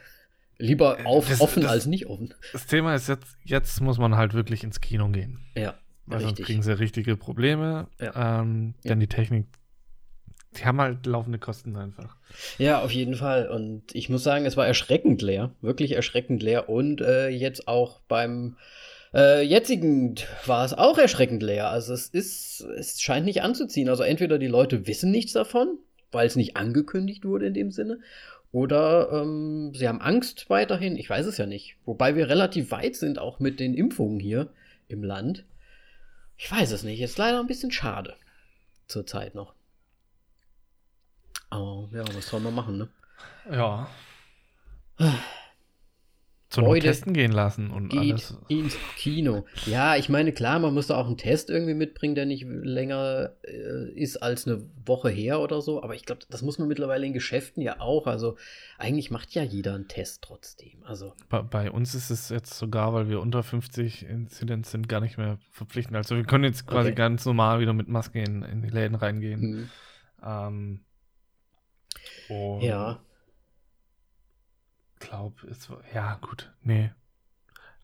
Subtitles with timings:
[0.60, 2.33] Lieber auf, das- offen das- als nicht offen.
[2.54, 5.39] das Thema ist jetzt, jetzt muss man halt wirklich ins Kino gehen.
[5.57, 5.74] Ja,
[6.06, 6.45] Weil sonst richtig.
[6.45, 7.88] kriegen sie richtige Probleme.
[8.00, 8.89] Ähm, Ja.
[8.89, 9.48] Denn die Technik,
[10.56, 12.16] die haben halt laufende Kosten einfach.
[12.59, 13.50] Ja, auf jeden Fall.
[13.50, 15.51] Und ich muss sagen, es war erschreckend leer.
[15.62, 16.69] Wirklich erschreckend leer.
[16.69, 18.56] Und äh, jetzt auch beim
[19.13, 20.15] äh, jetzigen
[20.45, 21.69] war es auch erschreckend leer.
[21.69, 23.89] Also es ist, es scheint nicht anzuziehen.
[23.89, 25.77] Also entweder die Leute wissen nichts davon,
[26.12, 28.00] weil es nicht angekündigt wurde in dem Sinne.
[28.51, 30.95] Oder ähm, sie haben Angst weiterhin.
[30.95, 31.78] Ich weiß es ja nicht.
[31.85, 34.49] Wobei wir relativ weit sind, auch mit den Impfungen hier
[34.88, 35.45] im Land.
[36.38, 37.02] Ich weiß es nicht.
[37.02, 38.16] Ist leider ein bisschen schade.
[38.88, 39.54] Zurzeit noch.
[41.49, 42.90] Aber ja, was soll man machen, ne?
[43.52, 43.90] Ja.
[46.54, 48.38] Zu Not Leute, testen gehen lassen und Geht alles.
[48.48, 49.44] ins Kino.
[49.66, 53.31] Ja, ich meine, klar, man muss da auch einen Test irgendwie mitbringen, der nicht länger
[53.44, 55.81] äh, ist als eine Woche her oder so.
[55.81, 58.06] Aber ich glaube, das muss man mittlerweile in Geschäften ja auch.
[58.06, 58.38] Also
[58.78, 60.83] eigentlich macht ja jeder einen Test trotzdem.
[60.83, 65.00] Also Bei, bei uns ist es jetzt sogar, weil wir unter 50 Inzidenz sind, gar
[65.02, 65.98] nicht mehr verpflichtend.
[65.98, 66.95] Also wir können jetzt quasi Okay.
[66.95, 69.42] ganz normal wieder mit Maske in, in die Läden reingehen.
[69.42, 69.69] hm,
[70.24, 70.80] Ähm,
[72.62, 73.00] ja.
[75.07, 76.92] Glaube, es war, ja, gut, nee.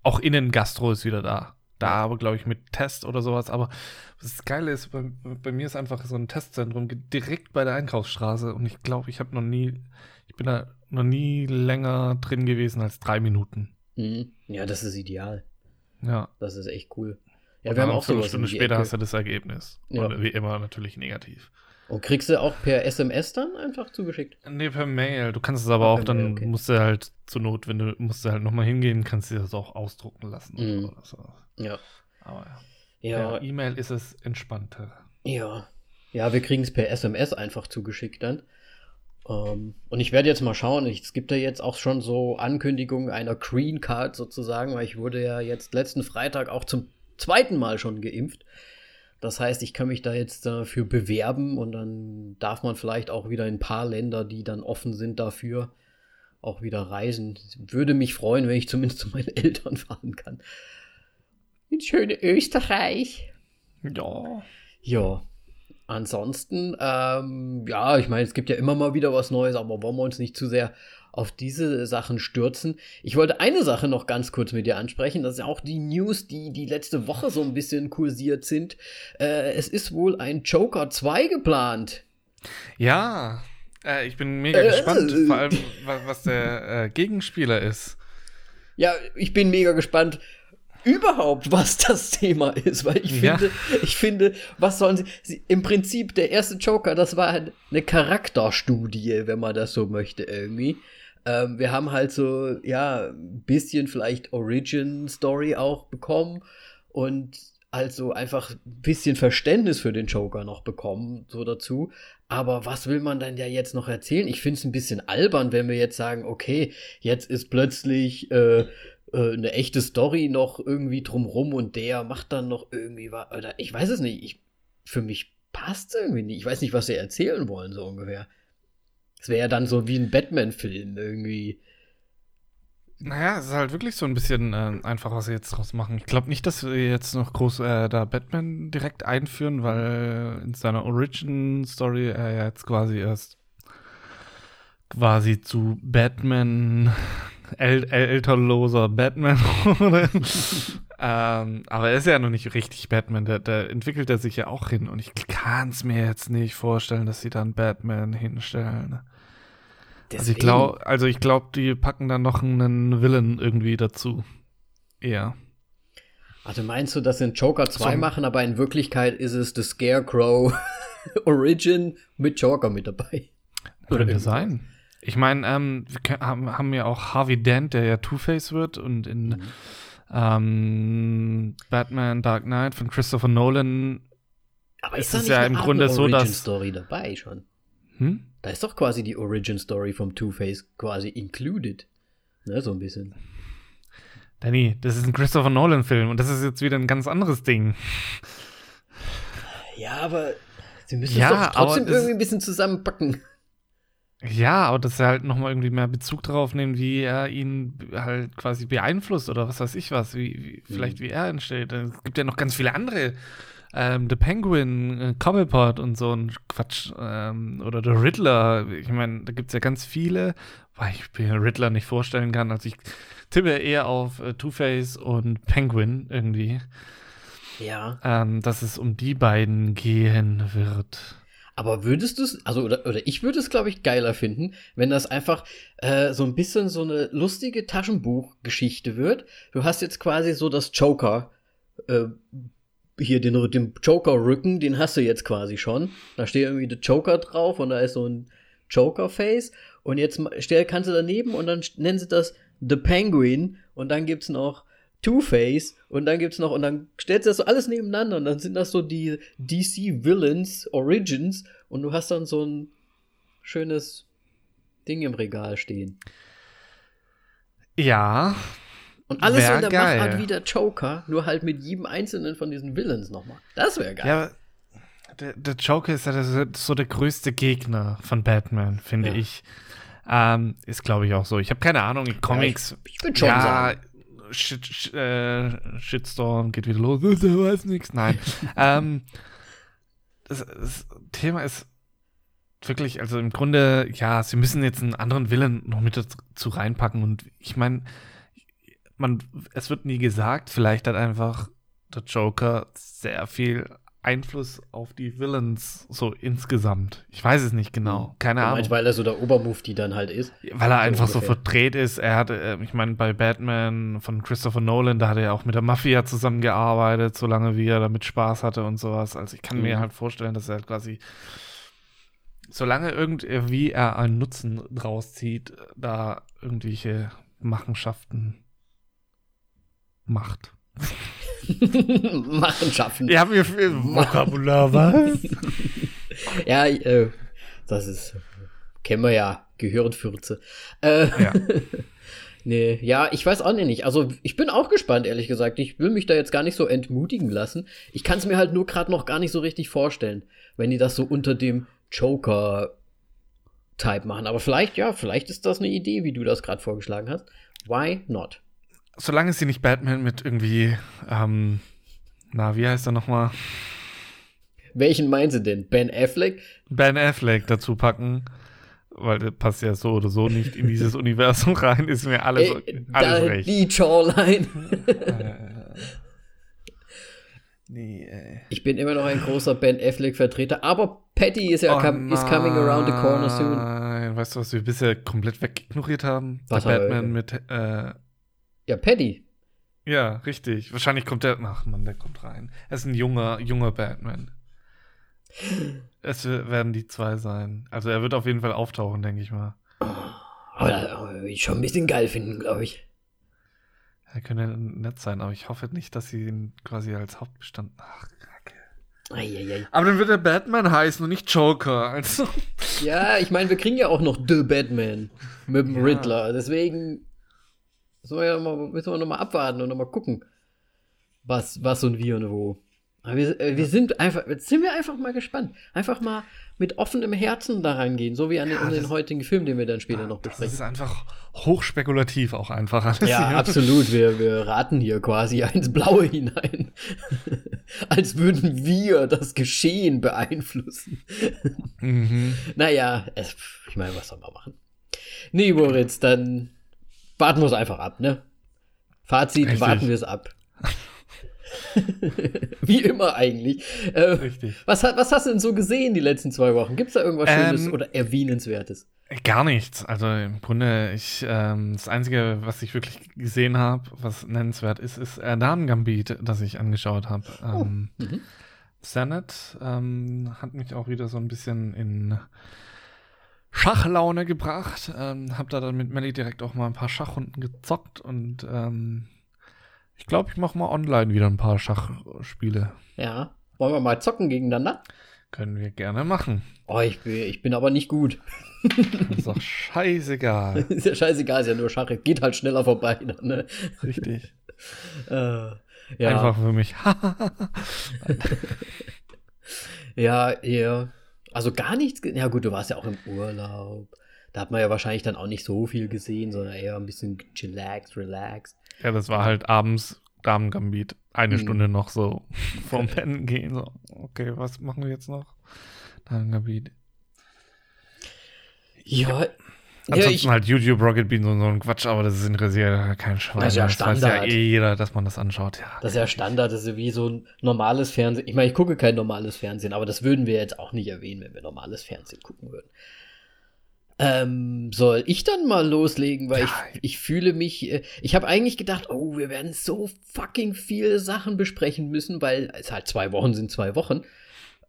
[0.04, 1.56] Auch Innen-Gastro ist wieder da.
[1.78, 3.50] Da aber, glaube ich, mit Test oder sowas.
[3.50, 3.70] Aber
[4.22, 8.54] das Geile ist, bei, bei mir ist einfach so ein Testzentrum direkt bei der Einkaufsstraße.
[8.54, 9.82] Und ich glaube, ich habe noch nie,
[10.28, 13.70] ich bin da noch nie länger drin gewesen als drei Minuten.
[13.96, 15.46] Hm, ja, das ist ideal.
[16.02, 16.30] Ja.
[16.40, 17.18] Das ist echt cool.
[17.64, 18.30] Ja, wir haben auch eine sowas.
[18.30, 18.78] Stunde später Ecke.
[18.80, 19.80] hast du das Ergebnis.
[19.90, 20.06] Ja.
[20.06, 21.52] Und wie immer natürlich negativ.
[21.90, 24.38] Und kriegst du auch per SMS dann einfach zugeschickt?
[24.50, 25.32] Nee, per Mail.
[25.32, 26.46] Du kannst es aber Ah, auch dann, Mail, okay.
[26.46, 29.54] musst du halt zur Not, wenn du musst du halt nochmal hingehen, kannst du das
[29.54, 30.56] auch ausdrucken lassen.
[30.56, 30.86] Mhm.
[30.90, 31.18] Oder so.
[31.58, 31.80] Ja.
[32.22, 32.60] Aber ja.
[33.02, 34.92] Ja, Per E-Mail ist es entspannter.
[35.24, 35.68] Ja.
[36.12, 38.44] Ja, wir kriegen es per SMS einfach zugeschickt dann.
[39.28, 40.86] Ähm, und ich werde jetzt mal schauen.
[40.86, 44.98] Ich, es gibt ja jetzt auch schon so Ankündigungen einer Green Card sozusagen, weil ich
[44.98, 48.44] wurde ja jetzt letzten Freitag auch zum zweiten Mal schon geimpft.
[49.20, 53.30] Das heißt, ich kann mich da jetzt dafür bewerben und dann darf man vielleicht auch
[53.30, 55.74] wieder in ein paar Länder, die dann offen sind dafür,
[56.42, 57.38] auch wieder reisen.
[57.58, 60.42] Würde mich freuen, wenn ich zumindest zu meinen Eltern fahren kann.
[61.70, 63.34] In schöne Österreich.
[63.84, 64.42] Ja.
[64.82, 65.22] Ja.
[65.86, 69.96] Ansonsten, ähm, ja, ich meine, es gibt ja immer mal wieder was Neues, aber wollen
[69.96, 70.72] wir uns nicht zu sehr
[71.12, 72.80] auf diese Sachen stürzen.
[73.04, 75.24] Ich wollte eine Sache noch ganz kurz mit dir ansprechen.
[75.24, 78.78] Das ist ja auch die News, die die letzte Woche so ein bisschen kursiert sind.
[79.20, 82.04] Äh, es ist wohl ein Joker 2 geplant.
[82.78, 83.44] Ja,
[83.86, 85.58] äh, ich bin mega äh, gespannt, vor allem
[86.06, 87.98] was der äh, Gegenspieler ist.
[88.76, 90.20] Ja, ich bin mega gespannt,
[90.84, 93.38] überhaupt, was das Thema ist, weil ich ja.
[93.38, 97.54] finde, ich finde, was sollen sie, sie, im Prinzip der erste Joker, das war halt
[97.72, 100.78] eine Charakterstudie, wenn man das so möchte irgendwie.
[101.26, 106.44] Ähm, wir haben halt so, ja, ein bisschen vielleicht Origin-Story auch bekommen
[106.90, 107.38] und
[107.72, 111.92] also einfach ein bisschen Verständnis für den Joker noch bekommen, so dazu.
[112.28, 114.28] Aber was will man dann ja jetzt noch erzählen?
[114.28, 118.62] Ich finde es ein bisschen albern, wenn wir jetzt sagen, okay, jetzt ist plötzlich äh,
[118.62, 118.68] äh,
[119.14, 123.32] eine echte Story noch irgendwie drumrum und der macht dann noch irgendwie was.
[123.32, 124.24] Oder ich weiß es nicht.
[124.24, 124.40] Ich,
[124.86, 126.38] für mich passt es irgendwie nicht.
[126.38, 128.28] Ich weiß nicht, was sie erzählen wollen, so ungefähr.
[129.20, 131.60] Es wäre ja dann so wie ein Batman-Film irgendwie.
[133.02, 135.98] Naja, es ist halt wirklich so ein bisschen äh, einfach, was sie jetzt draus machen.
[135.98, 140.54] Ich glaube nicht, dass wir jetzt noch groß äh, da Batman direkt einführen, weil in
[140.54, 143.38] seiner Origin-Story er ja jetzt quasi erst
[144.90, 146.94] quasi zu Batman
[147.58, 149.40] äl elternloser Batman
[151.00, 153.26] ähm, aber er ist ja noch nicht richtig Batman.
[153.26, 154.90] Da, da entwickelt er sich ja auch hin.
[154.90, 159.00] Und ich kann es mir jetzt nicht vorstellen, dass sie dann Batman hinstellen.
[160.12, 160.20] Deswegen.
[160.20, 164.24] Also ich glaube, also ich glaub, die packen dann noch einen Villain irgendwie dazu.
[165.00, 165.36] Eher.
[166.44, 167.98] Also meinst du, dass sie einen Joker 2 so.
[167.98, 170.54] machen, aber in Wirklichkeit ist es The Scarecrow
[171.26, 173.30] Origin mit Joker mit dabei?
[173.88, 174.68] Könnte sein.
[175.02, 179.30] Ich meine, ähm, wir haben, ja auch Harvey Dent, der ja Two-Face wird und in
[179.30, 179.42] mhm.
[180.12, 184.02] ähm, Batman Dark Knight von Christopher Nolan
[184.82, 187.44] aber ist, ist es ja im Grunde so, dass Story dabei schon.
[188.00, 188.24] Hm?
[188.42, 191.86] Da ist doch quasi die Origin Story vom Two-Face quasi included.
[192.46, 193.14] Ne, so ein bisschen.
[194.40, 197.76] Danny, das ist ein Christopher Nolan-Film und das ist jetzt wieder ein ganz anderes Ding.
[199.78, 200.32] Ja, aber
[200.86, 203.22] sie müssen ja, es doch trotzdem irgendwie ein bisschen zusammenpacken.
[204.22, 208.36] Ja, aber dass er halt nochmal irgendwie mehr Bezug darauf nimmt, wie er ihn halt
[208.36, 211.04] quasi beeinflusst oder was weiß ich was, wie, wie vielleicht mhm.
[211.04, 211.72] wie er entsteht.
[211.72, 213.14] Es gibt ja noch ganz viele andere.
[213.74, 216.92] Ähm, The Penguin, äh, Cobblepot und so ein Quatsch.
[216.98, 218.68] Ähm, oder The Riddler.
[218.70, 220.34] Ich meine, da gibt es ja ganz viele,
[220.76, 222.52] weil ich mir Riddler nicht vorstellen kann.
[222.52, 222.76] Also ich
[223.30, 226.60] tippe eher auf äh, Two-Face und Penguin irgendwie.
[227.60, 228.00] Ja.
[228.04, 231.16] Ähm, dass es um die beiden gehen wird.
[231.56, 234.90] Aber würdest du es, also oder, oder ich würde es, glaube ich, geiler finden, wenn
[234.90, 235.44] das einfach
[235.80, 239.26] äh, so ein bisschen so eine lustige Taschenbuchgeschichte wird.
[239.52, 241.32] Du hast jetzt quasi so das Joker,
[241.90, 242.06] äh,
[243.00, 245.92] hier den, den Joker-Rücken, den hast du jetzt quasi schon.
[246.18, 248.28] Da steht irgendwie der Joker drauf und da ist so ein
[248.70, 249.52] Joker-Face.
[249.84, 254.06] Und jetzt stell, kannst du daneben und dann nennen sie das The Penguin und dann
[254.06, 254.66] gibt es noch
[255.02, 258.40] Two-Face und dann gibt's noch, und dann stellst du das so alles nebeneinander und dann
[258.40, 262.68] sind das so die DC Villains Origins und du hast dann so ein
[263.42, 264.06] schönes
[264.88, 266.00] Ding im Regal stehen.
[267.78, 268.36] Ja.
[269.10, 269.98] Und alles so in der geil.
[269.98, 273.38] Machart wie der Joker, nur halt mit jedem einzelnen von diesen Villains nochmal.
[273.56, 274.08] Das wäre geil.
[274.08, 274.30] Ja,
[275.20, 279.16] der, der, Joker ist ja so der größte Gegner von Batman, finde ja.
[279.16, 279.44] ich.
[280.08, 281.40] Ähm, ist, glaube ich, auch so.
[281.40, 282.72] Ich habe keine Ahnung, in Comics.
[282.72, 283.74] Ja, ich, ich würde schon ja,
[284.32, 287.94] Shit, Shit, äh, Shitstorm geht wieder los, der weiß nichts.
[287.94, 288.18] Nein.
[288.56, 289.04] ähm,
[290.28, 291.66] das, das, Thema ist
[292.64, 297.02] wirklich, also im Grunde, ja, sie müssen jetzt einen anderen Willen noch mit dazu reinpacken.
[297.02, 297.82] Und ich meine,
[299.00, 299.20] man,
[299.54, 301.50] es wird nie gesagt, vielleicht hat einfach
[301.94, 303.66] der Joker sehr viel
[304.02, 307.06] Einfluss auf die Villains so insgesamt?
[307.10, 308.10] Ich weiß es nicht genau.
[308.10, 308.16] Hm.
[308.20, 308.56] Keine Ahnung.
[308.56, 310.34] Meinst, weil er so der Obermufti dann halt ist?
[310.54, 311.98] Weil er einfach so, so verdreht ist.
[311.98, 315.46] Er hatte, äh, ich meine, bei Batman von Christopher Nolan, da hat er ja auch
[315.46, 319.16] mit der Mafia zusammengearbeitet, solange wie er damit Spaß hatte und sowas.
[319.16, 319.64] Also ich kann mhm.
[319.64, 321.00] mir halt vorstellen, dass er halt quasi,
[322.50, 328.46] solange irgendwie er einen Nutzen draus zieht, da irgendwelche Machenschaften
[330.10, 330.52] macht.
[332.26, 333.08] Machen, schaffen.
[333.08, 335.20] Wir haben hier viel Vokabular, was?
[336.46, 337.10] ja, äh,
[337.68, 338.16] das ist
[338.90, 340.42] kennen wir ja, Gehirnfürze.
[340.82, 341.32] Äh, Ja.
[342.44, 343.86] nee, ja, ich weiß auch nicht.
[343.86, 345.60] Also ich bin auch gespannt, ehrlich gesagt.
[345.60, 347.68] Ich will mich da jetzt gar nicht so entmutigen lassen.
[347.92, 350.24] Ich kann es mir halt nur gerade noch gar nicht so richtig vorstellen,
[350.58, 354.26] wenn die das so unter dem Joker-Type machen.
[354.26, 357.28] Aber vielleicht, ja, vielleicht ist das eine Idee, wie du das gerade vorgeschlagen hast.
[357.68, 358.42] Why not?
[359.00, 360.76] Solange sie nicht Batman mit irgendwie,
[361.10, 361.62] ähm,
[362.34, 363.32] na, wie heißt er nochmal?
[364.74, 365.68] Welchen meinen sie denn?
[365.70, 366.42] Ben Affleck?
[366.70, 368.26] Ben Affleck dazu packen,
[368.92, 372.50] weil der passt ja so oder so nicht in dieses Universum rein, ist mir alles,
[372.66, 373.48] Ey, alles da, recht.
[373.48, 374.48] Die Jawline.
[377.70, 378.42] nee, ey.
[378.50, 382.26] Ich bin immer noch ein großer Ben Affleck-Vertreter, aber Patty ist ja Oh com is
[382.26, 383.56] coming around the corner soon.
[383.56, 386.42] Nein, weißt du, was wir bisher komplett wegignoriert haben?
[386.50, 387.12] Was der haben wir Batman denn?
[387.14, 387.94] mit, äh,
[388.70, 389.24] Ja, Patty.
[389.86, 390.72] ja, richtig.
[390.72, 392.52] Wahrscheinlich kommt der, ach man, der kommt rein.
[392.70, 394.30] Er ist ein junger, junger Batman.
[396.04, 397.68] Es werden die zwei sein.
[397.72, 399.56] Also er wird auf jeden Fall auftauchen, denke ich mal.
[399.80, 402.86] Aber das aber ich schon ein bisschen geil finden, glaube ich.
[404.14, 407.72] Er könnte nett sein, aber ich hoffe nicht, dass sie ihn quasi als Hauptbestand.
[407.78, 408.56] Ach, kacke.
[409.12, 409.68] Eieiei.
[409.72, 411.90] Aber dann wird er Batman heißen und nicht Joker.
[411.90, 412.28] Also.
[412.84, 415.10] Ja, ich meine, wir kriegen ja auch noch The Batman
[415.48, 415.84] mit dem Ja.
[415.84, 416.34] Riddler.
[416.34, 417.06] Deswegen
[418.10, 420.24] müssen wir, ja noch mal, müssen wir noch mal abwarten und noch mal gucken,
[421.24, 422.62] was, was und wie und wo.
[423.02, 425.56] Aber wir, äh, wir sind einfach, jetzt sind wir einfach mal gespannt.
[425.74, 426.24] Einfach mal
[426.58, 429.58] mit offenem Herzen da reingehen, so wie an den, Ja, an den heutigen Film, den
[429.58, 430.66] wir dann später noch Das ist besprechen.
[430.66, 433.00] einfach hochspekulativ auch einfach alles.
[433.10, 433.38] Ja, hier.
[433.38, 433.92] absolut.
[433.94, 436.72] Wir, wir raten hier quasi ins Blaue hinein.
[437.90, 441.02] Als würden wir das Geschehen beeinflussen.
[441.80, 442.34] Mhm.
[442.56, 444.54] Naja, ich meine, was soll man machen?
[445.32, 446.50] Nee, Moritz, dann
[447.20, 448.24] warten wir es einfach ab, ne?
[449.04, 449.62] Fazit, Richtig.
[449.62, 450.30] warten wir es ab.
[452.62, 453.64] Wie immer eigentlich.
[453.94, 454.56] Äh, Richtig.
[454.66, 456.76] was, was hast du denn so gesehen die letzten zwei Wochen?
[456.76, 458.88] Gibt es da irgendwas Schönes Ähm, oder Erwähnenswertes?
[459.24, 459.84] Gar nichts.
[459.86, 464.98] Also im Grunde, ich, ähm, das Einzige, was ich wirklich gesehen habe, was nennenswert ist,
[465.00, 467.26] ist äh, Damen-Gambit, das ich angeschaut habe.
[467.44, 468.22] Ähm, Mhm.
[468.82, 469.58] Sehr nett.
[469.62, 472.18] Ähm, hat mich auch wieder so ein bisschen in
[473.52, 474.92] Schachlaune gebracht.
[474.96, 479.08] Ähm, hab da dann mit Melly direkt auch mal ein paar Schachrunden gezockt und ähm,
[479.96, 482.72] ich glaube, ich mache mal online wieder ein paar Schachspiele.
[482.96, 483.36] Ja.
[483.58, 484.82] Wollen wir mal zocken gegeneinander?
[485.32, 486.42] Können wir gerne machen.
[486.68, 488.20] Oh, ich bin, ich bin aber nicht gut.
[489.18, 490.58] ist doch scheißegal.
[490.70, 491.92] ist ja scheißegal, ist ja nur Schach.
[492.04, 492.96] Geht halt schneller vorbei.
[492.96, 493.46] Dann, ne?
[493.84, 494.34] Richtig.
[495.10, 495.50] äh,
[495.98, 496.10] ja.
[496.10, 496.74] Einfach für mich.
[500.00, 500.88] Ja, ja.
[501.34, 502.02] Also gar nichts.
[502.04, 503.88] Ja, gut, du warst ja auch im Urlaub.
[504.34, 507.18] Da hat man ja wahrscheinlich dann auch nicht so viel gesehen, sondern eher ein bisschen
[507.34, 508.56] chillaxed, relaxed.
[508.84, 510.96] ja, das war halt abends Damen-Gambit.
[511.14, 511.40] Eine Mhm.
[511.42, 512.24] Stunde noch so
[512.70, 513.54] vorm Pennen gehen.
[513.54, 515.34] So, okay, was machen wir jetzt noch?
[516.06, 516.72] Damen-Gambit.
[518.84, 519.22] Ja.
[519.22, 519.28] Ja,
[519.94, 523.20] Ansonsten ich, halt YouTube, Rocket Beans und so ein Quatsch, aber das interessiert ja kein
[523.20, 523.42] Schwein.
[523.42, 524.28] Das ist ja weiß ja Standard.
[524.28, 525.60] eh jeder, dass man das anschaut.
[525.60, 525.80] Ja.
[525.82, 528.28] das ist ja Standard, das ist wie so ein normales Fernsehen.
[528.28, 531.22] Ich meine, ich gucke kein normales Fernsehen, aber das würden wir jetzt auch nicht erwähnen,
[531.22, 532.70] wenn wir normales Fernsehen gucken würden.
[534.02, 536.50] Ähm, soll ich dann mal loslegen, weil Ja.
[536.74, 541.00] ich, ich fühle mich, äh, ich habe eigentlich gedacht, oh, wir werden so fucking viele
[541.00, 544.04] Sachen besprechen müssen, weil es halt zwei Wochen sind, zwei Wochen.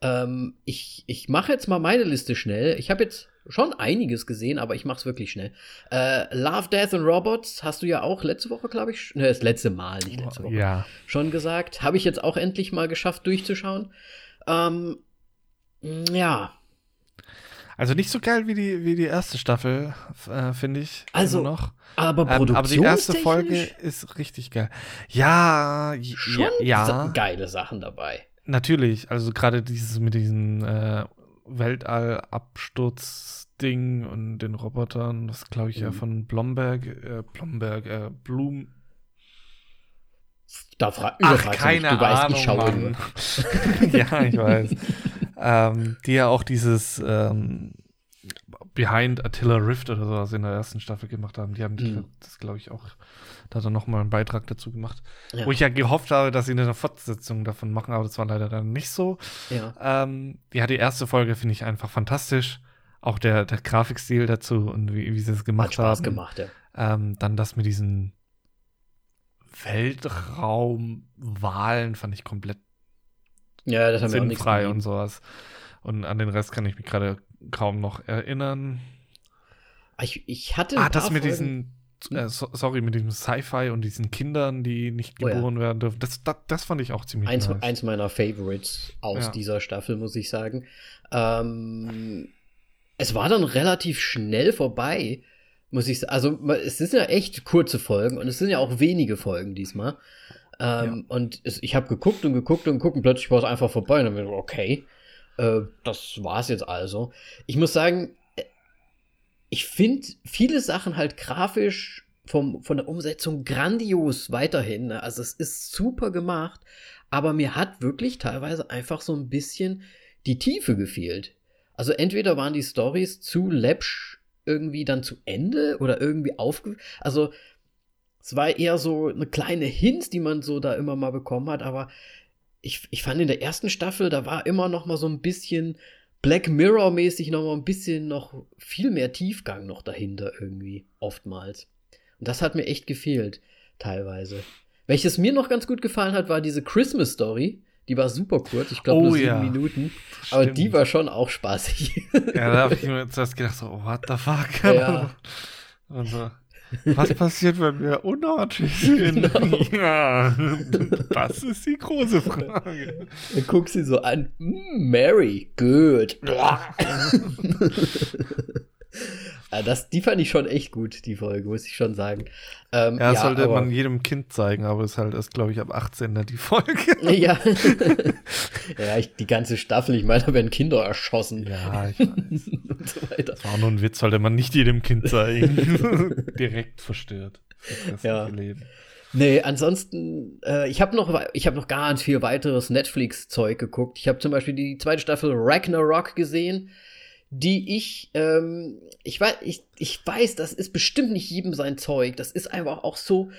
[0.03, 2.79] Ähm, ich ich mache jetzt mal meine Liste schnell.
[2.79, 5.53] Ich habe jetzt schon einiges gesehen, aber ich mache es wirklich schnell.
[5.91, 9.43] Äh, Love, Death and Robots hast du ja auch letzte Woche, glaube ich, ne, das
[9.43, 10.87] letzte Mal, nicht letzte Woche, Ja.
[11.07, 11.83] schon gesagt.
[11.83, 13.93] Habe ich jetzt auch endlich mal geschafft durchzuschauen.
[14.47, 14.99] Ähm,
[15.83, 16.53] ja,
[17.77, 19.95] Also nicht so geil wie die, wie die erste Staffel,
[20.31, 21.07] äh, finde ich.
[21.13, 21.73] Also, noch.
[21.97, 24.69] aber Ähm, aber die erste Folge ist richtig geil.
[25.09, 28.27] Ja, schon ja geile Sachen dabei.
[28.51, 29.11] Natürlich.
[29.11, 31.05] Also gerade dieses mit diesem äh,
[31.47, 35.95] Weltallabsturz-Ding und den Robotern, das glaube ich ja Mhm.
[35.95, 38.69] von Blomberg, äh, Blomberg, äh, Blum.
[40.79, 42.97] Da fra Ach, keine Du weißt, Ahnung, ich schaue Mann.
[43.93, 44.75] ja, ich weiß.
[45.37, 47.75] ähm, die ja auch dieses ähm,
[48.75, 51.55] Behind Attila Rift oder sowas in der ersten Staffel gemacht haben.
[51.55, 52.05] Die haben Mhm.
[52.21, 52.85] das, glaube ich, auch,
[53.51, 55.03] da hat er nochmal einen Beitrag dazu gemacht.
[55.33, 55.45] Ja.
[55.47, 58.49] Wo ich ja gehofft habe, dass sie eine Fortsetzung davon machen, aber das war leider
[58.49, 59.19] dann nicht so.
[59.51, 59.75] Ja.
[59.81, 62.61] Ähm, ja, die erste Folge finde ich einfach fantastisch.
[63.01, 66.05] Auch der, der Grafikstil dazu und wie, wie sie es gemacht Hat Spaß haben.
[66.05, 66.47] gemacht, ja.
[66.77, 68.13] Ähm, dann das mit diesen
[70.51, 72.59] Weltraumwahlen fand ich komplett
[73.65, 75.21] Ja, das haben wir auch sinnfrei und sowas.
[75.83, 77.17] Und an den Rest kann ich mich gerade
[77.51, 78.81] kaum noch erinnern.
[80.03, 81.73] Ich, ich hatte Ah, das mit Folgen-
[82.09, 85.35] diesen, äh, so, sorry, mit diesem Sci-Fi und diesen Kindern, die nicht Oh ja.
[85.35, 85.99] geboren werden dürfen.
[85.99, 87.63] Das, das, das fand ich auch ziemlich eins, nice.
[87.63, 89.31] eins meiner Favorites aus Ja.
[89.31, 90.65] dieser Staffel, muss ich sagen.
[91.13, 92.29] Ähm,
[92.99, 95.23] es war dann relativ schnell vorbei,
[95.71, 96.13] muss ich sagen.
[96.13, 99.97] Also, es sind ja echt kurze Folgen und es sind ja auch wenige Folgen diesmal.
[100.59, 101.15] Ähm, ja.
[101.17, 103.99] Und es, ich habe geguckt und geguckt und geguckt und plötzlich war es einfach vorbei.
[104.01, 104.85] Und dann bin ich, okay,
[105.41, 107.13] äh, das war's jetzt also.
[107.47, 108.45] Ich muss sagen, äh,
[109.49, 114.89] ich finde viele Sachen halt grafisch vom, von der Umsetzung grandios weiterhin.
[114.89, 115.03] Ne?
[115.03, 116.61] Also es ist super gemacht,
[117.09, 119.83] aber mir hat wirklich teilweise einfach so ein bisschen
[120.27, 121.35] die Tiefe gefehlt.
[121.73, 126.77] Also entweder waren die Stories zu läppsch irgendwie dann zu Ende oder irgendwie aufge...
[127.01, 127.33] Also
[128.23, 131.63] es war eher so eine kleine Hint, die man so da immer mal bekommen hat,
[131.63, 131.89] aber
[132.63, 135.77] ich, ich fand in der ersten Staffel, da war immer noch mal so ein bisschen
[136.23, 141.67] Black Mirror-mäßig noch mal ein bisschen noch viel mehr Tiefgang noch dahinter irgendwie, oftmals.
[142.19, 143.41] Und das hat mir echt gefehlt,
[143.79, 144.43] teilweise.
[144.87, 147.63] Welches mir noch ganz gut gefallen hat, war diese Christmas Story.
[147.89, 149.39] Die war super kurz, ich glaube oh, nur sieben ja.
[149.39, 149.91] Minuten.
[150.31, 152.09] Aber die war schon auch spaßig.
[152.13, 154.63] Ja, da habe ich mir zuerst gedacht, so, what the fuck?
[154.63, 155.17] Ja.
[155.89, 156.31] Und so,
[156.85, 159.31] was passiert, wenn wir unartig sind?
[159.41, 159.57] Genau.
[159.73, 160.35] Ja,
[161.11, 163.07] das ist die große Frage.
[163.35, 164.31] Dann guckst sie so an.
[164.39, 166.19] Mm, Mary, good.
[169.53, 172.27] Ah, das, die fand ich schon echt gut, die Folge, muss ich schon sagen.
[172.71, 175.59] Ähm, ja, ja, sollte man jedem Kind zeigen, aber es ist halt erst, glaube ich,
[175.59, 176.73] ab 18 ne, die Folge.
[177.11, 177.39] Ja,
[178.79, 181.49] ja ich, die ganze Staffel, ich meine, da werden Kinder erschossen.
[181.49, 182.09] Ja, ich weiß.
[182.09, 183.33] Und so weiter.
[183.33, 186.25] Das war nur ein Witz, sollte man nicht jedem Kind zeigen.
[186.39, 187.41] Direkt verstört.
[188.03, 188.29] Ja.
[188.29, 188.63] Leben.
[189.13, 193.99] Nee, ansonsten, äh, ich habe noch, ich hab noch ganz viel weiteres Netflix-Zeug geguckt.
[193.99, 196.71] Ich habe zum Beispiel die zweite Staffel Ragnarok gesehen
[197.31, 202.17] die ich, ähm, ich weiß, ich, ich weiß, das ist bestimmt nicht jedem sein Zeug.
[202.17, 203.31] Das ist einfach auch so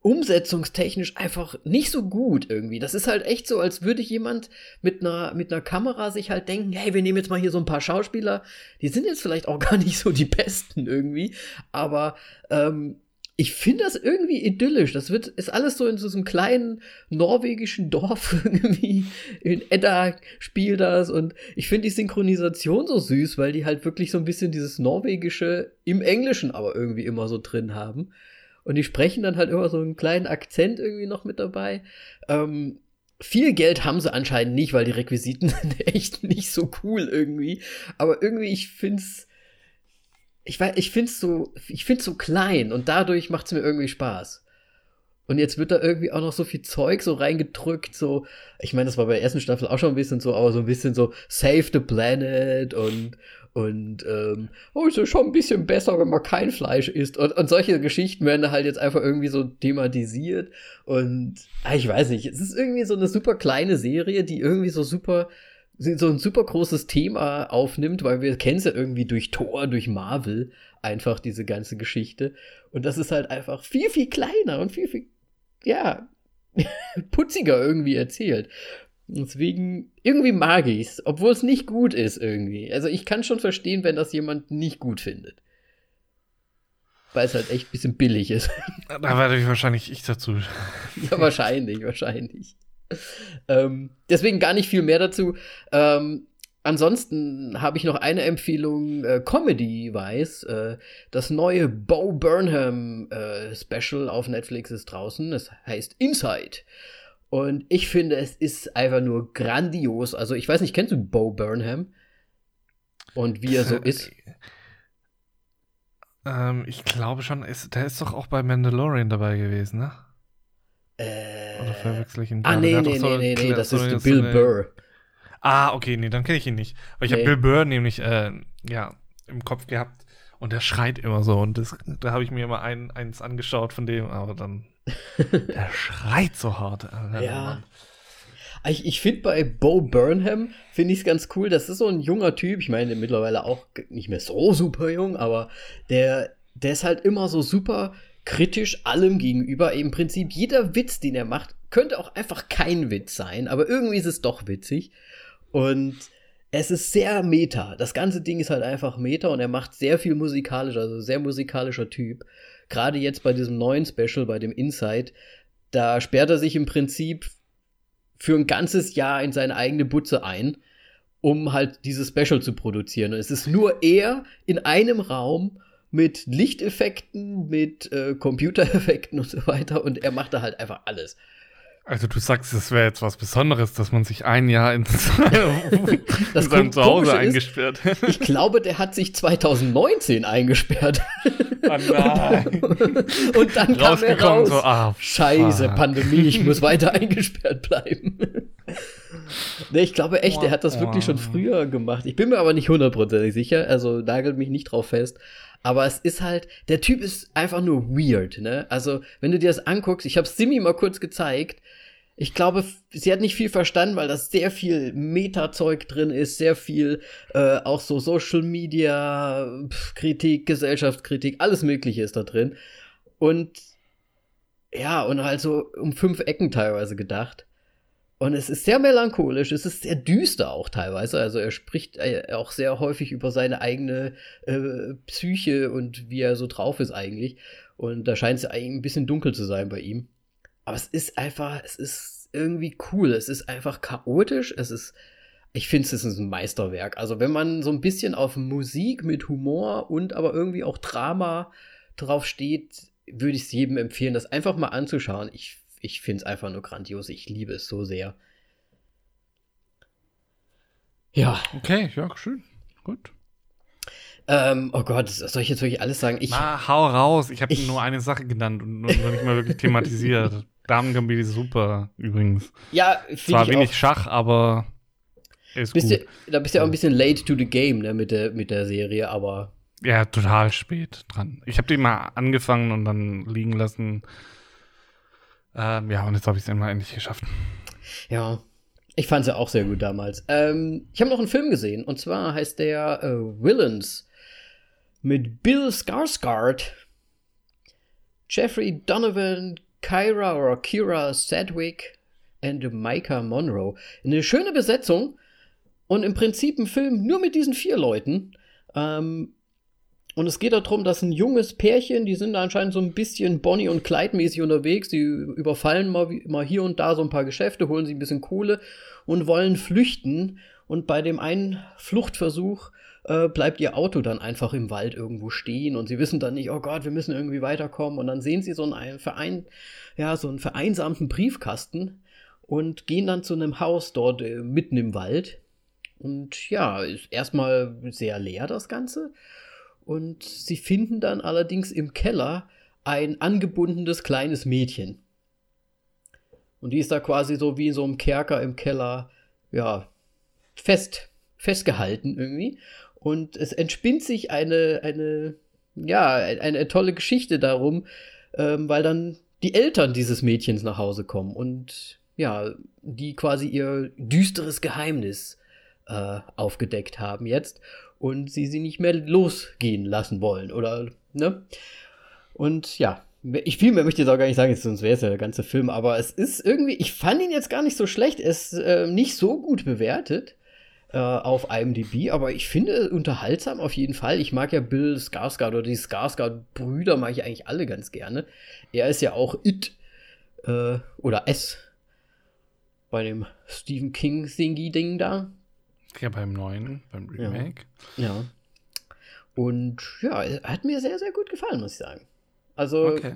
[0.00, 2.78] umsetzungstechnisch einfach nicht so gut irgendwie.
[2.78, 6.48] Das ist halt echt so, als würde jemand mit einer, mit einer Kamera sich halt
[6.48, 8.44] denken, hey, wir nehmen jetzt mal hier so ein paar Schauspieler,
[8.80, 11.34] die sind jetzt vielleicht auch gar nicht so die besten irgendwie,
[11.72, 12.16] aber
[12.50, 13.00] ähm,
[13.38, 14.92] ich finde das irgendwie idyllisch.
[14.92, 19.04] Das wird, ist alles so in so einem kleinen norwegischen Dorf irgendwie.
[19.42, 24.10] In Edda spielt das und ich finde die Synchronisation so süß, weil die halt wirklich
[24.10, 28.12] so ein bisschen dieses Norwegische im Englischen aber irgendwie immer so drin haben.
[28.64, 31.82] Und die sprechen dann halt immer so einen kleinen Akzent irgendwie noch mit dabei.
[32.28, 32.80] Ähm,
[33.20, 37.62] viel Geld haben sie anscheinend nicht, weil die Requisiten sind echt nicht so cool irgendwie.
[37.98, 39.28] Aber irgendwie, ich finde es
[40.46, 44.44] ich weiß, ich find's so, ich find's so klein und dadurch macht's mir irgendwie Spaß.
[45.26, 48.26] Und jetzt wird da irgendwie auch noch so viel Zeug so reingedrückt, so,
[48.60, 50.60] ich meine, das war bei der ersten Staffel auch schon ein bisschen so, aber so
[50.60, 53.18] ein bisschen so Save the Planet und,
[53.52, 57.16] und, ähm, oh, ist ja schon ein bisschen besser, wenn man kein Fleisch isst.
[57.16, 60.52] Und, und solche Geschichten werden halt jetzt einfach irgendwie so thematisiert.
[60.84, 64.70] Und, ah, ich weiß nicht, es ist irgendwie so eine super kleine Serie, die irgendwie
[64.70, 65.28] so super
[65.78, 69.88] so ein super großes Thema aufnimmt, weil wir kennen es ja irgendwie durch Thor, durch
[69.88, 72.34] Marvel, einfach diese ganze Geschichte.
[72.70, 75.06] Und das ist halt einfach viel, viel kleiner und viel, viel,
[75.64, 76.08] ja,
[77.10, 78.48] putziger irgendwie erzählt.
[79.08, 82.72] Deswegen, irgendwie mag ich's, obwohl es nicht gut ist irgendwie.
[82.72, 85.42] Also ich kann schon verstehen, wenn das jemand nicht gut findet.
[87.12, 88.50] Weil es halt echt ein bisschen billig ist.
[88.88, 90.36] Da werde ich wahrscheinlich ich dazu.
[91.10, 92.56] ja, wahrscheinlich, wahrscheinlich
[93.48, 95.36] ähm, deswegen gar nicht viel mehr dazu.
[95.72, 96.26] Ähm,
[96.62, 100.44] ansonsten habe ich noch eine Empfehlung, äh, Comedy-weiß.
[100.44, 100.78] Äh,
[101.10, 105.32] das neue Bo Burnham äh, Special auf Netflix ist draußen.
[105.32, 106.58] Es heißt Inside.
[107.28, 110.14] Und ich finde, es ist einfach nur grandios.
[110.14, 111.92] Also, ich weiß nicht, kennst du Bo Burnham?
[113.14, 114.10] Und wie er so äh, ist?
[116.24, 119.92] Ähm, ich glaube schon, ist, der ist doch auch bei Mandalorian dabei gewesen, ne?
[120.98, 122.40] Äh, Oder verwechsel ich ihn?
[122.44, 124.72] Ah, nee, nee, so nee, nee, nee, das ist Bill so Burr.
[125.40, 126.76] Ah, okay, nee, dann kenne ich ihn nicht.
[126.96, 127.18] Aber ich nee.
[127.18, 128.32] habe Bill Burr nämlich, äh,
[128.68, 128.94] ja,
[129.26, 130.06] im Kopf gehabt
[130.38, 133.72] und der schreit immer so und das, da habe ich mir immer ein, eins angeschaut
[133.72, 134.64] von dem, aber dann,
[135.18, 136.88] der schreit so hart.
[137.20, 137.62] ja.
[138.68, 142.00] Ich, ich finde bei Bo Burnham, finde ich es ganz cool, das ist so ein
[142.00, 145.50] junger Typ, ich meine mittlerweile auch nicht mehr so super jung, aber
[145.88, 147.92] der, der ist halt immer so super
[148.26, 149.72] kritisch allem gegenüber.
[149.72, 153.96] Im Prinzip jeder Witz, den er macht, könnte auch einfach kein Witz sein, aber irgendwie
[153.96, 154.90] ist es doch witzig.
[155.52, 155.96] Und
[156.50, 157.76] es ist sehr meta.
[157.76, 161.18] Das ganze Ding ist halt einfach meta und er macht sehr viel musikalisch, also sehr
[161.18, 162.24] musikalischer Typ.
[162.68, 165.12] Gerade jetzt bei diesem neuen Special, bei dem Inside,
[165.70, 167.30] da sperrt er sich im Prinzip
[168.18, 170.56] für ein ganzes Jahr in seine eigene Butze ein,
[171.20, 173.12] um halt dieses Special zu produzieren.
[173.12, 175.60] Und es ist nur er in einem Raum
[175.96, 181.16] mit Lichteffekten, mit äh, Computereffekten und so weiter und er macht da halt einfach alles.
[181.88, 184.84] Also du sagst, es wäre jetzt was Besonderes, dass man sich ein Jahr in,
[186.34, 187.80] in seinem Zuhause eingesperrt.
[187.86, 191.00] Ist, ich glaube, der hat sich 2019 eingesperrt.
[191.62, 192.60] Oh nein.
[193.38, 194.48] Und dann kam er raus.
[194.48, 198.18] So, ah, Scheiße, Pandemie, ich muss weiter eingesperrt bleiben.
[199.70, 202.04] nee, ich glaube echt, der hat das wirklich schon früher gemacht.
[202.04, 205.18] Ich bin mir aber nicht hundertprozentig sicher, also nagelt mich nicht drauf fest.
[205.66, 208.66] Aber es ist halt, der Typ ist einfach nur weird, ne?
[208.70, 211.60] Also, wenn du dir das anguckst, ich habe Simi mal kurz gezeigt.
[212.14, 216.54] Ich glaube, sie hat nicht viel verstanden, weil da sehr viel Meta-Zeug drin ist, sehr
[216.54, 217.00] viel
[217.34, 222.54] äh, auch so Social Media Kritik, Gesellschaftskritik, alles Mögliche ist da drin.
[223.18, 223.58] Und
[224.72, 227.45] ja, und halt so um fünf Ecken teilweise gedacht.
[228.18, 231.20] Und es ist sehr melancholisch, es ist sehr düster auch teilweise.
[231.20, 234.14] Also er spricht äh, auch sehr häufig über seine eigene
[234.46, 237.36] äh, Psyche und wie er so drauf ist eigentlich.
[237.76, 240.08] Und da scheint es eigentlich ein bisschen dunkel zu sein bei ihm.
[240.64, 243.12] Aber es ist einfach, es ist irgendwie cool.
[243.12, 244.54] Es ist einfach chaotisch.
[244.56, 244.94] Es ist,
[245.52, 246.96] ich finde, es ist ein Meisterwerk.
[246.96, 251.52] Also wenn man so ein bisschen auf Musik mit Humor und aber irgendwie auch Drama
[251.96, 255.28] drauf steht, würde ich es jedem empfehlen, das einfach mal anzuschauen.
[255.32, 257.08] Ich ich finde es einfach nur grandios.
[257.08, 258.14] Ich liebe es so sehr.
[261.12, 261.40] Ja.
[261.54, 262.44] Okay, ja, schön.
[262.84, 263.12] Gut.
[264.28, 266.18] Ähm, oh Gott, soll ich jetzt wirklich alles sagen?
[266.20, 267.30] Ich, Na, hau raus.
[267.30, 270.44] Ich habe nur eine Sache genannt und noch nicht mal wirklich thematisiert.
[270.66, 272.52] Damen-Gambit ist super, übrigens.
[272.72, 273.74] Ja, Zwar wenig auch.
[273.74, 274.66] Schach, aber
[275.54, 276.06] ist bist gut.
[276.26, 278.32] Du, da bist du ja auch ein bisschen late to the game, ne, mit der,
[278.32, 279.52] mit der Serie, aber.
[279.84, 281.40] Ja, total spät dran.
[281.46, 284.02] Ich habe die mal angefangen und dann liegen lassen.
[285.56, 287.24] Ähm, ja, und jetzt habe ich es immer endlich geschafft.
[288.10, 288.42] Ja,
[288.94, 290.24] ich fand es ja auch sehr gut damals.
[290.28, 294.06] Ähm, ich habe noch einen Film gesehen und zwar heißt der äh, Villains
[295.02, 296.72] mit Bill Skarsgård,
[298.28, 301.98] Jeffrey Donovan, Kyra oder Kira Sedgwick
[302.42, 303.76] und Micah Monroe.
[304.04, 305.18] Eine schöne Besetzung
[305.86, 308.36] und im Prinzip ein Film nur mit diesen vier Leuten.
[308.74, 309.32] Ähm,
[310.16, 313.68] und es geht darum, dass ein junges Pärchen, die sind anscheinend so ein bisschen Bonnie
[313.68, 317.68] und Clyde mäßig unterwegs, die überfallen mal, mal hier und da so ein paar Geschäfte,
[317.68, 318.58] holen sich ein bisschen Kohle
[319.04, 320.38] und wollen flüchten.
[320.68, 322.70] Und bei dem einen Fluchtversuch
[323.04, 326.50] äh, bleibt ihr Auto dann einfach im Wald irgendwo stehen und sie wissen dann nicht,
[326.50, 327.98] oh Gott, wir müssen irgendwie weiterkommen.
[327.98, 329.44] Und dann sehen sie so einen Verein,
[329.98, 332.00] ja, so einen vereinsamten Briefkasten
[332.40, 335.40] und gehen dann zu einem Haus dort äh, mitten im Wald.
[335.98, 339.12] Und ja, ist erstmal sehr leer das Ganze.
[339.86, 342.48] Und sie finden dann allerdings im Keller
[342.84, 344.98] ein angebundenes kleines Mädchen.
[346.60, 349.10] Und die ist da quasi so wie in so einem Kerker im Keller,
[349.52, 349.88] ja,
[350.56, 352.58] fest, festgehalten irgendwie.
[352.96, 355.36] Und es entspinnt sich eine, eine,
[355.76, 357.86] ja, eine tolle Geschichte darum,
[358.34, 363.92] ähm, weil dann die Eltern dieses Mädchens nach Hause kommen und ja, die quasi ihr
[363.96, 365.38] düsteres Geheimnis
[365.86, 367.60] äh, aufgedeckt haben jetzt
[367.98, 371.42] und sie sie nicht mehr losgehen lassen wollen oder ne?
[372.34, 373.02] Und ja,
[373.44, 375.42] ich viel mehr möchte ich auch gar nicht sagen, sonst wäre es ja der ganze
[375.42, 378.52] Film, aber es ist irgendwie, ich fand ihn jetzt gar nicht so schlecht, er ist
[378.52, 380.36] äh, nicht so gut bewertet
[380.92, 384.20] äh, auf IMDb, aber ich finde unterhaltsam auf jeden Fall.
[384.20, 388.24] Ich mag ja Bill Skarsgård oder die Skarsgård-Brüder mag ich eigentlich alle ganz gerne.
[388.72, 389.72] Er ist ja auch It
[390.44, 391.58] äh, oder S
[392.90, 395.30] bei dem Stephen King-Thingy-Ding da.
[396.00, 397.64] Ja, beim neuen, beim Remake.
[397.96, 398.04] Ja.
[398.04, 398.24] ja.
[399.34, 402.06] Und ja, hat mir sehr, sehr gut gefallen, muss ich sagen.
[402.54, 403.14] Also, okay.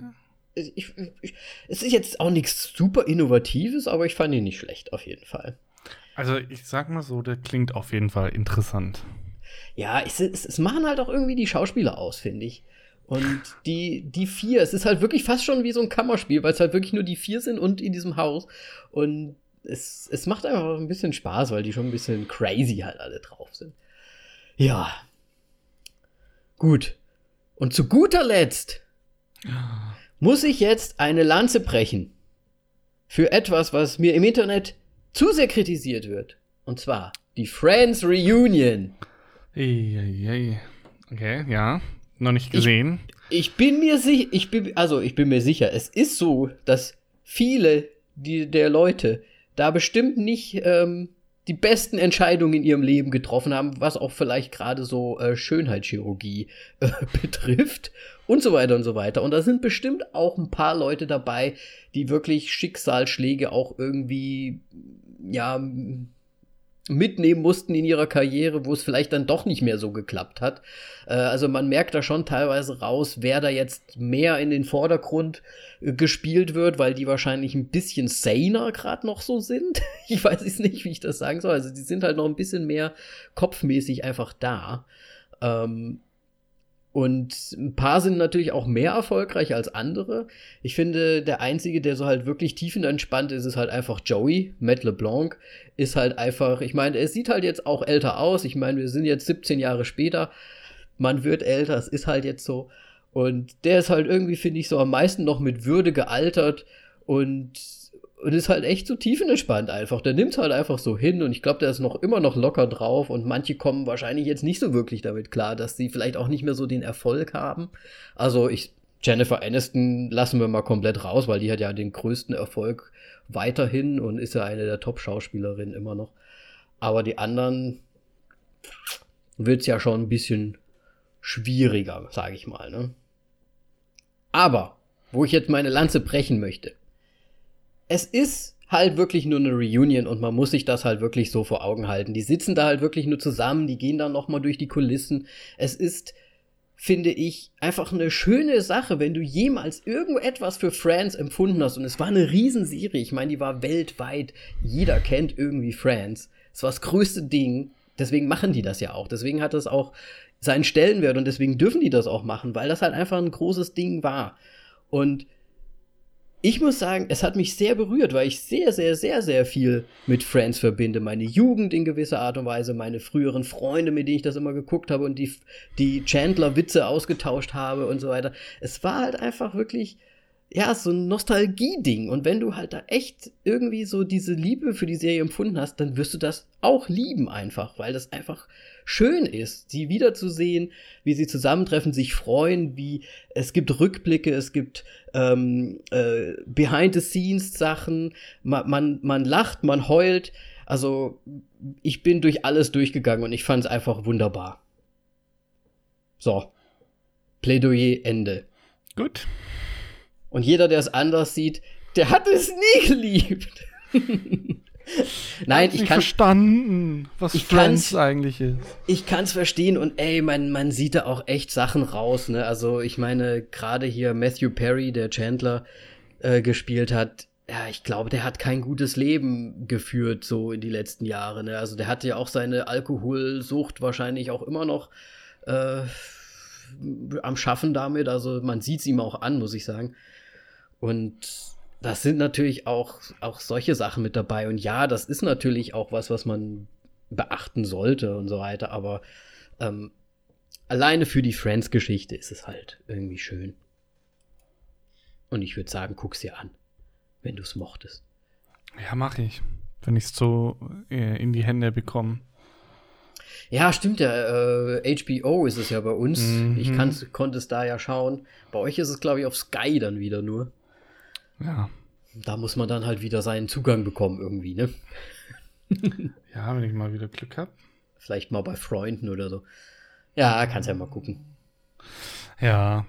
[0.55, 1.35] ich, ich,
[1.69, 5.25] es ist jetzt auch nichts super Innovatives, aber ich fand ihn nicht schlecht, auf jeden
[5.25, 5.59] Fall.
[6.15, 9.03] Also, ich sag mal so, der klingt auf jeden Fall interessant.
[9.75, 12.65] Ja, es, es, es machen halt auch irgendwie die Schauspieler aus, finde ich.
[13.07, 16.53] Und die, die vier, es ist halt wirklich fast schon wie so ein Kammerspiel, weil
[16.53, 18.47] es halt wirklich nur die vier sind und in diesem Haus.
[18.93, 23.01] Und es, es macht einfach ein bisschen Spaß, weil die schon ein bisschen crazy halt
[23.01, 23.73] alle drauf sind.
[24.57, 24.93] Ja.
[26.59, 26.97] Gut.
[27.57, 28.83] Und zu guter Letzt
[30.19, 32.13] muss ich jetzt eine Lanze brechen.
[33.07, 34.75] Für etwas, was mir im Internet
[35.13, 36.37] zu sehr kritisiert wird.
[36.65, 38.95] Und zwar die Friends Reunion.
[41.11, 41.81] Okay, ja.
[42.19, 43.01] Noch nicht gesehen.
[43.31, 46.51] Ich, ich bin mir sicher, ich bin, also ich bin mir sicher, es ist so,
[46.67, 46.95] dass
[47.25, 49.25] viele die, der Leute
[49.61, 51.11] da bestimmt nicht ähm,
[51.47, 56.49] die besten Entscheidungen in ihrem Leben getroffen haben, was auch vielleicht gerade so äh, Schönheitschirurgie
[56.81, 56.89] äh,
[57.21, 57.93] betrifft
[58.27, 59.23] und so weiter und so weiter.
[59.23, 61.57] Und da sind bestimmt auch ein paar Leute dabei,
[61.95, 64.61] die wirklich Schicksalsschläge auch irgendwie,
[65.31, 65.61] ja,
[66.91, 70.61] mitnehmen mussten in ihrer Karriere, wo es vielleicht dann doch nicht mehr so geklappt hat.
[71.07, 75.43] Äh, also man merkt da schon teilweise raus, wer da jetzt mehr in den Vordergrund
[75.81, 79.81] äh, gespielt wird, weil die wahrscheinlich ein bisschen saner gerade noch so sind.
[80.09, 81.53] ich weiß es nicht, wie ich das sagen soll.
[81.53, 82.93] Also die sind halt noch ein bisschen mehr
[83.35, 84.85] kopfmäßig einfach da.
[85.41, 86.01] Ähm,
[86.93, 90.27] und ein paar sind natürlich auch mehr erfolgreich als andere.
[90.63, 94.55] Ich finde, der einzige, der so halt wirklich tiefenentspannt ist, ist halt einfach Joey.
[94.59, 95.39] Matt LeBlanc
[95.77, 98.45] ist halt einfach, ich meine, er sieht halt jetzt auch älter aus.
[98.45, 100.31] Ich meine, wir sind jetzt 17 Jahre später.
[100.99, 102.71] Man wird älter, es ist halt jetzt so.
[103.13, 106.67] Und der ist halt irgendwie, finde ich, so am meisten noch mit Würde gealtert
[107.07, 107.53] und
[108.23, 110.01] und ist halt echt so tiefenentspannt einfach.
[110.01, 112.67] Der nimmt halt einfach so hin und ich glaube, der ist noch immer noch locker
[112.67, 116.29] drauf und manche kommen wahrscheinlich jetzt nicht so wirklich damit klar, dass sie vielleicht auch
[116.29, 117.71] nicht mehr so den Erfolg haben.
[118.15, 122.35] Also ich, Jennifer Aniston lassen wir mal komplett raus, weil die hat ja den größten
[122.35, 122.93] Erfolg
[123.29, 126.11] weiterhin und ist ja eine der Top-Schauspielerinnen immer noch.
[126.79, 127.81] Aber die anderen
[129.39, 130.59] wird es ja schon ein bisschen
[131.21, 132.71] schwieriger, sage ich mal.
[132.71, 132.91] Ne?
[134.33, 134.77] Aber,
[135.13, 136.73] wo ich jetzt meine Lanze brechen möchte,
[137.91, 141.43] es ist halt wirklich nur eine Reunion und man muss sich das halt wirklich so
[141.43, 142.15] vor Augen halten.
[142.15, 145.27] Die sitzen da halt wirklich nur zusammen, die gehen dann noch mal durch die Kulissen.
[145.59, 146.15] Es ist
[146.77, 151.85] finde ich einfach eine schöne Sache, wenn du jemals irgendetwas für Friends empfunden hast und
[151.85, 153.03] es war eine Riesenserie.
[153.03, 154.33] Ich meine, die war weltweit.
[154.63, 156.31] Jeder kennt irgendwie Friends.
[156.55, 157.73] Es war das größte Ding.
[157.99, 159.09] Deswegen machen die das ja auch.
[159.09, 159.93] Deswegen hat das auch
[160.39, 163.75] seinen Stellenwert und deswegen dürfen die das auch machen, weil das halt einfach ein großes
[163.75, 164.39] Ding war.
[164.89, 165.27] Und
[166.43, 169.85] ich muss sagen, es hat mich sehr berührt, weil ich sehr, sehr, sehr, sehr viel
[170.07, 171.01] mit Friends verbinde.
[171.01, 174.55] Meine Jugend in gewisser Art und Weise, meine früheren Freunde, mit denen ich das immer
[174.55, 175.35] geguckt habe und die,
[175.79, 178.33] die Chandler-Witze ausgetauscht habe und so weiter.
[178.61, 179.99] Es war halt einfach wirklich,
[180.51, 182.09] ja, so ein Nostalgie-Ding.
[182.09, 185.79] Und wenn du halt da echt irgendwie so diese Liebe für die Serie empfunden hast,
[185.79, 188.49] dann wirst du das auch lieben einfach, weil das einfach
[188.91, 190.73] schön ist, sie wiederzusehen,
[191.05, 193.03] wie sie zusammentreffen, sich freuen, wie
[193.35, 200.33] es gibt Rückblicke, es gibt ähm, äh, Behind-the-Scenes-Sachen, man, man, man lacht, man heult.
[200.67, 201.21] Also
[201.83, 204.61] ich bin durch alles durchgegangen und ich fand es einfach wunderbar.
[206.19, 206.53] So.
[207.43, 208.45] Plädoyer Ende.
[208.97, 209.27] Gut.
[210.31, 211.63] Und jeder, der es anders sieht,
[211.95, 213.67] der hat es nie geliebt.
[215.47, 218.59] Nein, ich kann verstanden, was ich Friends eigentlich ist.
[218.87, 222.29] Ich kann es verstehen und ey, man, man sieht da auch echt Sachen raus.
[222.29, 222.45] Ne?
[222.45, 225.65] Also ich meine, gerade hier Matthew Perry, der Chandler
[226.21, 230.71] äh, gespielt hat, ja, ich glaube, der hat kein gutes Leben geführt so in die
[230.71, 231.43] letzten Jahre.
[231.43, 231.59] Ne?
[231.59, 234.89] Also der hatte ja auch seine Alkoholsucht wahrscheinlich auch immer noch
[235.47, 235.83] äh,
[237.23, 238.09] am Schaffen damit.
[238.09, 239.97] Also man sieht es ihm auch an, muss ich sagen.
[240.79, 241.29] Und
[241.81, 244.49] das sind natürlich auch, auch solche Sachen mit dabei.
[244.49, 246.69] Und ja, das ist natürlich auch was, was man
[247.09, 248.71] beachten sollte und so weiter.
[248.71, 249.01] Aber
[249.59, 249.91] ähm,
[250.69, 253.55] alleine für die Friends-Geschichte ist es halt irgendwie schön.
[255.31, 256.51] Und ich würde sagen, guck's dir an,
[257.23, 258.03] wenn du es mochtest.
[258.85, 259.43] Ja, mache ich.
[259.83, 260.59] Wenn ich es so
[260.91, 262.21] äh, in die Hände bekomme.
[263.49, 264.77] Ja, stimmt ja.
[264.77, 266.21] Äh, HBO ist es ja bei uns.
[266.21, 266.59] Mhm.
[266.59, 266.73] Ich
[267.13, 268.27] konnte es da ja schauen.
[268.53, 270.53] Bei euch ist es, glaube ich, auf Sky dann wieder nur.
[271.43, 271.69] Ja.
[272.15, 274.69] Da muss man dann halt wieder seinen Zugang bekommen irgendwie, ne?
[276.35, 277.51] ja, wenn ich mal wieder Glück habe.
[277.99, 279.43] Vielleicht mal bei Freunden oder so.
[280.17, 281.25] Ja, kannst ja mal gucken.
[282.41, 282.87] Ja.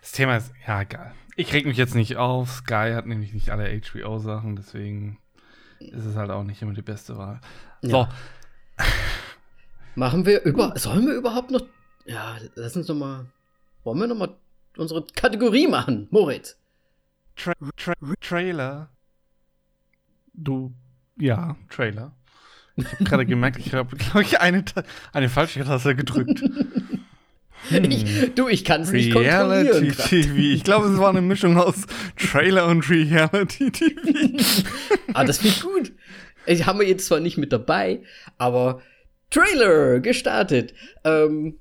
[0.00, 1.14] Das Thema ist, ja, egal.
[1.36, 2.50] Ich reg mich jetzt nicht auf.
[2.50, 5.18] Sky hat nämlich nicht alle HBO-Sachen, deswegen
[5.78, 7.40] ist es halt auch nicht immer die beste Wahl.
[7.82, 7.98] So.
[7.98, 8.08] Ja.
[9.94, 10.76] Machen wir über.
[10.76, 11.62] Sollen wir überhaupt noch.
[12.06, 13.26] Ja, lass uns noch mal.
[13.84, 14.34] Wollen wir noch mal
[14.78, 16.56] unsere Kategorie machen, Moritz.
[17.36, 18.90] Tra Tra Trailer.
[20.32, 20.72] Du,
[21.16, 22.12] ja, Trailer.
[22.76, 24.64] Ich habe gerade gemerkt, ich habe, glaube ich, eine,
[25.12, 26.40] eine falsche Taste gedrückt.
[26.40, 27.04] Hm.
[27.70, 29.50] Ich, du, ich kann es nicht kontrollieren.
[29.50, 30.36] Reality TV.
[30.36, 31.86] Ich glaube, es war eine Mischung aus
[32.16, 34.64] Trailer und Reality TV.
[35.12, 35.92] ah, das finde ich gut.
[36.46, 38.02] Ich haben wir jetzt zwar nicht mit dabei,
[38.38, 38.80] aber
[39.30, 40.72] Trailer gestartet.
[41.02, 41.58] Ähm,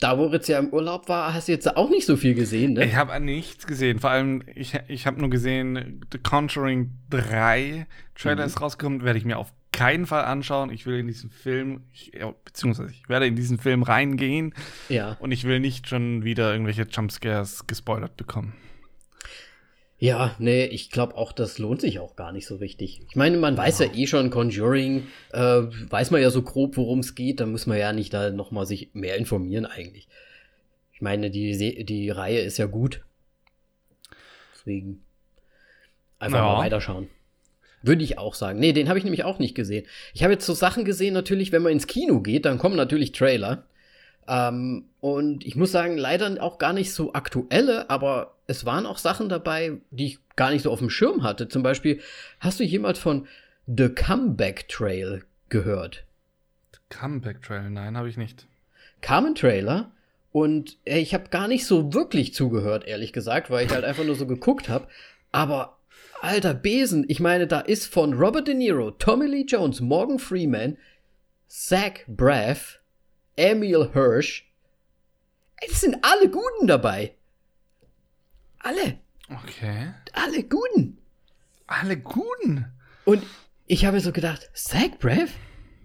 [0.00, 2.84] da Moritz ja im Urlaub war, hast du jetzt auch nicht so viel gesehen, ne?
[2.84, 4.00] Ich habe nichts gesehen.
[4.00, 8.46] Vor allem, ich, ich habe nur gesehen, The Conjuring 3 Trailer mhm.
[8.46, 10.70] ist rausgekommen, werde ich mir auf keinen Fall anschauen.
[10.70, 12.12] Ich will in diesen Film, ich,
[12.44, 14.54] beziehungsweise ich werde in diesen Film reingehen.
[14.88, 15.16] Ja.
[15.20, 18.54] Und ich will nicht schon wieder irgendwelche Jumpscares gespoilert bekommen.
[19.98, 23.00] Ja, nee, ich glaube auch, das lohnt sich auch gar nicht so richtig.
[23.08, 26.76] Ich meine, man weiß ja, ja eh schon, Conjuring, äh, weiß man ja so grob,
[26.76, 30.08] worum es geht, da muss man ja nicht da nochmal sich mehr informieren eigentlich.
[30.92, 33.04] Ich meine, die, die Reihe ist ja gut.
[34.54, 35.04] Deswegen
[36.18, 36.44] einfach ja.
[36.44, 37.08] mal weiterschauen.
[37.82, 38.58] Würde ich auch sagen.
[38.58, 39.86] Nee, den habe ich nämlich auch nicht gesehen.
[40.14, 43.12] Ich habe jetzt so Sachen gesehen, natürlich, wenn man ins Kino geht, dann kommen natürlich
[43.12, 43.66] Trailer.
[44.26, 48.98] Ähm, und ich muss sagen, leider auch gar nicht so aktuelle, aber es waren auch
[48.98, 51.48] Sachen dabei, die ich gar nicht so auf dem Schirm hatte.
[51.48, 52.00] Zum Beispiel,
[52.40, 53.26] hast du jemals von
[53.66, 56.04] The Comeback Trail gehört?
[56.72, 58.46] The Comeback Trail, nein, habe ich nicht.
[59.00, 59.92] Kam ein Trailer
[60.32, 64.16] und ich habe gar nicht so wirklich zugehört, ehrlich gesagt, weil ich halt einfach nur
[64.16, 64.88] so geguckt habe.
[65.32, 65.78] Aber
[66.20, 70.76] alter Besen, ich meine, da ist von Robert De Niro, Tommy Lee Jones, Morgan Freeman,
[71.46, 72.80] Zach Braff,
[73.36, 74.50] Emil Hirsch.
[75.66, 77.14] Es sind alle Guten dabei.
[78.64, 78.98] Alle.
[79.30, 79.92] Okay.
[80.14, 80.96] Alle Guten.
[81.66, 82.64] Alle Guten.
[83.04, 83.22] Und
[83.66, 85.30] ich habe so gedacht, Zach Braff?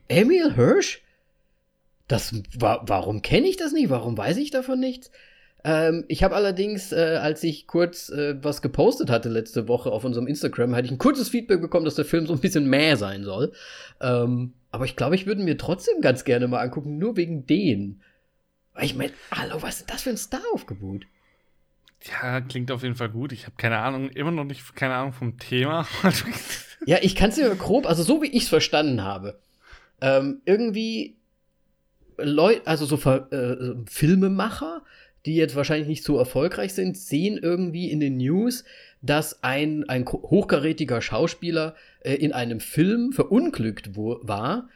[0.07, 1.01] Emil Hirsch?
[2.07, 3.89] Das, wa warum kenne ich das nicht?
[3.89, 5.11] Warum weiß ich davon nichts?
[5.65, 10.05] Ähm, ich habe allerdings, äh, als ich kurz äh, was gepostet hatte letzte Woche auf
[10.05, 12.95] unserem Instagram, hatte ich ein kurzes Feedback bekommen, dass der Film so ein bisschen mehr
[12.95, 13.51] sein soll.
[13.99, 18.01] Ähm, aber ich glaube, ich würde mir trotzdem ganz gerne mal angucken, nur wegen denen.
[18.73, 21.05] Weil ich meine, hallo, was ist das für ein Star-Aufgebot?
[22.05, 23.31] Ja, klingt auf jeden Fall gut.
[23.31, 25.85] Ich habe keine Ahnung, immer noch nicht keine Ahnung vom Thema.
[26.85, 29.39] ja, ich kann es dir grob, also so wie ich es verstanden habe.
[30.01, 31.17] Ähm, irgendwie
[32.17, 34.83] Leute, also so äh, Filmemacher,
[35.25, 38.63] die jetzt wahrscheinlich nicht so erfolgreich sind, sehen irgendwie in den News,
[39.01, 44.69] dass ein, ein hochkarätiger Schauspieler äh, in einem Film verunglückt war,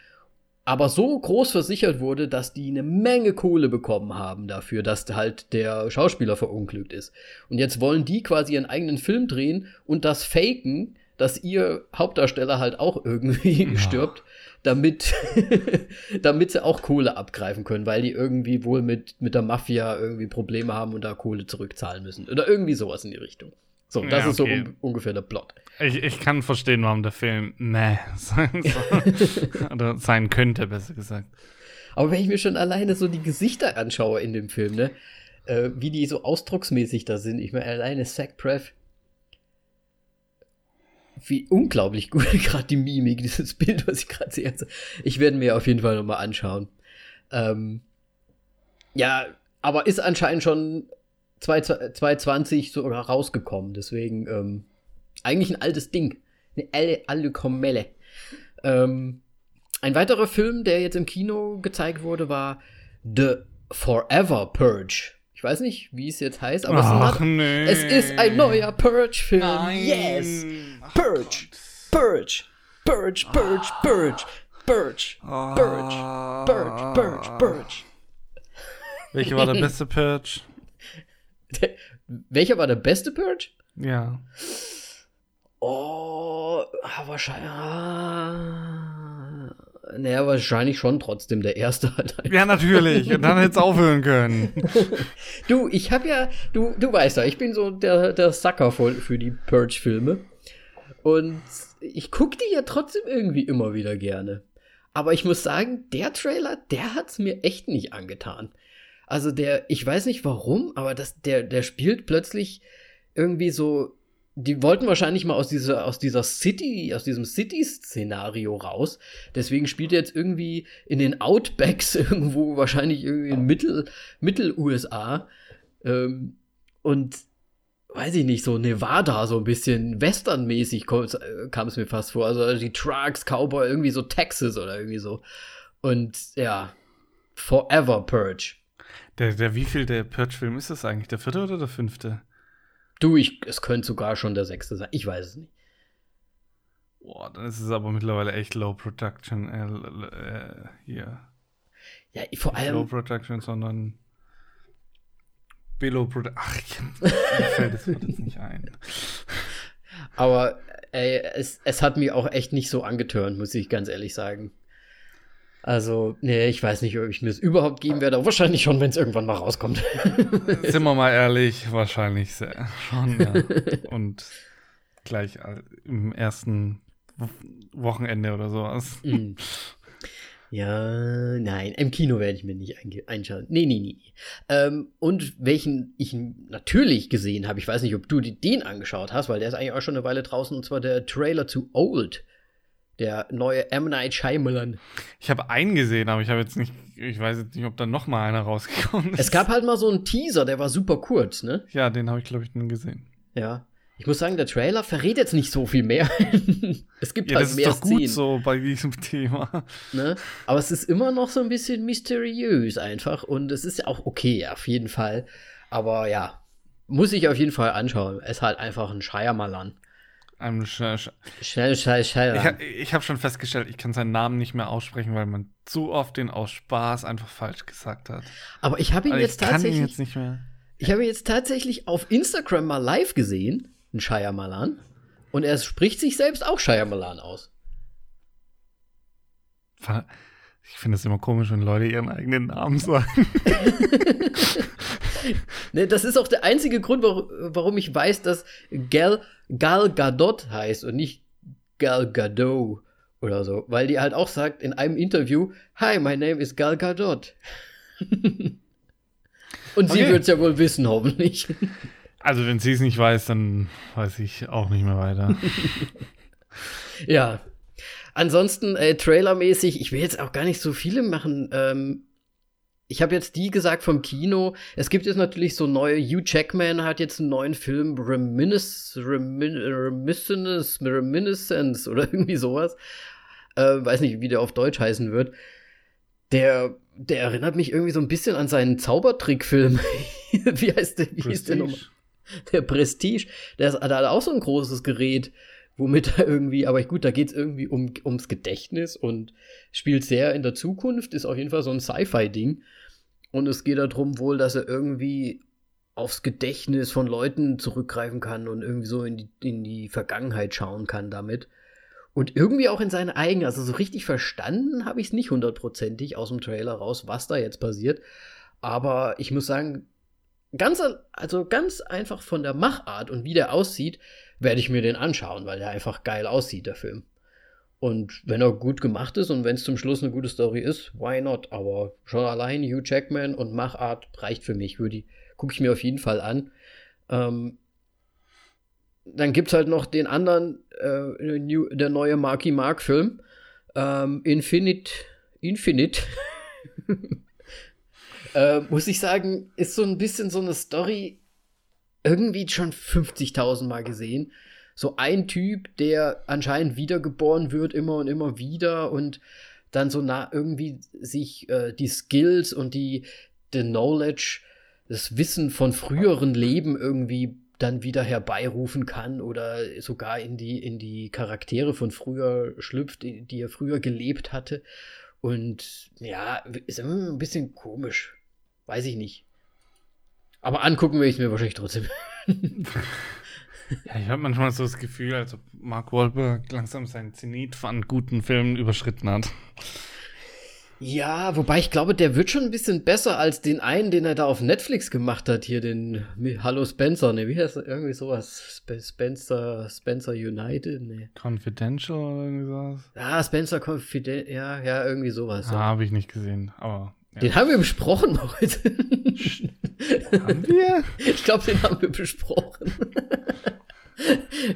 [0.66, 5.52] aber so groß versichert wurde, dass die eine Menge Kohle bekommen haben dafür, dass halt
[5.52, 7.12] der Schauspieler verunglückt ist.
[7.50, 12.60] Und jetzt wollen die quasi ihren eigenen Film drehen und das faken, dass ihr Hauptdarsteller
[12.60, 13.78] halt auch irgendwie ja.
[13.78, 14.24] stirbt,
[14.64, 15.14] damit,
[16.22, 20.28] damit sie auch Kohle abgreifen können, weil die irgendwie wohl mit, mit der Mafia irgendwie
[20.28, 22.30] Probleme haben und da Kohle zurückzahlen müssen.
[22.30, 23.52] Oder irgendwie sowas in die Richtung.
[23.94, 25.54] So, das ja, ist so un ungefähr der Plot.
[25.80, 29.70] Ich, ich kann verstehen, warum der Film meh sein, soll.
[29.72, 31.28] Oder sein könnte, besser gesagt.
[31.96, 34.90] Aber wenn ich mir schon alleine so die Gesichter anschaue in dem Film, ne,
[35.46, 38.74] äh, wie die so ausdrucksmäßig da sind, ich meine, alleine Zach Preff,
[41.24, 44.56] wie unglaublich gut gerade die Mimik, dieses Bild, was ich gerade sehe.
[45.04, 46.68] Ich werde mir auf jeden Fall nochmal anschauen.
[47.32, 47.82] Ähm,
[48.96, 49.28] ja,
[49.62, 50.88] aber ist anscheinend schon
[51.44, 53.74] 2020 sogar rausgekommen.
[53.74, 54.66] Deswegen ähm,
[55.24, 56.18] eigentlich ein altes Ding.
[56.56, 57.86] Eine alte, alte Komelle.
[58.64, 59.22] Ähm,
[59.82, 62.62] ein weiterer Film, der jetzt im Kino gezeigt wurde, war
[63.04, 63.36] The
[63.72, 65.12] Forever Purge.
[65.36, 67.66] Ich weiß nicht, wie es jetzt heißt, aber Ach, es, nee.
[67.66, 69.44] es, ist ein neuer Purge-Film.
[69.72, 70.46] Yes!
[70.94, 71.48] Purge!
[71.92, 72.46] Purge!
[72.86, 73.26] Purge!
[73.34, 73.74] Purge!
[73.82, 74.26] Purge!
[74.66, 75.18] Purge!
[75.22, 75.96] Purge!
[76.46, 76.94] Purge!
[76.94, 77.38] Purge!
[77.38, 77.84] Purge!
[79.12, 80.40] Welcher war der beste Purge?
[82.08, 83.50] welcher war der beste Purge?
[83.76, 84.22] Ja.
[85.60, 86.64] Oh,
[87.06, 87.50] wahrscheinlich.
[87.50, 88.94] Ah,
[89.98, 92.16] naja, wahrscheinlich schon trotzdem der erste halt.
[92.30, 93.14] Ja, natürlich.
[93.14, 94.54] Und dann hätte es aufhören können.
[95.48, 98.94] du, ich hab ja, du, du weißt ja, ich bin so der, der Sucker für,
[98.94, 100.20] für die Purge-Filme.
[101.04, 101.42] Und
[101.80, 104.44] ich gucke die ja trotzdem irgendwie immer wieder gerne.
[104.94, 108.54] Aber ich muss sagen, der Trailer, der hat's mir echt nicht angetan.
[109.14, 112.62] Also der, ich weiß nicht warum, aber das, der, der spielt plötzlich
[113.14, 113.96] irgendwie so
[114.34, 118.98] die wollten wahrscheinlich mal aus dieser, aus dieser City, aus diesem City-Szenario raus.
[119.36, 123.86] Deswegen spielt er jetzt irgendwie in den Outbacks irgendwo, wahrscheinlich irgendwie in Mittel,
[124.22, 125.28] Mittel-USA.
[125.86, 126.38] Ähm,
[126.82, 127.16] und
[127.90, 132.26] weiß ich nicht, so Nevada, so ein bisschen westernmäßig kam es mir fast vor.
[132.26, 135.22] Also die Trucks, Cowboy, irgendwie so Texas oder irgendwie so.
[135.82, 136.74] Und ja,
[137.36, 138.56] Forever Purge.
[139.20, 141.08] Der, der viel der Purge-Film ist das eigentlich?
[141.08, 142.22] Der vierte oder der fünfte?
[143.00, 144.90] Du, ich, es könnte sogar schon der sechste sein.
[144.92, 145.52] Ich weiß es nicht.
[147.00, 151.28] Boah, dann ist es aber mittlerweile echt Low Production äh, äh, hier.
[152.14, 152.76] Ja, vor allem.
[152.76, 154.00] Low Production, sondern
[155.80, 156.94] Below Production.
[157.02, 157.02] Ach,
[157.40, 158.72] mir fällt das jetzt nicht ein.
[160.16, 160.60] Aber
[160.94, 164.52] ey, es, es hat mich auch echt nicht so angetörnt, muss ich ganz ehrlich sagen.
[165.66, 168.82] Also, nee, ich weiß nicht, ob ich mir es überhaupt geben werde, aber wahrscheinlich schon,
[168.82, 169.82] wenn es irgendwann mal rauskommt.
[170.62, 173.34] Sind wir mal ehrlich, wahrscheinlich sehr, schon, ja.
[173.90, 174.26] Und
[175.06, 175.40] gleich
[175.86, 176.82] im ersten
[177.72, 179.00] Wochenende oder sowas.
[179.04, 179.34] Mm.
[180.52, 182.78] Ja, nein, im Kino werde ich mir nicht
[183.10, 183.48] einschauen.
[183.50, 183.98] Nee, nee, nee.
[184.50, 189.30] Ähm, und welchen ich natürlich gesehen habe, ich weiß nicht, ob du den angeschaut hast,
[189.30, 192.24] weil der ist eigentlich auch schon eine Weile draußen, und zwar der Trailer zu Old
[193.00, 193.86] der neue M.
[193.86, 194.80] Night Shyamalan.
[195.20, 197.86] Ich habe einen gesehen, aber ich habe jetzt nicht, ich weiß jetzt nicht, ob da
[197.86, 199.20] noch mal einer rausgekommen ist.
[199.20, 201.66] Es gab halt mal so einen Teaser, der war super kurz, ne?
[201.72, 203.06] Ja, den habe ich, glaube ich, nie gesehen.
[203.34, 203.66] Ja.
[204.00, 206.10] Ich muss sagen, der Trailer verrät jetzt nicht so viel mehr.
[207.00, 208.08] es gibt Ja, halt das ist mehr doch gut Szenen.
[208.08, 209.64] so bei diesem Thema.
[209.94, 210.16] Ne?
[210.48, 213.24] Aber es ist immer noch so ein bisschen mysteriös einfach.
[213.24, 215.26] Und es ist ja auch okay, auf jeden Fall.
[215.70, 216.42] Aber ja,
[216.88, 218.20] muss ich auf jeden Fall anschauen.
[218.24, 219.78] Es ist halt einfach ein Shyamalan.
[220.66, 221.10] Sch
[221.42, 222.44] Schnell, schnell, ich schnell.
[222.44, 225.92] ha- ich habe schon festgestellt, ich kann seinen Namen nicht mehr aussprechen, weil man zu
[225.92, 228.24] oft den aus Spaß einfach falsch gesagt hat.
[228.62, 229.80] Aber ich habe ihn Also jetzt ich kann ihn tatsächlich.
[229.90, 230.40] jetzt nicht mehr.
[230.78, 234.80] Ich habe ihn jetzt tatsächlich auf Instagram mal live gesehen, ein Shyamalan.
[235.32, 237.52] Und er spricht sich selbst auch Shyamalan aus.
[240.66, 243.06] Ich finde es immer komisch, wenn Leute ihren eigenen Namen sagen.
[245.72, 248.46] Ne, das ist auch der einzige Grund, warum, ich weiß, dass
[248.90, 249.22] Gal,
[249.58, 251.24] Gal Gadot heißt und nicht
[251.80, 252.82] Gal Gadot
[253.22, 253.66] oder so.
[253.68, 257.34] Weil die halt auch sagt in einem Interview, Hi, my name is Gal Gadot.
[259.76, 260.10] und sie Okay.
[260.12, 261.48] wird es ja wohl wissen, hoffentlich.
[262.26, 265.36] Also, wenn sie es nicht weiß, dann weiß ich auch nicht mehr weiter.
[267.08, 267.42] Ja.
[268.14, 271.50] Ansonsten, äh, trailermäßig, ich will jetzt auch gar nicht so viele machen.
[271.52, 272.04] Ähm,
[272.94, 274.56] ich habe jetzt die gesagt vom Kino.
[274.76, 276.00] Es gibt jetzt natürlich so neue.
[276.00, 282.76] Hugh Jackman hat jetzt einen neuen Film, Reminis Remin Reminiscence, Reminiscence oder irgendwie sowas.
[283.56, 285.34] Äh, weiß nicht, wie der auf Deutsch heißen wird.
[286.32, 289.80] Der, der erinnert mich irgendwie so ein bisschen an seinen Zaubertrickfilm.
[290.32, 291.08] wie heißt der?
[291.14, 291.80] Wie hieß der nochmal?
[292.52, 293.26] Der Prestige,
[293.58, 295.32] der ist, hat auch so ein großes Gerät,
[295.78, 299.34] womit er irgendwie, aber gut, da geht es irgendwie um, ums Gedächtnis und
[299.72, 302.62] spielt sehr in der Zukunft, ist auf jeden Fall so ein Sci-Fi-Ding.
[303.34, 305.42] Und es geht darum wohl, dass er irgendwie
[305.96, 310.86] aufs Gedächtnis von Leuten zurückgreifen kann und irgendwie so in die, in die Vergangenheit schauen
[310.86, 311.48] kann damit.
[312.14, 316.16] Und irgendwie auch in seine eigene, also so richtig verstanden habe ich es nicht hundertprozentig
[316.16, 318.02] aus dem Trailer raus, was da jetzt passiert.
[318.62, 319.88] Aber ich muss sagen,
[320.56, 320.80] ganz,
[321.12, 323.98] also ganz einfach von der Machart und wie der aussieht,
[324.40, 327.04] werde ich mir den anschauen, weil der einfach geil aussieht, der Film.
[327.84, 330.94] Und wenn er gut gemacht ist und wenn es zum Schluss eine gute Story ist,
[330.94, 331.52] why not?
[331.52, 334.80] Aber schon allein Hugh Jackman und Machart reicht für mich.
[334.80, 335.04] Würde
[335.36, 336.50] gucke ich mir auf jeden Fall an.
[337.10, 337.58] Ähm,
[339.04, 343.22] dann gibt es halt noch den anderen, äh, new, der neue Marky Mark Film,
[343.76, 344.90] ähm, Infinite,
[345.42, 346.04] Infinite.
[348.34, 351.20] äh, muss ich sagen, ist so ein bisschen so eine Story,
[352.06, 354.32] irgendwie schon 50.000 Mal gesehen.
[354.76, 359.20] So ein Typ, der anscheinend wiedergeboren wird, immer und immer wieder und
[359.72, 363.06] dann so nah irgendwie sich äh, die Skills und die
[363.54, 364.42] the Knowledge,
[364.88, 370.80] das Wissen von früheren Leben irgendwie dann wieder herbeirufen kann oder sogar in die, in
[370.80, 374.64] die Charaktere von früher schlüpft, die, die er früher gelebt hatte.
[375.22, 378.16] Und ja, ist immer ein bisschen komisch.
[378.66, 379.26] Weiß ich nicht.
[380.42, 381.88] Aber angucken will ich es mir wahrscheinlich trotzdem.
[383.86, 387.84] Ja, ich habe manchmal so das Gefühl, als ob Mark Wahlberg langsam seinen Zenit an
[387.84, 389.30] guten Filmen überschritten hat.
[390.80, 394.16] Ja, wobei ich glaube, der wird schon ein bisschen besser als den einen, den er
[394.16, 396.06] da auf Netflix gemacht hat, hier den
[396.40, 397.66] Hallo Spencer, ne, wie heißt das?
[397.66, 398.42] Irgendwie sowas.
[398.60, 401.10] Sp Spencer, Spencer United, ne.
[401.22, 402.80] Confidential oder irgendwie sowas?
[402.96, 405.48] Ah, Spencer Confident, ja, ja, irgendwie sowas.
[405.50, 405.60] Ah, Ja.
[405.60, 406.94] habe ich nicht gesehen, aber.
[407.16, 407.20] Ja.
[407.22, 408.60] Den haben wir besprochen heute.
[410.22, 410.84] haben wir?
[410.98, 412.72] Ich glaube, den haben wir besprochen.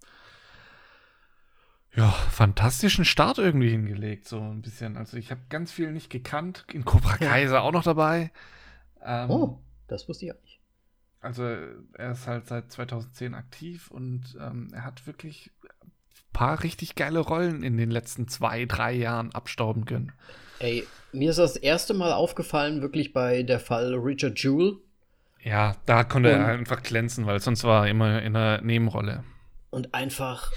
[1.94, 4.96] ja, fantastischen Start irgendwie hingelegt, so ein bisschen.
[4.96, 6.64] Also ich habe ganz viel nicht gekannt.
[6.72, 8.32] In Cobra Kai ist er auch noch dabei.
[9.02, 9.28] Ähm, Ja.
[9.28, 10.60] Oh, das wusste ich auch nicht.
[11.20, 15.50] also er ist halt seit 2010 aktiv und ähm, er hat wirklich
[15.82, 15.92] ein
[16.32, 20.12] paar richtig geile Rollen in den letzten zwei, drei Jahren abstauben können.
[20.58, 24.74] Ey, mir ist das erste Mal aufgefallen, wirklich bei der Fall Richard Jewell.
[25.42, 29.24] Ja, da konnte Und- er einfach glänzen, weil sonst war er immer in einer Nebenrolle.
[29.70, 30.52] Und einfach,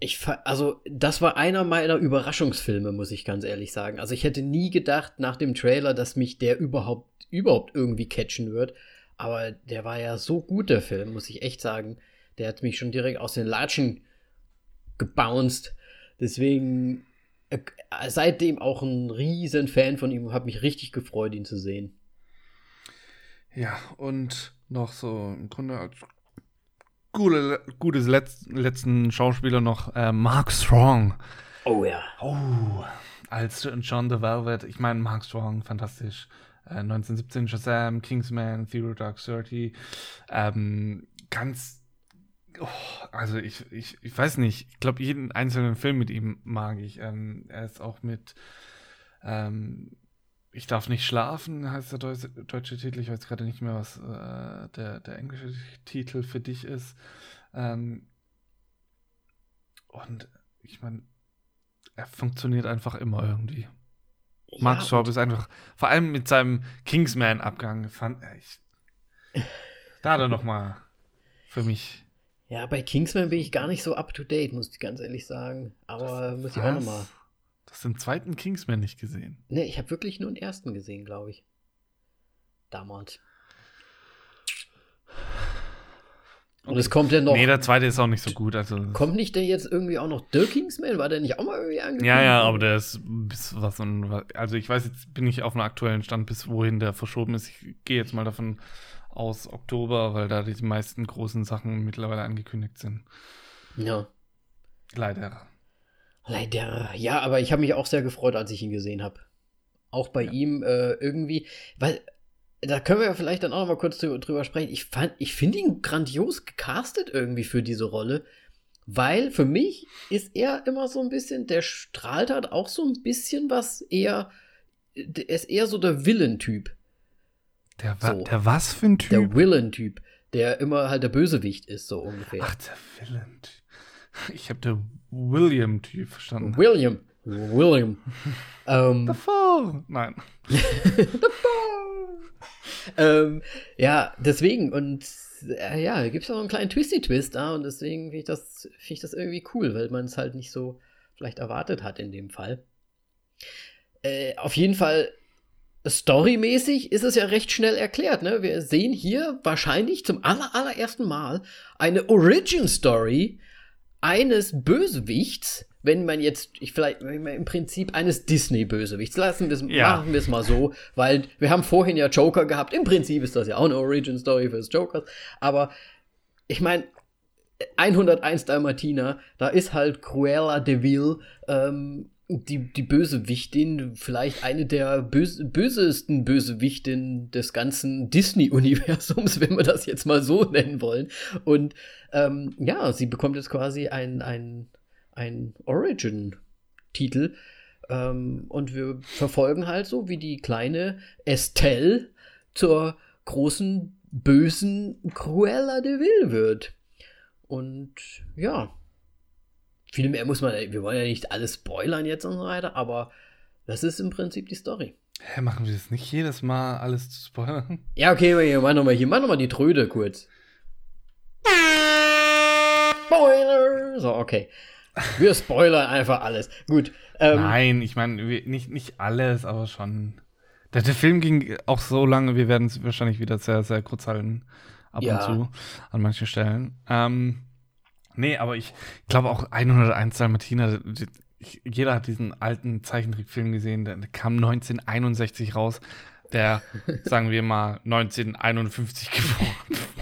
[0.00, 4.00] ich, also, das war einer meiner Überraschungsfilme, muss ich ganz ehrlich sagen.
[4.00, 8.52] Also, ich hätte nie gedacht nach dem Trailer, dass mich der überhaupt, überhaupt irgendwie catchen
[8.52, 8.72] wird.
[9.18, 11.98] Aber der war ja so gut, der Film, muss ich echt sagen.
[12.38, 14.02] Der hat mich schon direkt aus den Latschen
[14.96, 15.74] gebounced.
[16.20, 17.04] Deswegen,
[18.08, 21.98] seitdem auch ein riesen Fan von ihm, habe mich richtig gefreut, ihn zu sehen.
[23.54, 25.96] Ja, und noch so im Grunde als
[27.12, 31.14] gute, gutes Letz letzten Schauspieler noch äh, Mark Strong.
[31.64, 32.02] Oh ja.
[32.20, 32.84] Oh,
[33.30, 34.64] als John the Velvet.
[34.64, 36.28] Ich meine, Mark Strong, fantastisch.
[36.66, 39.72] Äh, 1917 Shazam, Kingsman, Theory Dark 30.
[40.30, 41.77] Ähm, ganz.
[42.60, 42.68] Oh,
[43.12, 44.68] also, ich, ich, ich weiß nicht.
[44.70, 46.98] Ich glaube, jeden einzelnen Film mit ihm mag ich.
[46.98, 48.34] Ähm, er ist auch mit.
[49.22, 49.96] Ähm,
[50.50, 53.00] ich darf nicht schlafen, heißt der deutsche, deutsche Titel.
[53.00, 55.54] Ich weiß gerade nicht mehr, was äh, der, der englische
[55.84, 56.96] Titel für dich ist.
[57.54, 58.08] Ähm,
[59.88, 60.28] und
[60.62, 61.02] ich meine,
[61.96, 63.68] er funktioniert einfach immer irgendwie.
[64.60, 68.60] Mark Ja, Straub ist einfach, vor allem mit seinem Kingsman-Abgang, fand ich.
[70.02, 70.76] Da hat er nochmal
[71.48, 72.04] für mich.
[72.48, 75.26] Ja, bei Kingsman bin ich gar nicht so up to date, muss ich ganz ehrlich
[75.26, 75.74] sagen.
[75.86, 76.84] Aber muss ich auch Was?
[76.84, 77.06] nochmal.
[77.66, 79.36] Das den zweiten Kingsman nicht gesehen.
[79.50, 81.44] Ne, ich habe wirklich nur den ersten gesehen, glaube ich.
[82.70, 83.20] Damals.
[86.64, 87.32] Und es kommt ja noch.
[87.32, 88.54] Nee, der zweite ist auch nicht so gut.
[88.54, 90.98] Also, kommt nicht der jetzt irgendwie auch noch The Kingsman?
[90.98, 92.06] War der nicht auch mal irgendwie angekündigt?
[92.06, 94.24] ja, ja, aber der ist bis was und was.
[94.34, 97.48] Also ich weiß jetzt, bin ich auf einem aktuellen Stand, bis wohin der verschoben ist.
[97.48, 98.60] Ich gehe jetzt mal davon
[99.18, 103.04] aus Oktober, weil da die meisten großen Sachen mittlerweile angekündigt sind.
[103.76, 104.08] Ja.
[104.94, 105.46] Leider.
[106.26, 106.90] Leider.
[106.94, 109.20] Ja, aber ich habe mich auch sehr gefreut, als ich ihn gesehen habe.
[109.90, 110.32] Auch bei Ja.
[110.32, 111.46] ihm äh, irgendwie,
[111.78, 112.00] weil
[112.60, 114.72] da können wir ja vielleicht dann auch noch mal kurz drüber, sprechen.
[114.72, 118.24] Ich fand, ich finde ihn grandios gecastet irgendwie für diese Rolle,
[118.86, 123.02] weil für mich ist er immer so ein bisschen, der strahlt halt auch so ein
[123.02, 124.30] bisschen was eher,
[124.94, 126.70] er ist eher so der Villain-Typ,
[127.82, 128.24] Der, wa So.
[128.24, 129.10] der was für ein Typ?
[129.10, 130.00] der Villain-Typ,
[130.32, 132.40] der immer halt der Bösewicht ist, so ungefähr.
[132.42, 133.40] Ach, der Villain.
[134.34, 136.56] Ich habe der William-Typ verstanden.
[136.56, 137.98] William, William.
[138.66, 139.84] ähm, Davor.
[139.86, 140.16] Nein.
[142.96, 143.42] ähm,
[143.76, 145.06] ja, deswegen und
[145.48, 148.68] äh, ja, da gibt es auch einen kleinen Twisty-Twist da und deswegen finde ich, das,
[148.78, 150.80] find ich das irgendwie cool, weil man es halt nicht so
[151.16, 152.64] vielleicht erwartet hat in dem Fall.
[154.02, 155.10] Äh, auf jeden Fall,
[155.86, 158.22] storymäßig ist es ja recht schnell erklärt.
[158.22, 158.42] Ne?
[158.42, 161.42] Wir sehen hier wahrscheinlich zum aller, allerersten Mal
[161.78, 163.38] eine Origin-Story
[164.00, 169.96] eines Bösewichts, wenn man jetzt, ich vielleicht im Prinzip eines Disney-Bösewichts, lassen wir es, Ja.
[169.96, 172.74] machen wir es mal so, weil wir haben vorhin ja Joker gehabt.
[172.74, 175.04] Im Prinzip ist das ja auch eine Origin-Story fürs Jokers,
[175.40, 175.70] aber
[176.48, 176.84] ich meine,
[177.76, 181.16] 101 Dalmatiner, da ist halt Cruella de Vil,
[181.48, 189.64] ähm, die, die Bösewichtin, vielleicht eine der bös bösesten Bösewichtinnen des ganzen Disney-Universums, wenn wir
[189.64, 191.08] das jetzt mal so nennen wollen.
[191.44, 191.74] Und
[192.12, 194.68] ähm, ja, sie bekommt jetzt quasi ein, ein,
[195.12, 197.34] ein Origin-Titel.
[197.88, 202.10] Ähm, und wir verfolgen halt so, wie die kleine Estelle
[202.54, 206.74] zur großen, bösen Cruella de Vil wird.
[207.46, 207.94] Und
[208.36, 208.77] ja,
[209.92, 213.10] viel mehr muss man, wir wollen ja nicht alles spoilern jetzt und so weiter, aber
[213.66, 214.94] das ist im Prinzip die Story.
[215.20, 217.80] Hä, machen wir das nicht jedes Mal alles zu spoilern?
[217.96, 220.28] Ja, okay, wir machen nochmal hier, mach nochmal die Tröde kurz.
[223.06, 224.00] Spoiler!
[224.00, 224.48] So, okay.
[225.18, 226.48] Wir spoilern einfach alles.
[226.68, 226.92] Gut.
[227.20, 230.20] Ähm, Nein, ich meine, nicht, nicht alles, aber schon.
[230.74, 234.06] Der, der Film ging auch so lange, wir werden es wahrscheinlich wieder sehr, sehr kurz
[234.06, 234.42] halten.
[234.92, 235.26] Ab Ja.
[235.26, 235.48] und zu.
[235.90, 236.76] An manchen Stellen.
[236.88, 237.42] Ähm,
[238.18, 238.74] nee, aber ich
[239.08, 240.80] glaube auch 101 Dalmatiner.
[241.64, 245.80] Jeder hat diesen alten Zeichentrickfilm gesehen, der, kam 1961 raus,
[246.32, 246.62] der,
[247.04, 249.54] sagen wir mal, 1951 geboren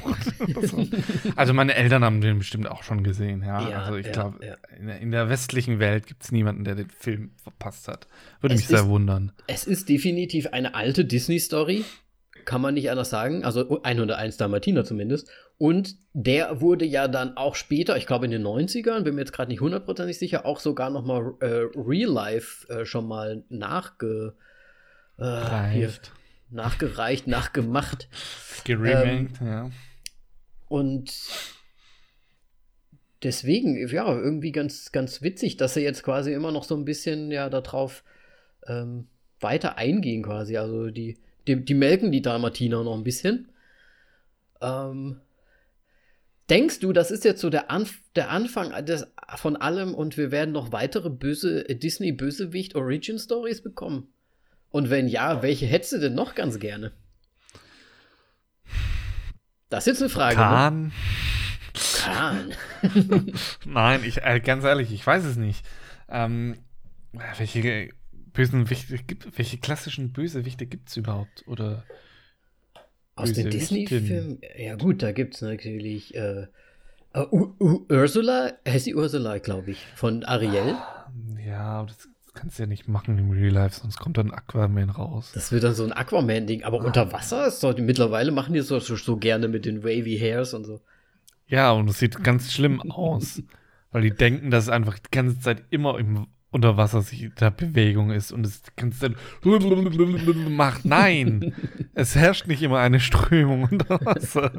[0.02, 1.02] wurde.
[1.36, 3.68] Also meine Eltern haben den bestimmt auch schon gesehen, ja.
[3.68, 4.54] Ja, also ich ja, glaube, ja.
[4.78, 8.06] in, der- in der westlichen Welt gibt es niemanden, der den Film verpasst hat.
[8.40, 9.32] Würde Es mich sehr ist- wundern.
[9.46, 11.84] Es ist definitiv eine alte Disney-Story.
[12.44, 13.44] Kann man nicht anders sagen.
[13.44, 15.28] Also 101 Dalmatiner zumindest.
[15.58, 19.32] Und der wurde ja dann auch später, ich glaube in den 90ern, bin mir jetzt
[19.32, 24.34] gerade nicht hundertprozentig sicher, auch sogar noch mal äh, Real Life äh, schon mal nachge,
[25.18, 25.22] äh,
[25.70, 26.12] hier, Reicht.
[26.50, 28.08] nachgereicht, nachgemacht.
[28.64, 29.70] Geremaked, ja.
[30.68, 31.12] Und
[33.22, 37.30] deswegen, ja, irgendwie ganz, ganz witzig, dass sie jetzt quasi immer noch so ein bisschen
[37.30, 38.04] ja darauf
[38.66, 39.06] ähm,
[39.40, 40.56] weiter eingehen, quasi.
[40.56, 43.48] Also die, die, die melken die Dalmatiner noch ein bisschen.
[44.60, 45.20] Ähm,
[46.50, 50.30] denkst du, das ist jetzt so der, Anf der Anfang des, von allem und wir
[50.30, 54.08] werden noch weitere böse äh, Disney-Bösewicht Origin Stories bekommen?
[54.70, 56.92] Und wenn ja, welche hättest du denn noch ganz gerne?
[59.68, 60.36] Das ist jetzt eine Frage.
[60.36, 60.42] Ne?
[60.42, 60.92] Kahn?
[62.04, 62.52] Kahn.
[63.64, 65.64] Nein, ich, äh, ganz ehrlich, ich weiß es nicht.
[66.08, 66.58] Ähm,
[67.12, 67.90] welche
[68.32, 68.98] bösen Wichte
[69.34, 71.44] welche klassischen Bösewichte gibt es überhaupt?
[71.46, 71.84] Oder
[73.16, 73.50] Aus den.
[73.50, 74.38] Disney-Filmen?
[74.56, 76.46] Ja, gut, da gibt es natürlich äh,
[77.14, 80.76] äh, U U Ursula, heißt die Ursula, glaube ich, von Ariel.
[81.44, 84.90] ja, aber das kannst du ja nicht machen im Real Life, sonst kommt dann Aquaman
[84.90, 85.32] raus.
[85.34, 88.68] Das wird dann so ein Aquaman-Ding, aber unter Wasser ist doch, mittlerweile machen die es
[88.68, 90.80] doch so, so gerne mit den wavy Hairs und so.
[91.48, 93.42] Ja, und es sieht ganz schlimm aus,
[93.92, 98.10] weil die denken, dass es einfach die ganze Zeit immer im Unterwasser sich da Bewegung
[98.10, 99.12] ist und es ganze Zeit
[100.50, 100.84] macht.
[100.84, 101.54] Nein,
[101.94, 104.52] es herrscht nicht immer eine Strömung unter Wasser.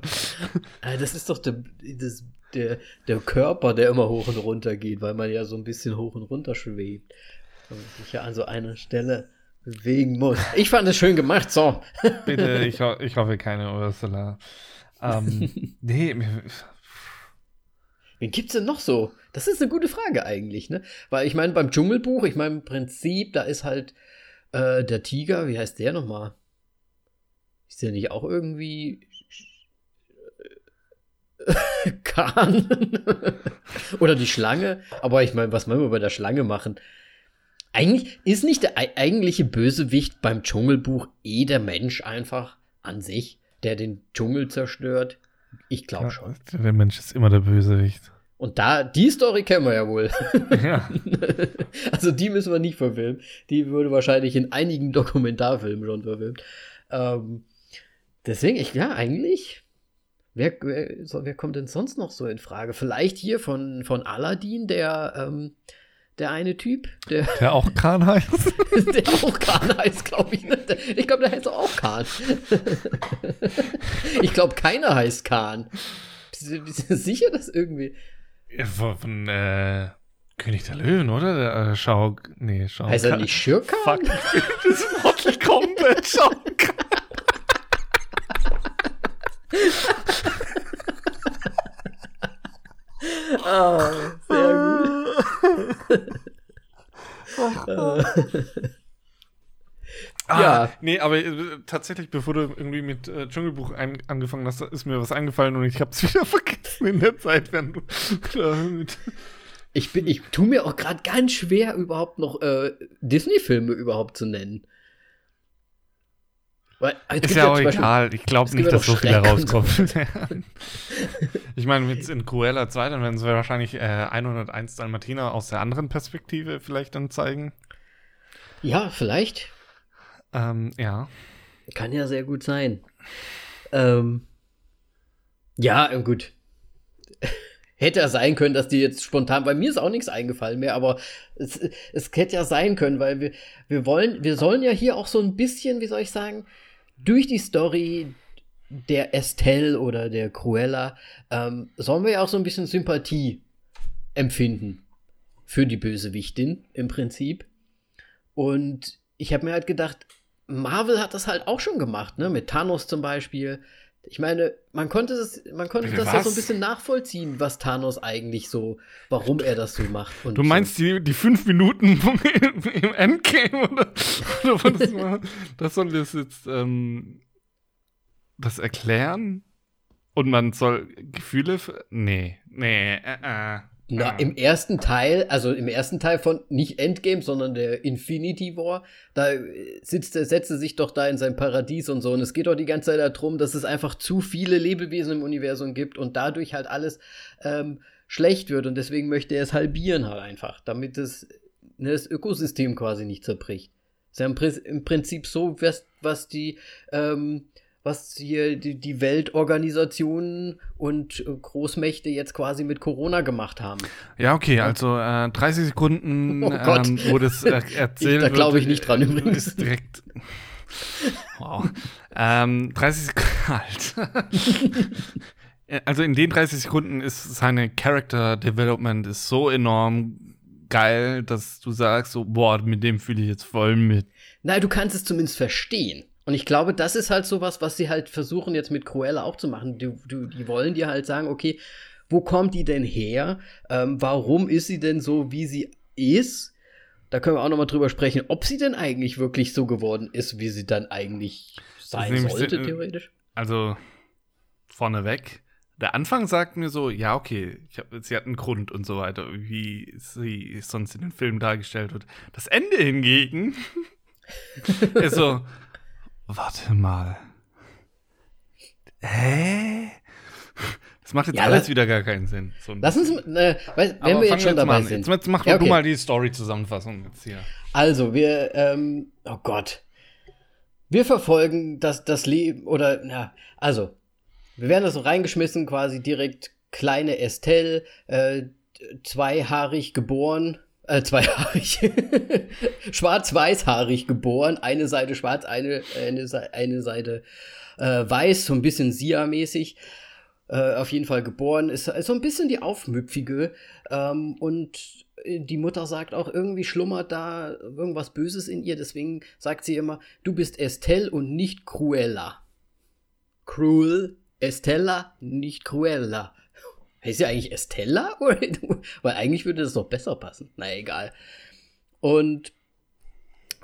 [0.81, 2.23] Äh, das ist doch der, das,
[2.53, 2.77] der,
[3.07, 6.15] der Körper, der immer hoch und runter geht, weil man ja so ein bisschen hoch
[6.15, 7.13] und runter schwebt.
[7.69, 9.29] Und sich ja an so einer Stelle
[9.65, 10.39] bewegen muss.
[10.55, 11.81] Ich fand es schön gemacht, so.
[12.25, 14.39] Bitte, ich, ho ich hoffe keine Ursula.
[15.01, 16.43] Ähm, nee, mir,
[18.19, 19.11] Wen gibt's denn noch so?
[19.33, 20.81] Das ist eine gute Frage eigentlich, ne?
[21.09, 23.93] Weil ich meine, beim Dschungelbuch, ich meine, im Prinzip, da ist halt
[24.51, 26.33] äh, der Tiger, wie heißt der nochmal?
[27.69, 29.01] Ist der nicht auch irgendwie
[32.03, 32.67] Kahn?
[33.99, 34.81] Oder die Schlange?
[35.01, 36.79] Aber ich meine, was wollen wir bei der Schlange machen?
[37.73, 43.39] Eigentlich ist nicht der ei- eigentliche Bösewicht beim Dschungelbuch eh der Mensch einfach an sich,
[43.63, 45.19] der den Dschungel zerstört?
[45.69, 46.35] Ich glaube schon.
[46.51, 48.11] der Mensch ist immer der Bösewicht.
[48.37, 50.11] Und da, die Story kennen wir ja wohl.
[50.63, 50.87] Ja.
[51.91, 53.21] also die müssen wir nicht verfilmen.
[53.49, 56.43] Die wurde wahrscheinlich in einigen Dokumentarfilmen schon verfilmt.
[56.91, 57.45] Ähm,
[58.25, 59.63] deswegen, ich, ja, eigentlich.
[60.35, 60.87] Wer, wer,
[61.25, 62.73] wer kommt denn sonst noch so in Frage?
[62.73, 65.55] Vielleicht hier von, von Aladdin, der, ähm,
[66.19, 68.53] der eine Typ, der, Der auch Khan heißt.
[68.93, 70.43] der auch Kahn heißt, glaube ich.
[70.43, 70.57] ne?
[70.95, 72.05] Ich glaube, der heißt auch Kahn.
[74.21, 75.69] ich glaube, keiner heißt Kahn.
[76.31, 77.95] Bist du, bist du sicher, dass irgendwie.
[78.49, 79.89] Ja, Von, äh,
[80.37, 81.35] König der Löwen, oder?
[81.35, 82.15] Der, äh, Schau.
[82.37, 82.87] Nee, Schau.
[82.87, 83.77] Heißt er nicht Schirkan?
[83.83, 84.01] Fuck.
[84.05, 84.33] Das
[84.65, 86.05] ist Mortal Kombat.
[86.07, 86.31] Schau.
[93.45, 93.91] Ah,
[94.27, 94.66] sehr gut.
[100.27, 100.73] Ah, Ja.
[100.81, 104.99] Nee, aber äh, tatsächlich, bevor du irgendwie mit äh, Dschungelbuch ein, angefangen hast, ist mir
[104.99, 107.81] was eingefallen und ich hab's wieder vergessen in der Zeit, wenn du.
[109.73, 114.25] Ich, bin, ich tue mir auch gerade ganz schwer, überhaupt noch äh, Disney-Filme überhaupt zu
[114.25, 114.65] nennen.
[116.79, 118.13] Weil, Ist ja auch Beispiel- egal.
[118.13, 119.17] Ich glaube nicht, dass so viel so.
[119.17, 119.95] rauskommt.
[121.55, 125.59] ich meine, jetzt in Cruella 2, dann werden sie wahrscheinlich äh, 101 Dalmatiner aus der
[125.59, 127.51] anderen Perspektive vielleicht dann zeigen.
[128.61, 129.49] Ja, vielleicht.
[130.33, 131.07] Ähm, ja.
[131.73, 132.83] Kann ja sehr gut sein.
[133.71, 134.27] Ähm,
[135.57, 136.33] ja, äh, gut.
[137.75, 140.73] Hätte ja sein können, dass die jetzt spontan, bei mir ist auch nichts eingefallen mehr,
[140.73, 140.99] aber
[141.35, 141.59] es,
[141.93, 143.31] es hätte ja sein können, weil wir,
[143.67, 146.47] wir wollen, wir sollen ja hier auch so ein bisschen, wie soll ich sagen,
[146.97, 148.13] durch die Story
[148.69, 150.97] der Estelle oder der Cruella,
[151.31, 153.41] ähm, sollen wir ja auch so ein bisschen Sympathie
[154.13, 154.83] empfinden
[155.45, 157.45] für die Bösewichtin im Prinzip.
[158.33, 160.05] Und ich habe mir halt gedacht,
[160.47, 162.29] Marvel hat das halt auch schon gemacht, ne?
[162.29, 163.61] Mit Thanos zum Beispiel.
[164.09, 167.59] Ich meine, man konnte das, man konnte Bitte das ja so ein bisschen nachvollziehen, was
[167.59, 168.79] Thanos eigentlich so,
[169.09, 170.13] warum er das so macht.
[170.23, 171.99] Und Du meinst die, die fünf Minuten
[172.73, 173.91] im Endgame oder,
[174.43, 175.19] oder was das war?
[175.57, 177.21] Das soll das jetzt ähm,
[178.37, 179.43] das erklären?
[180.13, 181.59] Und man soll Gefühle.
[181.89, 183.59] Nee, nee, äh, äh.
[183.89, 184.21] Na, äh.
[184.21, 188.83] im ersten Teil, also im ersten Teil von nicht Endgame, sondern der Infinity War,
[189.13, 192.11] da äh, sitzt er, setzt er sich doch da in sein Paradies und so.
[192.11, 195.23] Und es geht doch die ganze Zeit darum, dass es einfach zu viele Lebewesen im
[195.23, 196.99] Universum gibt und dadurch halt alles
[197.43, 198.65] ähm, schlecht wird.
[198.65, 201.27] Und deswegen möchte er es halbieren halt einfach, damit es
[201.77, 203.71] ne, das Ökosystem quasi nicht zerbricht.
[204.11, 206.57] Ist ja im Prinzip so, was, was die
[206.91, 207.45] ähm,
[207.87, 213.79] was hier die, die Weltorganisationen und äh, Großmächte jetzt quasi mit Corona gemacht haben.
[214.17, 218.67] Ja, okay, also äh, 30 Sekunden, Oh ähm, wo das äh, erzählt da glaube ich
[218.67, 219.47] nicht dran übrigens.
[219.47, 220.03] Ist direkt.
[221.39, 221.69] Wow.
[222.15, 223.27] ähm, 30 Sekunden.
[223.47, 223.95] Halt.
[225.85, 230.35] also in den 30 Sekunden ist seine Character Development ist so enorm
[230.69, 234.07] geil, dass du sagst so, boah, mit dem fühle ich jetzt voll mit.
[234.43, 236.03] Nein, du kannst es zumindest verstehen.
[236.27, 239.37] Und ich glaube, das ist halt sowas, was sie halt versuchen jetzt mit Cruella auch
[239.37, 239.77] zu machen.
[239.79, 241.57] Du, du, die wollen dir halt sagen, okay,
[242.09, 243.39] wo kommt die denn her?
[243.69, 246.53] Ähm, warum ist sie denn so, wie sie ist?
[247.09, 250.09] Da können wir auch noch mal drüber sprechen, ob sie denn eigentlich wirklich so geworden
[250.11, 253.09] ist, wie sie dann eigentlich sein sollte, sehr- theoretisch.
[253.33, 253.77] Also
[254.67, 255.41] vorneweg.
[255.77, 258.97] Der Anfang sagt mir so, ja, okay, ich hab, sie hat einen Grund und so
[258.97, 262.05] weiter, wie sie sonst in den Filmen dargestellt wird.
[262.33, 263.55] Das Ende hingegen
[264.95, 265.41] ist so,
[266.27, 267.17] warte mal.
[268.99, 269.91] Hä?
[271.03, 272.53] Das macht jetzt Ja, alles wieder gar keinen Sinn.
[272.59, 274.97] So Lass uns, äh, weil, wenn wir jetzt schon mal dabei sind.
[274.97, 275.69] Jetzt, jetzt mach Ja, du okay.
[275.69, 277.39] mal die Story-Zusammenfassung jetzt hier.
[277.71, 279.83] Also, wir, ähm, oh Gott.
[280.89, 283.95] Wir verfolgen das, das Leben, oder, na, also,
[284.57, 288.43] wir werden da so reingeschmissen, quasi direkt kleine Estelle, äh,
[289.03, 290.57] zweihaarig geboren,
[290.87, 291.79] äh, zweihaarig,
[292.91, 297.23] schwarz-weißhaarig geboren, eine Seite schwarz, eine, eine, eine Seite
[297.77, 299.75] äh, weiß, so ein bisschen Sia-mäßig.
[300.49, 303.53] Äh, auf jeden Fall geboren, ist, ist so ein bisschen die Aufmüpfige.
[303.89, 308.77] Ähm, und äh, die Mutter sagt auch, irgendwie schlummert da irgendwas Böses in ihr.
[308.77, 312.43] Deswegen sagt sie immer, du bist Estelle und nicht Cruella.
[313.45, 316.33] Cruel, Estella, nicht Cruella.
[317.03, 318.15] Heißt sie eigentlich Estella?
[318.19, 320.49] Weil eigentlich würde das doch besser passen.
[320.55, 321.13] Na egal.
[321.99, 322.53] Und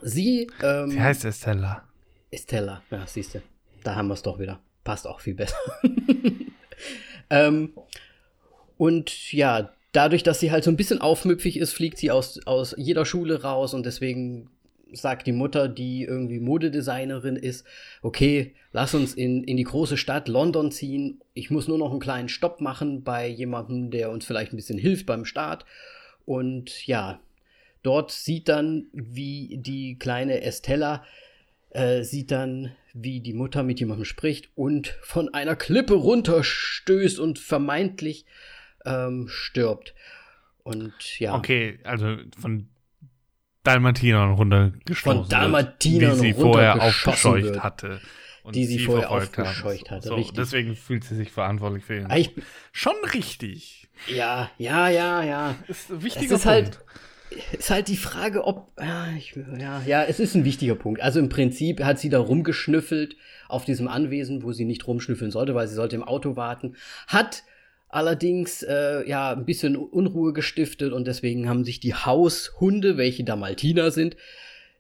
[0.02, 0.50] sie.
[0.62, 1.88] Ähm, Sie heißt Estella.
[2.32, 3.42] Estella, ja, siehst du.
[3.84, 4.60] Da haben wir es doch wieder.
[4.84, 5.58] Passt auch viel besser.
[7.30, 7.74] ähm,
[8.78, 12.76] und ja, dadurch, dass sie halt so ein bisschen aufmüpfig ist, fliegt sie aus, aus
[12.78, 14.50] jeder Schule raus und deswegen
[14.94, 17.66] sagt die Mutter, die irgendwie Modedesignerin ist,
[18.02, 21.22] okay, lass uns in, in die große Stadt London ziehen.
[21.34, 24.80] Ich muss nur noch einen kleinen Stopp machen bei jemandem, der uns vielleicht ein bisschen
[24.80, 25.66] hilft beim Start.
[26.26, 27.20] Und ja,
[27.82, 31.04] dort sieht dann, wie die kleine Estella
[31.72, 37.40] äh, sieht dann, wie die Mutter mit jemandem spricht und von einer Klippe runterstößt und
[37.40, 38.26] vermeintlich
[38.86, 39.96] ähm, stirbt.
[40.64, 41.36] Und ja.
[41.36, 42.70] Okay, also von
[43.64, 48.02] Dalmatinern runtergestoßen Von Dalmatinern wird, die sie vorher aufgescheucht wird, hatte.
[48.54, 50.10] die sie, sie vorher aufgescheucht hatte.
[50.10, 50.36] So, richtig.
[50.36, 52.08] Deswegen fühlt sie sich verantwortlich für ihn.
[52.10, 52.32] Ah, ich,
[52.72, 53.88] Schon richtig.
[54.08, 55.56] Ja, ja, ja, ja.
[55.68, 56.86] Ist ein wichtiger es ist halt Punkt.
[57.32, 58.72] Halt, ist halt die Frage, ob.
[58.80, 61.02] Ja, ich, ja, ja, es ist ein wichtiger Punkt.
[61.02, 63.16] Also im Prinzip hat sie da rumgeschnüffelt
[63.48, 66.76] auf diesem Anwesen, wo sie nicht rumschnüffeln sollte, weil sie sollte im Auto warten.
[67.08, 67.44] Hat
[67.94, 73.92] allerdings äh, ja ein bisschen Unruhe gestiftet und deswegen haben sich die Haushunde, welche Dalmatiner
[73.92, 74.18] sind,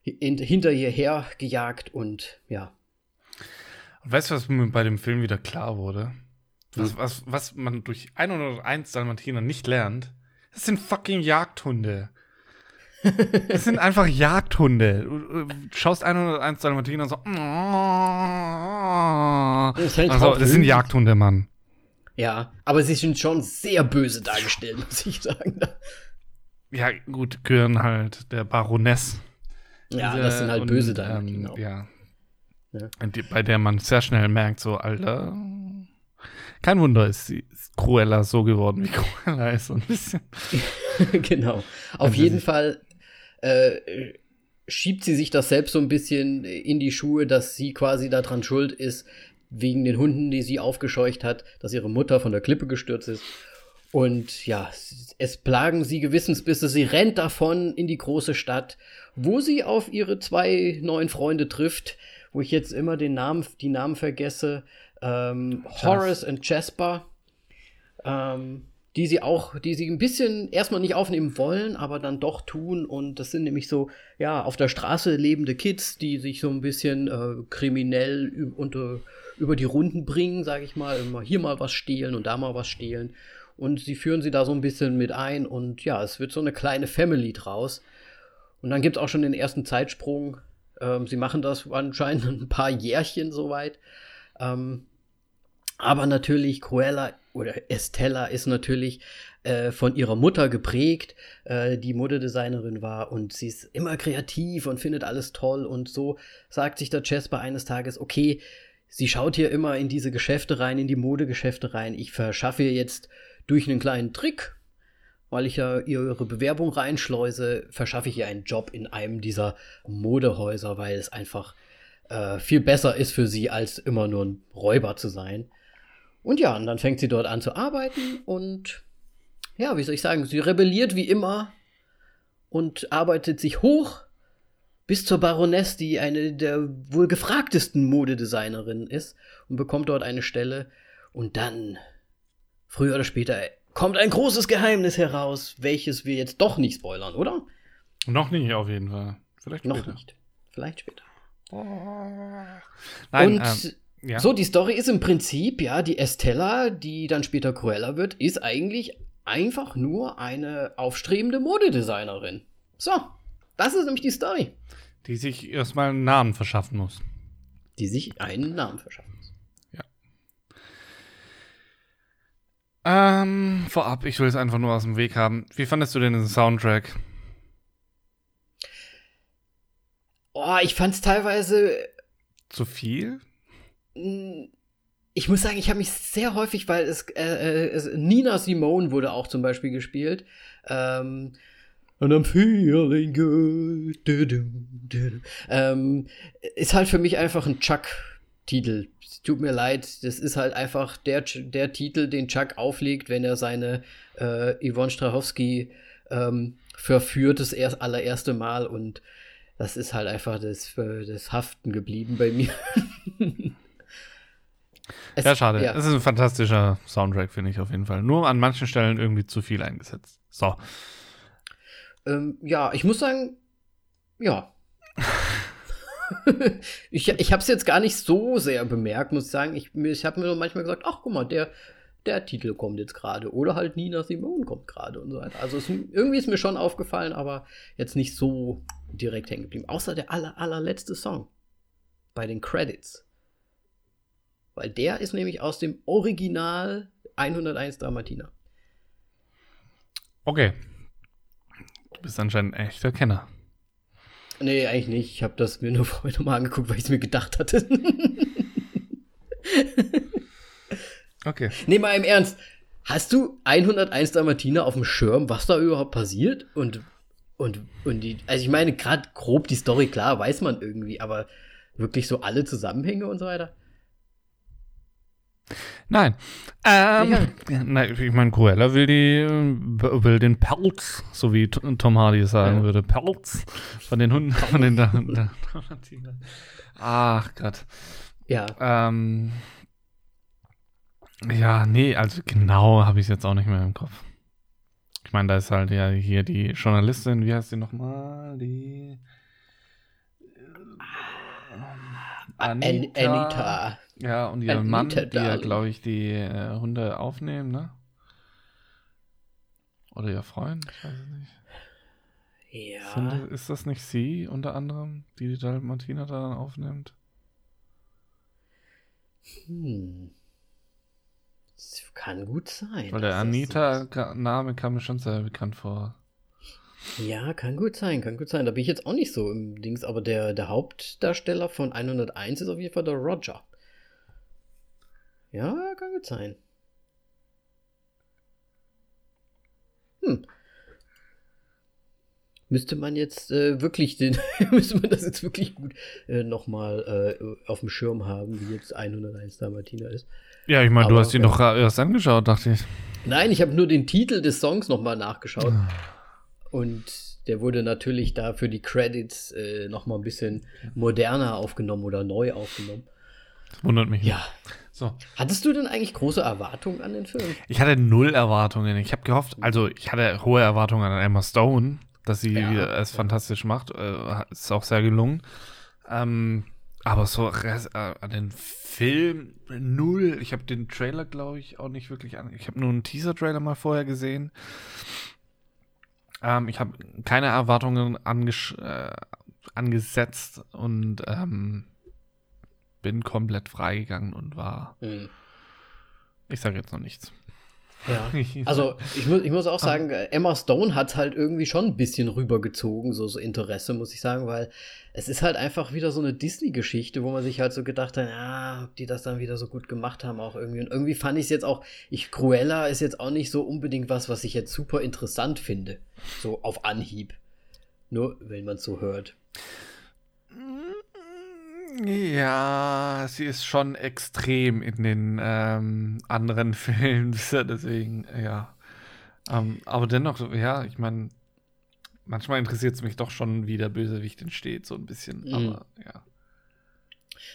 [0.03, 2.73] in, hinter ihr her gejagt und ja.
[4.03, 6.11] Weißt du, was mir bei dem Film wieder klar wurde?
[6.75, 6.97] Was, hm.
[6.97, 10.11] was, was man durch 101 Dalmatiner nicht lernt,
[10.53, 12.09] das sind fucking Jagdhunde.
[13.49, 15.03] Das sind einfach Jagdhunde.
[15.03, 17.17] Du schaust 101 Dalmatiner und so.
[19.75, 21.47] Das, also, das sind Jagdhunde, Mann.
[22.15, 25.59] Ja, aber sie sind schon sehr böse dargestellt, muss ich sagen.
[26.71, 29.19] Ja, gut, gehören halt der Baroness.
[29.91, 31.19] Ja, das sind halt und, böse da.
[31.19, 31.57] Ähm, genau.
[31.57, 31.87] Ja.
[32.71, 32.89] ja.
[33.29, 35.35] Bei der man sehr schnell merkt, so, Alter.
[36.61, 38.87] Kein Wunder, ist, ist Cruella so geworden, wie
[39.25, 40.21] Cruella ist, so ein bisschen.
[41.11, 41.57] genau.
[41.93, 42.81] Auf also jeden Fall
[43.41, 44.13] äh,
[44.67, 48.43] schiebt sie sich das selbst so ein bisschen in die Schuhe, dass sie quasi daran
[48.43, 49.05] schuld ist,
[49.55, 53.23] wegen den Hunden, die sie aufgescheucht hat, dass ihre Mutter von der Klippe gestürzt ist.
[53.91, 54.71] Und ja,
[55.19, 56.67] es plagen sie Gewissensbisse.
[56.67, 58.77] Sie rennt davon in die große Stadt,
[59.15, 61.97] wo sie auf ihre zwei neuen Freunde trifft,
[62.31, 64.63] wo ich jetzt immer den Namen, die Namen vergesse.
[65.03, 67.05] Ähm, Horace und Jasper.
[68.03, 68.63] Ähm,
[68.95, 72.85] die sie auch, die sie ein bisschen erstmal nicht aufnehmen wollen, aber dann doch tun.
[72.85, 73.89] Und das sind nämlich so,
[74.19, 78.99] ja, auf der Straße lebende Kids, die sich so ein bisschen äh, kriminell unter
[79.43, 82.55] über die Runden bringen, sage ich mal, immer hier mal was stehlen und da mal
[82.55, 83.13] was stehlen.
[83.57, 86.39] Und sie führen sie da so ein bisschen mit ein und ja, es wird so
[86.39, 87.81] eine kleine Family draus.
[88.61, 90.37] Und dann gibt es auch schon den ersten Zeitsprung.
[90.79, 93.79] Ähm, sie machen das anscheinend ein paar Jährchen soweit.
[94.39, 94.85] Ähm,
[95.77, 99.01] aber natürlich, Cruella oder Estella ist natürlich
[99.43, 104.79] äh, von ihrer Mutter geprägt, äh, die Modedesignerin war und sie ist immer kreativ und
[104.79, 106.17] findet alles toll und so
[106.49, 108.39] sagt sich der Jasper eines Tages, okay,
[108.93, 111.95] sie schaut hier immer in diese Geschäfte rein, in die Modegeschäfte rein.
[111.95, 113.09] Ich verschaffe ihr jetzt
[113.47, 114.55] durch einen kleinen Trick,
[115.31, 119.55] weil ich ja ihre Bewerbung reinschleuse, verschaffe ich ihr einen Job in einem dieser
[119.87, 121.55] Modehäuser, weil es einfach
[122.09, 125.49] äh, viel besser ist für sie, als immer nur ein Räuber zu sein.
[126.21, 128.83] Und ja, und dann fängt sie dort an zu arbeiten und
[129.57, 131.51] ja, wie soll ich sagen, sie rebelliert wie immer
[132.49, 134.03] und arbeitet sich hoch
[134.85, 139.15] bis zur Baroness, die eine der wohl gefragtesten Modedesignerinnen ist
[139.49, 140.69] und bekommt dort eine Stelle.
[141.11, 141.77] Und dann,
[142.67, 143.39] früher oder später,
[143.73, 147.43] kommt ein großes Geheimnis heraus, welches wir jetzt doch nicht spoilern, oder?
[148.05, 149.17] Noch nicht, auf jeden Fall.
[149.41, 149.77] Vielleicht später.
[149.77, 150.15] Noch nicht.
[150.51, 151.03] Vielleicht später.
[153.11, 154.19] Nein, und ähm, ja.
[154.19, 158.43] so, die Story ist im Prinzip, ja, die Estella, die dann später Cruella wird, ist
[158.43, 162.41] eigentlich einfach nur eine aufstrebende Modedesignerin.
[162.77, 162.91] So,
[163.57, 164.53] das ist nämlich die Story.
[165.07, 167.01] Die sich erstmal einen Namen verschaffen muss.
[167.79, 169.33] Die sich einen Namen verschaffen muss.
[169.73, 169.83] Ja.
[173.23, 175.45] Ähm, vorab, ich will es einfach nur aus dem Weg haben.
[175.55, 176.95] Wie fandest du denn den Soundtrack?
[180.33, 181.77] Oh, ich fand es teilweise.
[182.49, 183.19] Zu viel?
[185.13, 188.91] Ich muss sagen, ich habe mich sehr häufig, weil es, äh, äh es, Nina Simone
[188.91, 190.25] wurde auch zum Beispiel gespielt.
[190.67, 191.33] Ähm,
[192.03, 193.97] And I'm feeling good.
[194.03, 194.43] Du, du,
[194.89, 196.07] du, ähm,
[196.55, 198.89] ist halt für mich einfach ein Chuck-Titel.
[199.23, 203.37] Tut mir leid, das ist halt einfach der, der Titel, den Chuck auflegt, wenn er
[203.37, 203.83] seine
[204.15, 205.71] äh, Yvonne Strachowski
[206.11, 208.67] ähm, verführt, das erst, allererste Mal.
[208.67, 209.01] Und
[209.57, 212.49] das ist halt einfach das, äh, das Haften geblieben bei mir.
[215.15, 215.65] es, ja, schade.
[215.65, 218.03] Es ist ein fantastischer Soundtrack, finde ich auf jeden Fall.
[218.03, 220.19] Nur an manchen Stellen irgendwie zu viel eingesetzt.
[220.29, 220.57] So.
[222.05, 223.37] Ähm, ja, ich muss sagen,
[224.19, 224.53] ja.
[226.91, 229.55] ich ich habe es jetzt gar nicht so sehr bemerkt, muss ich sagen.
[229.55, 231.49] Ich, ich habe mir nur manchmal gesagt, ach guck mal, der,
[232.05, 233.33] der Titel kommt jetzt gerade.
[233.33, 235.39] Oder halt Nina Simone kommt gerade und so weiter.
[235.41, 237.45] Also es, irgendwie ist mir schon aufgefallen, aber
[237.77, 239.69] jetzt nicht so direkt hängen geblieben.
[239.69, 241.27] Außer der aller, allerletzte Song.
[242.13, 243.07] Bei den Credits.
[244.55, 248.31] Weil der ist nämlich aus dem Original 101 Dalmatiner.
[250.25, 250.53] Okay.
[252.03, 253.29] Du bist anscheinend ein echter Kenner.
[254.41, 255.15] Nee, eigentlich nicht.
[255.15, 257.65] Ich habe das mir nur vorhin nochmal angeguckt, weil ich es mir gedacht hatte.
[261.25, 261.51] Okay.
[261.67, 262.37] nee, mal im Ernst.
[262.83, 266.47] Hast du 101 Dalmatiner auf dem Schirm, was da überhaupt passiert?
[266.53, 266.81] Und,
[267.37, 271.27] und, und die, also ich meine, gerade grob die Story, klar, weiß man irgendwie, aber
[271.77, 273.53] wirklich so alle Zusammenhänge und so weiter?
[275.89, 276.15] Nein.
[276.65, 277.33] Ähm,
[277.65, 282.63] nein, ich meine, Cruella will die, will den Pelz, so wie Tom Hardy sagen Ja.
[282.63, 283.45] würde, Pelz
[283.87, 285.31] von den Hunden, von den Da- Da-.
[286.79, 287.65] Ach Gott.
[288.27, 288.45] Ja.
[288.59, 289.33] Ähm,
[291.31, 293.91] ja, nee, also genau habe ich es jetzt auch nicht mehr im Kopf.
[295.05, 298.37] Ich meine, da ist halt ja hier die Journalistin, wie heißt sie nochmal?
[298.37, 298.97] Die
[302.37, 303.77] An Anita.
[304.03, 305.41] Ja, und ihr Mann, die ja, darling.
[305.41, 307.71] glaube ich, die äh, Hunde aufnehmen, ne?
[309.95, 311.31] Oder ihr Freund, ich weiß es nicht.
[312.51, 312.93] Ja.
[312.93, 316.93] Sind, ist das nicht sie unter anderem, die die Dalmatiner da dann aufnimmt?
[319.45, 320.11] Hm.
[321.55, 322.91] Das kann gut sein.
[322.91, 325.95] Weil der Anita-Name kam mir schon sehr bekannt vor.
[326.97, 328.45] Ja, kann gut sein, kann gut sein.
[328.45, 332.41] Da bin ich jetzt auch nicht so im Dings, aber der, der Hauptdarsteller von 101
[332.41, 333.41] ist auf jeden Fall der Roger.
[335.33, 336.35] Ja, kann gut sein.
[340.03, 340.25] Hm.
[342.49, 344.15] Müsste man jetzt äh, wirklich den,
[344.51, 345.73] müsste man das jetzt wirklich gut
[346.07, 350.07] äh, nochmal äh, auf dem Schirm haben, wie jetzt 101 Dalmatiner ist.
[350.45, 352.59] Ja, ich meine, du hast ihn doch erst angeschaut, dachte ich.
[353.05, 355.53] Nein, ich habe nur den Titel des Songs nochmal nachgeschaut.
[356.51, 356.83] Und
[357.25, 360.45] der wurde natürlich da für die Credits äh, nochmal ein bisschen
[360.75, 362.83] moderner aufgenommen oder neu aufgenommen.
[363.49, 364.03] Das wundert mich.
[364.03, 364.23] Ja.
[364.75, 364.97] So.
[365.15, 367.35] Hattest du denn eigentlich große Erwartungen an den Film?
[367.47, 368.75] Ich hatte null Erwartungen.
[368.77, 372.89] Ich habe gehofft, also ich hatte hohe Erwartungen an Emma Stone, dass sie Ja, es
[372.89, 373.69] fantastisch macht.
[373.69, 375.21] Äh, ist auch sehr gelungen.
[375.87, 376.45] Ähm,
[376.83, 377.59] aber so äh,
[378.01, 380.17] an den Film null.
[380.19, 382.33] Ich habe den Trailer, glaube ich, auch nicht wirklich an.
[382.33, 384.31] Ich habe nur einen Teaser-Trailer mal vorher gesehen.
[386.23, 386.73] Ähm, ich habe
[387.05, 388.91] keine Erwartungen äh,
[389.53, 391.65] angesetzt und ähm,
[392.83, 394.77] bin komplett freigegangen und war.
[394.81, 395.09] Hm.
[396.29, 397.11] Ich sage jetzt noch nichts.
[397.87, 398.11] Ja.
[398.45, 402.07] Also ich, mu ich muss auch sagen, Emma Stone hat halt irgendwie schon ein bisschen
[402.07, 404.49] rübergezogen, so, so Interesse, muss ich sagen, weil
[404.93, 408.09] es ist halt einfach wieder so eine Disney-Geschichte, wo man sich halt so gedacht hat,
[408.09, 410.61] ja, ob die das dann wieder so gut gemacht haben auch irgendwie.
[410.61, 413.89] Und irgendwie fand ich es jetzt auch, ich, Cruella ist jetzt auch nicht so unbedingt
[413.89, 415.79] was, was ich jetzt super interessant finde.
[416.21, 417.13] So auf Anhieb.
[417.89, 419.15] Nur wenn man es so hört.
[421.81, 428.55] Ja, sie ist schon extrem in den ähm, anderen Filmen, deswegen, ja.
[429.29, 431.09] Ähm, aber dennoch, ja, ich meine,
[432.05, 435.21] manchmal interessiert es mich doch schon, wie der Bösewicht entsteht, so ein bisschen.
[435.21, 435.33] Mhm.
[435.33, 436.03] Aber ja.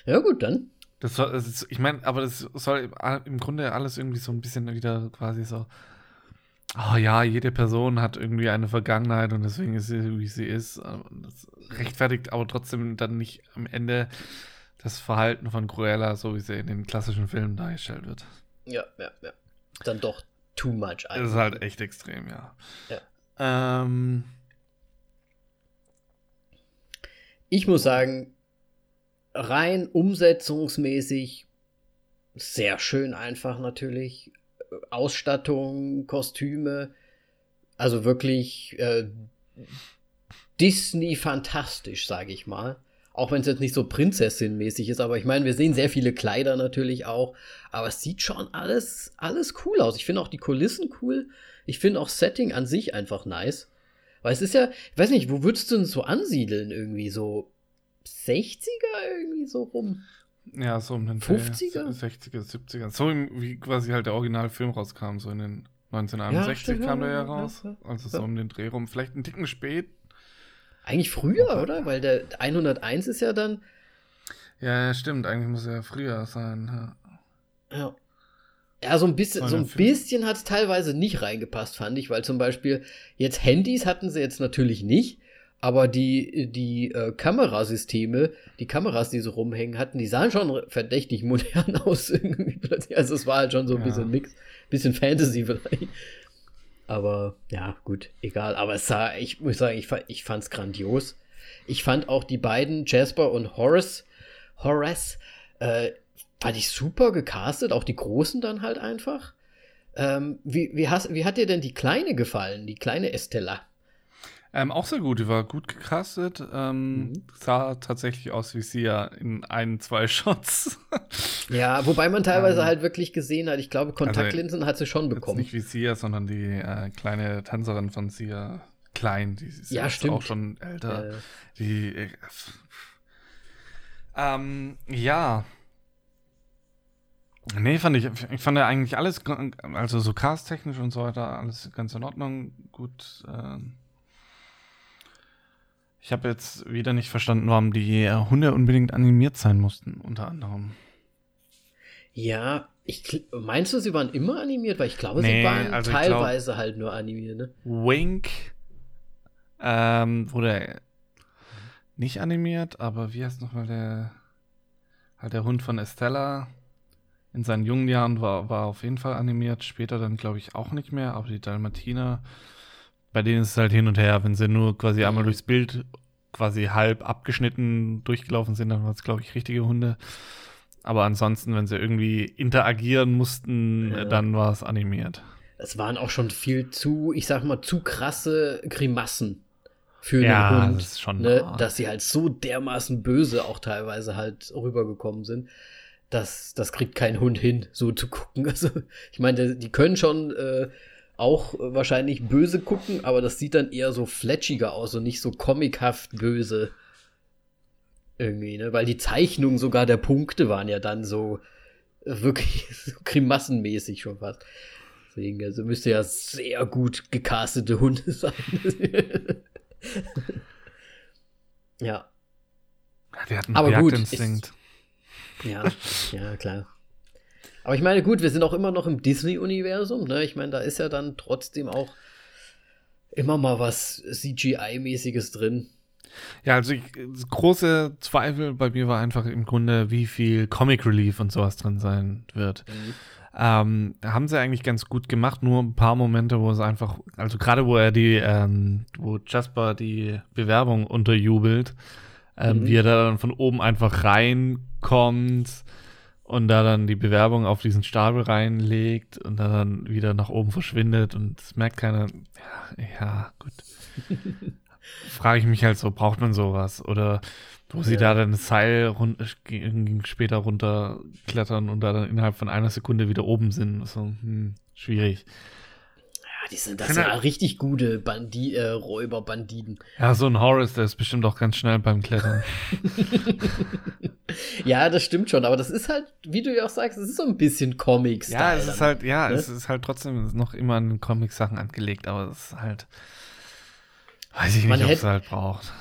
[0.07, 0.71] Ja, gut, dann.
[1.01, 2.91] Das soll, das ist, ich meine, aber das soll
[3.25, 5.67] im Grunde alles irgendwie so ein bisschen wieder quasi so.
[6.77, 10.79] Oh ja, jede Person hat irgendwie eine Vergangenheit und deswegen ist sie, wie sie ist.
[10.79, 14.09] Das rechtfertigt aber trotzdem dann nicht am Ende
[14.79, 18.25] das Verhalten von Cruella, so wie sie in den klassischen Filmen dargestellt wird.
[18.65, 19.33] Ja, ja, ja.
[19.85, 20.23] Dann doch
[20.57, 21.07] too much.
[21.09, 22.55] Das ist halt echt extrem, ja.
[22.91, 23.83] Ja.
[23.83, 24.25] Ähm,
[27.51, 28.35] Ich muss sagen,
[29.35, 31.47] rein umsetzungsmäßig
[32.35, 34.33] sehr schön einfach natürlich.
[34.91, 36.95] Ausstattung, Kostüme,
[37.77, 39.09] also wirklich äh,
[40.61, 42.77] Disney fantastisch, sage ich mal.
[43.13, 46.13] Auch wenn es jetzt nicht so Prinzessin-mäßig ist, aber ich meine, wir sehen sehr viele
[46.13, 47.35] Kleider natürlich auch,
[47.73, 49.97] aber es sieht schon alles, alles cool aus.
[49.97, 51.29] Ich finde auch die Kulissen cool.
[51.67, 53.69] Ich finde auch Setting an sich einfach nice.
[54.23, 57.11] Weil es ist ja, ich weiß nicht, wo würdest du denn so ansiedeln irgendwie?
[57.11, 57.51] So
[58.07, 58.71] 60er
[59.21, 60.03] irgendwie so rum?
[60.53, 61.89] Ja, so um den 50er?
[61.89, 62.91] 60er, 70er.
[62.91, 67.15] So wie quasi halt der Originalfilm rauskam, so in den 1961 stimmt, kam der ja,
[67.15, 67.63] ja ja, raus.
[67.65, 68.25] ja, Also so ja.
[68.25, 68.89] um den Dreh rum.
[68.89, 69.89] Vielleicht einen Ticken spät.
[70.85, 71.85] Eigentlich früher, oder?
[71.87, 73.63] Weil der 101 ist ja dann.
[74.61, 75.27] Ja, ja, stimmt.
[75.27, 76.97] Eigentlich muss er ja früher sein.
[77.71, 77.77] Ja.
[77.79, 77.97] Ja.
[78.83, 79.77] Ja, so ein bisschen, so ein 250.
[79.77, 82.85] bisschen hat es teilweise nicht reingepasst, fand ich, weil zum Beispiel
[83.17, 85.19] jetzt Handys hatten sie jetzt natürlich nicht,
[85.61, 91.23] aber die, die äh, Kamerasysteme, die Kameras, die so rumhängen hatten, die sahen schon verdächtig
[91.25, 92.97] modern aus irgendwie plötzlich.
[92.97, 93.85] Also es war halt schon so ein Ja.
[93.85, 94.37] bisschen Mix,
[94.71, 95.89] bisschen Fantasy vielleicht.
[96.87, 98.57] Aber ja, gut, egal.
[98.57, 101.19] Aber es sah, ich muss sagen, ich, ich fand's grandios.
[101.67, 104.05] Ich fand auch die beiden, Jasper und Horace,
[104.59, 105.19] Horace,
[105.61, 105.91] äh,
[106.41, 109.35] fand ich super gecastet, auch die Großen dann halt einfach.
[109.97, 113.63] Ähm, wie, wie, hast, wie hat dir denn die Kleine gefallen, die kleine Estella?
[114.55, 116.43] Ähm, auch sehr gut, die war gut gecastet.
[116.53, 117.23] Ähm, mhm.
[117.39, 120.79] Sah tatsächlich aus wie sie ja in ein, zwei Shots.
[121.51, 124.87] ja, wobei man teilweise ähm, halt wirklich gesehen hat, ich glaube, Kontaktlinsen also, hat sie
[124.87, 125.39] schon bekommen.
[125.39, 128.63] Nicht wie Sia, sondern die äh, kleine Tänzerin von Sia,
[128.95, 130.15] klein, die ist ja, stimmt.
[130.15, 131.11] auch schon älter.
[131.11, 131.15] Äh.
[131.59, 131.97] Die.
[131.97, 132.09] Äh,
[134.17, 135.45] ähm, ja.
[137.59, 139.23] Nee, fand ich, ich fand ja eigentlich alles,
[139.75, 143.25] also so casttechnisch und so weiter, alles ganz in Ordnung, gut.
[143.27, 143.59] Äh,
[146.09, 150.71] ich habe jetzt wieder nicht verstanden, warum die Hunde unbedingt animiert sein mussten, unter anderem.
[152.15, 154.79] Ja, ich, meinst du, sie waren immer animiert?
[154.79, 157.51] Weil ich glaube, nee, sie waren also teilweise glaub, halt nur animiert, ne?
[157.63, 158.31] Wink
[159.61, 160.81] ähm, wurde
[161.99, 164.13] nicht animiert, aber wie heißt nochmal der,
[165.19, 166.47] halt der Hund von Estella?
[167.35, 170.73] In seinen jungen Jahren war, war auf jeden Fall animiert, später dann glaube ich auch
[170.73, 172.23] nicht mehr, aber die Dalmatiner
[173.19, 174.23] bei denen ist es halt hin und her.
[174.23, 175.85] Wenn sie nur quasi einmal durchs Bild
[176.33, 179.97] quasi halb abgeschnitten durchgelaufen sind, dann waren es, glaube ich, richtige Hunde.
[180.85, 184.05] Aber ansonsten, wenn sie irgendwie interagieren mussten, ja.
[184.05, 185.25] dann war es animiert.
[185.57, 189.43] Es waren auch schon viel zu, ich sag mal, zu krasse Grimassen
[190.01, 190.77] für ja, den Hund.
[190.77, 191.57] Das ist schon ne?
[191.59, 195.49] Dass sie halt so dermaßen böse auch teilweise halt rübergekommen sind.
[196.09, 198.47] Das, das kriegt kein Hund hin, so zu gucken.
[198.49, 198.71] Also,
[199.11, 200.69] ich meine, die können schon äh,
[201.19, 205.33] auch wahrscheinlich böse gucken, aber das sieht dann eher so flatschiger aus und nicht so
[205.33, 206.71] comichaft böse.
[208.19, 208.73] Irgendwie, ne?
[208.73, 211.41] Weil die Zeichnungen sogar der Punkte waren ja dann so
[212.05, 214.45] wirklich so grimassenmäßig schon fast.
[215.09, 218.33] Deswegen, also müsste ja sehr gut gecastete Hunde sein.
[221.81, 222.09] ja.
[223.29, 224.53] Die hatten aber gut, ist,
[225.43, 225.65] ja,
[226.13, 226.78] ja, klar.
[227.65, 230.05] Aber ich meine, gut, wir sind auch immer noch im Disney-Universum.
[230.05, 230.25] Ne?
[230.25, 231.95] Ich meine, da ist ja dann trotzdem auch
[233.13, 235.69] immer mal was CGI-mäßiges drin.
[236.45, 236.83] Ja, also ich,
[237.29, 241.79] große Zweifel bei mir war einfach im Grunde, wie viel Comic Relief und sowas drin
[241.79, 242.65] sein wird.
[242.69, 242.95] Mhm.
[243.37, 247.39] Ähm, haben sie eigentlich ganz gut gemacht, nur ein paar Momente, wo es einfach, also
[247.39, 251.75] gerade wo er die, ähm, wo Jasper die Bewerbung unterjubelt,
[252.37, 252.67] ähm, mhm.
[252.67, 255.65] wie er da dann von oben einfach reinkommt
[256.29, 261.15] und da dann die Bewerbung auf diesen Stapel reinlegt und dann wieder nach oben verschwindet
[261.15, 262.07] und das merkt keiner.
[262.77, 263.53] Ja, ja gut.
[265.09, 266.85] Frage ich mich halt so, braucht man sowas?
[266.85, 267.23] Oder
[267.71, 267.85] wo ja.
[267.85, 269.17] sie da dann das Seil run
[270.05, 273.87] später runterklettern und da dann innerhalb von einer Sekunde wieder oben sind.
[273.89, 275.25] So, hm, schwierig
[276.51, 279.79] die sind das ja richtig gute Bandi äh, Räuber, Banditen.
[279.99, 282.43] Ja, so ein Horace, der ist bestimmt auch ganz schnell beim Klettern.
[284.65, 287.17] ja, das stimmt schon, aber das ist halt, wie du ja auch sagst, es ist
[287.17, 288.29] so ein bisschen Comics.
[288.29, 289.35] Ja, es ist halt, ja, ne?
[289.35, 292.87] es ist halt trotzdem noch immer an Comic-Sachen angelegt, aber es ist halt,
[294.35, 295.73] weiß ich nicht, ob es halt braucht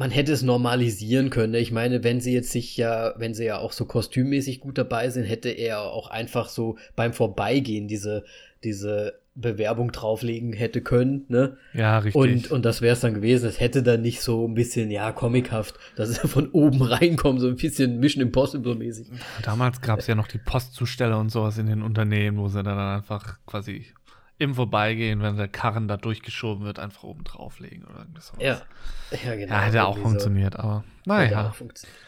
[0.00, 1.52] man hätte es normalisieren können.
[1.52, 5.10] Ich meine, wenn sie jetzt sich ja, wenn sie ja auch so kostümmäßig gut dabei
[5.10, 8.24] sind, hätte er auch einfach so beim Vorbeigehen diese,
[8.64, 11.56] diese Bewerbung drauflegen hätte können, ne?
[11.72, 12.20] Ja, richtig.
[12.20, 13.48] Und, und das wäre es dann gewesen.
[13.48, 17.48] Es hätte dann nicht so ein bisschen, ja, comichaft, dass es von oben reinkommt, so
[17.48, 19.08] ein bisschen Mission Impossible mäßig.
[19.42, 22.78] Damals gab es ja noch die Postzusteller und sowas in den Unternehmen, wo sie dann
[22.78, 23.86] einfach quasi
[24.40, 28.32] im Vorbeigehen, wenn der Karren da durchgeschoben wird, einfach oben drauflegen oder irgendwas.
[28.38, 28.62] Ja,
[29.24, 29.52] ja genau.
[29.52, 30.60] Ja, hätte auch funktioniert, so.
[30.60, 31.54] aber naja.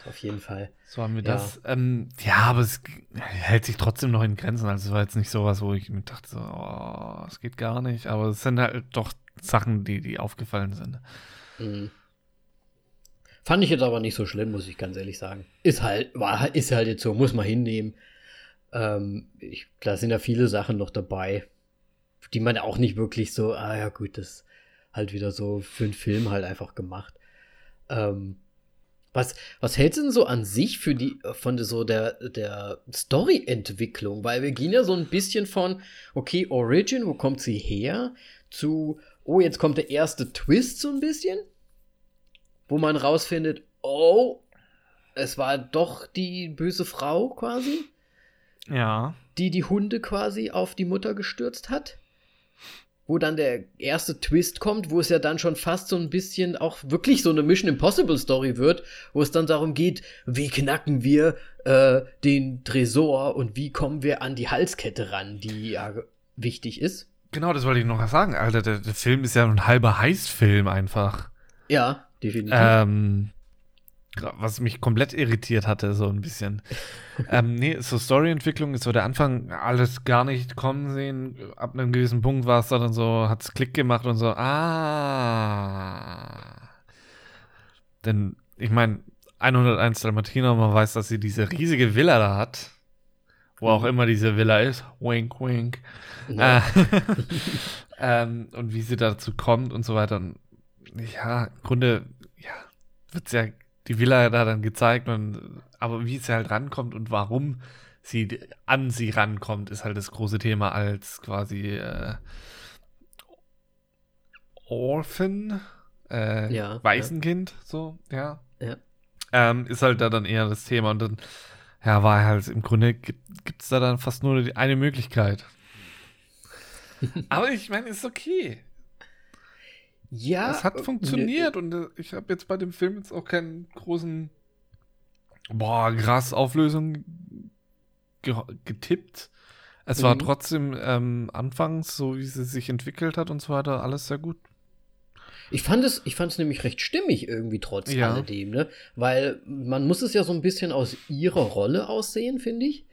[0.07, 0.71] Auf jeden Fall.
[0.87, 1.33] So haben wir ja.
[1.33, 1.61] das.
[1.63, 2.81] Ähm, ja, aber es
[3.13, 4.67] hält sich trotzdem noch in Grenzen.
[4.67, 7.83] Also es war jetzt nicht sowas, wo ich mir dachte, so, oh, es geht gar
[7.83, 8.07] nicht.
[8.07, 10.99] Aber es sind halt doch Sachen, die, die aufgefallen sind.
[11.59, 11.91] Mhm.
[13.43, 15.45] Fand ich jetzt aber nicht so schlimm, muss ich ganz ehrlich sagen.
[15.61, 17.93] Ist halt, war, ist halt jetzt so, muss man hinnehmen.
[18.71, 21.45] Ähm, ich, da sind ja viele Sachen noch dabei
[22.33, 24.45] die man auch nicht wirklich so, ah ja gut, das
[24.91, 27.13] halt wieder so für einen Film halt einfach gemacht.
[27.89, 28.37] Ähm,
[29.11, 34.23] was, was hältst du denn so an sich für die, von so der, der Story-Entwicklung?
[34.23, 35.81] Weil wir gehen ja so ein bisschen von,
[36.15, 38.15] okay, Origin, wo kommt sie her?
[38.49, 41.37] Zu, oh, jetzt kommt der erste Twist so ein bisschen.
[42.67, 44.41] Wo man rausfindet, oh,
[45.13, 47.85] es war doch die böse Frau quasi.
[48.67, 49.13] Ja.
[49.37, 51.99] Die die Hunde quasi auf die Mutter gestürzt hat
[53.05, 56.55] wo dann der erste Twist kommt, wo es ja dann schon fast so ein bisschen
[56.55, 61.03] auch wirklich so eine Mission Impossible Story wird, wo es dann darum geht, wie knacken
[61.03, 61.35] wir
[61.65, 65.93] äh, den Tresor und wie kommen wir an die Halskette ran, die ja
[66.35, 67.09] wichtig ist.
[67.31, 68.61] Genau, das wollte ich noch sagen, Alter.
[68.61, 71.29] Der, der Film ist ja ein halber Heißfilm einfach.
[71.67, 72.53] Ja, definitiv.
[72.55, 73.31] Ähm,
[74.21, 76.61] was mich komplett irritiert hatte, so ein bisschen.
[77.29, 81.35] ähm, nee, so Storyentwicklung ist so der Anfang, alles gar nicht kommen sehen.
[81.55, 85.49] Ab einem gewissen Punkt war es dann so, hat es Klick gemacht und so, ah.
[88.05, 88.99] Denn, ich meine,
[89.39, 92.69] 101 Dalmatiner, man weiß, dass sie diese riesige Villa da hat.
[93.57, 94.83] Wo auch immer diese Villa ist.
[94.99, 95.79] Wink, wink.
[96.27, 96.57] Ja.
[96.57, 96.61] Äh,
[97.99, 100.17] ähm, und wie sie dazu kommt und so weiter.
[100.17, 100.37] Und
[101.13, 102.05] ja, im Grunde,
[102.37, 102.51] ja,
[103.11, 103.45] wird ja
[103.87, 105.07] die Villa da dann gezeigt.
[105.09, 107.61] Und, aber wie sie halt rankommt und warum
[108.01, 112.15] sie an sie rankommt, ist halt das große Thema als quasi äh,
[114.67, 115.61] Orphan,
[116.09, 118.41] äh, Ja, Waisenkind, so, ja.
[118.59, 118.77] Ja.
[119.31, 120.91] Ähm, ist halt da dann eher das Thema.
[120.91, 121.17] Und dann,
[121.83, 125.45] ja, war halt im Grunde gibt es da dann fast nur eine Möglichkeit.
[127.29, 128.63] Aber ich meine, ist okay.
[130.15, 133.25] Ja, Es hat äh, funktioniert und äh, ich habe jetzt bei dem Film jetzt auch
[133.25, 134.29] keinen großen,
[135.49, 137.03] boah, krass Auflösung
[138.21, 138.35] ge
[138.65, 139.29] getippt.
[139.85, 140.19] Es war Mhm.
[140.19, 144.37] trotzdem ähm, anfangs, so wie sie sich entwickelt hat und so weiter, alles sehr gut.
[145.51, 148.07] Ich fand es, ich fand es nämlich recht stimmig irgendwie trotz Ja.
[148.07, 148.69] alledem, ne?
[148.95, 152.85] Weil man muss es ja so ein bisschen aus ihrer Rolle aussehen, finde ich.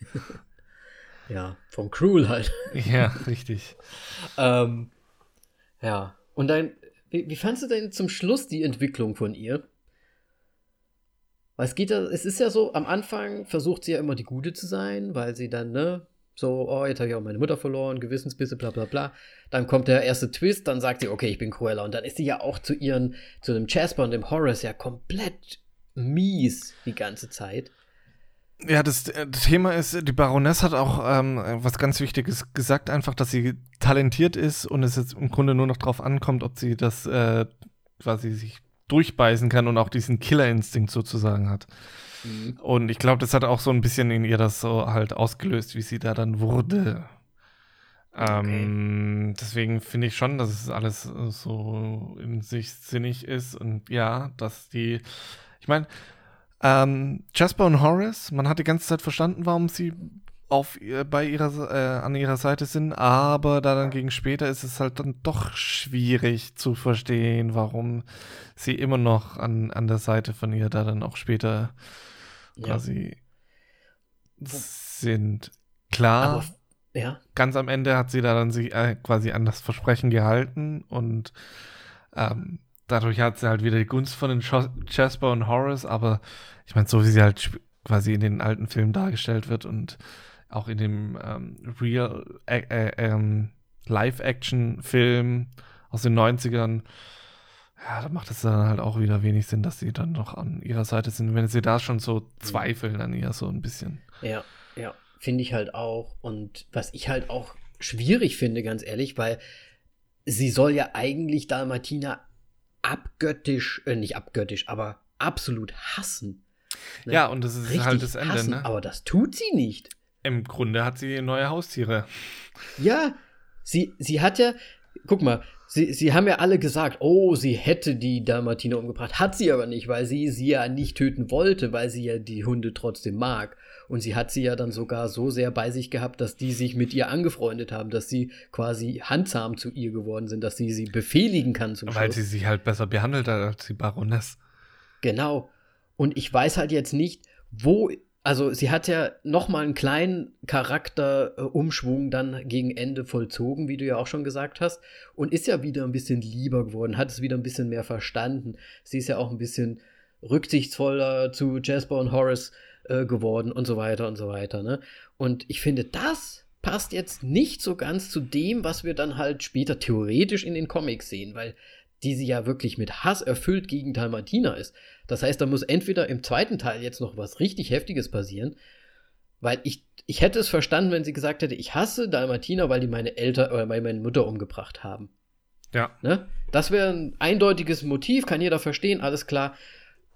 [1.28, 2.52] ja, von Cruel halt.
[2.74, 3.76] Ja, richtig.
[4.36, 4.90] ähm,
[5.82, 6.72] ja, und dann,
[7.10, 9.68] wie, wie fandst du denn zum Schluss die Entwicklung von ihr?
[11.56, 14.24] Weil es geht ja, es ist ja so, am Anfang versucht sie ja immer die
[14.24, 16.06] Gute zu sein, weil sie dann, ne,
[16.36, 19.12] so, oh, jetzt habe ich auch meine Mutter verloren, Gewissensbisse, bla bla bla.
[19.48, 21.82] Dann kommt der erste Twist, dann sagt sie, okay, ich bin Cruella.
[21.82, 24.74] Und dann ist sie ja auch zu ihren, zu dem Jasper und dem Horace ja
[24.74, 25.60] komplett
[25.94, 27.70] mies die ganze Zeit.
[28.60, 32.90] Ja, das, äh, das, Thema ist, die Baroness hat auch ähm, was ganz Wichtiges gesagt,
[32.90, 36.58] einfach, dass sie talentiert ist und es jetzt im Grunde nur noch drauf ankommt, ob
[36.58, 37.46] sie das äh,
[37.98, 38.58] quasi sich
[38.88, 41.66] durchbeißen kann und auch diesen Killerinstinkt sozusagen hat.
[42.24, 42.58] Mhm.
[42.60, 45.74] Und ich glaube, das hat auch so ein bisschen in ihr das so halt ausgelöst,
[45.74, 47.04] wie sie da dann wurde.
[48.16, 54.30] Ähm, deswegen finde ich schon, dass es alles so in sich sinnig ist und ja,
[54.38, 55.00] dass die,
[55.60, 55.86] ich meine,
[56.62, 59.92] ähm, Jasper und Horace, man hat die ganze Zeit verstanden, warum sie
[60.48, 60.78] auf
[61.10, 65.00] bei ihrer äh, an ihrer Seite sind, aber da dann gegen später ist es halt
[65.00, 68.04] dann doch schwierig zu verstehen, warum
[68.54, 71.70] sie immer noch an, an der Seite von ihr da dann auch später
[72.56, 72.66] ja.
[72.66, 73.16] quasi
[74.38, 75.50] sind.
[75.90, 76.44] Klar, aber,
[76.94, 77.20] ja.
[77.34, 81.32] ganz am Ende hat sie da dann sich äh, quasi an das Versprechen gehalten und
[82.14, 84.40] ähm, dadurch hat sie halt wieder die Gunst von den
[84.88, 86.20] Jasper und Horace, aber
[86.66, 89.98] ich meine, so wie sie halt quasi in den alten Filmen dargestellt wird und
[90.48, 93.50] auch in dem ähm, Real äh, äh, ähm,
[93.86, 95.48] Live-Action-Film
[95.90, 96.82] aus den 90ern,
[97.84, 100.62] ja, da macht es dann halt auch wieder wenig Sinn, dass sie dann noch an
[100.62, 104.00] ihrer Seite sind, wenn sie da schon so zweifeln an ihr so ein bisschen.
[104.22, 104.44] Ja,
[104.76, 106.16] ja, finde ich halt auch.
[106.20, 109.38] Und was ich halt auch schwierig finde, ganz ehrlich, weil
[110.24, 112.20] sie soll ja eigentlich Dalmatina
[112.82, 116.44] abgöttisch, äh, nicht abgöttisch, aber absolut hassen.
[117.04, 117.12] Ne?
[117.12, 118.64] Ja, und das ist Richtig halt das Ende, hassen, ne?
[118.64, 119.90] Aber das tut sie nicht.
[120.22, 122.06] Im Grunde hat sie neue Haustiere.
[122.78, 123.14] Ja,
[123.62, 124.54] sie, sie hat ja,
[125.06, 129.18] guck mal, sie, sie haben ja alle gesagt, oh, sie hätte die Dalmatiner umgebracht.
[129.18, 132.44] Hat sie aber nicht, weil sie sie ja nicht töten wollte, weil sie ja die
[132.44, 133.56] Hunde trotzdem mag.
[133.88, 136.74] Und sie hat sie ja dann sogar so sehr bei sich gehabt, dass die sich
[136.74, 140.86] mit ihr angefreundet haben, dass sie quasi handsam zu ihr geworden sind, dass sie sie
[140.86, 142.16] befehligen kann zum Weil Schluss.
[142.16, 144.38] sie sie halt besser behandelt hat als die Baroness.
[145.02, 145.50] Genau.
[145.96, 147.22] Und ich weiß halt jetzt nicht,
[147.52, 147.90] wo
[148.26, 153.84] also sie hat ja noch mal einen kleinen Charakterumschwung dann gegen Ende vollzogen, wie du
[153.84, 154.80] ja auch schon gesagt hast,
[155.14, 158.56] und ist ja wieder ein bisschen lieber geworden, hat es wieder ein bisschen mehr verstanden.
[158.82, 159.80] Sie ist ja auch ein bisschen
[160.28, 162.50] rücksichtsvoller zu Jasper und Horace
[162.88, 164.64] äh, geworden und so weiter und so weiter.
[164.64, 164.80] Ne?
[165.18, 169.44] Und ich finde, das passt jetzt nicht so ganz zu dem, was wir dann halt
[169.44, 171.54] später theoretisch in den Comics sehen, weil
[172.02, 174.74] die sie ja wirklich mit Hass erfüllt gegen Dalmatina ist.
[175.06, 178.56] Das heißt, da muss entweder im zweiten Teil jetzt noch was richtig Heftiges passieren,
[179.40, 182.86] weil ich, ich hätte es verstanden, wenn sie gesagt hätte, ich hasse Dalmatina, weil die
[182.86, 185.10] meine Eltern oder meine Mutter umgebracht haben.
[185.72, 185.90] Ja.
[186.02, 186.26] Ne?
[186.52, 189.54] Das wäre ein eindeutiges Motiv, kann jeder verstehen, alles klar,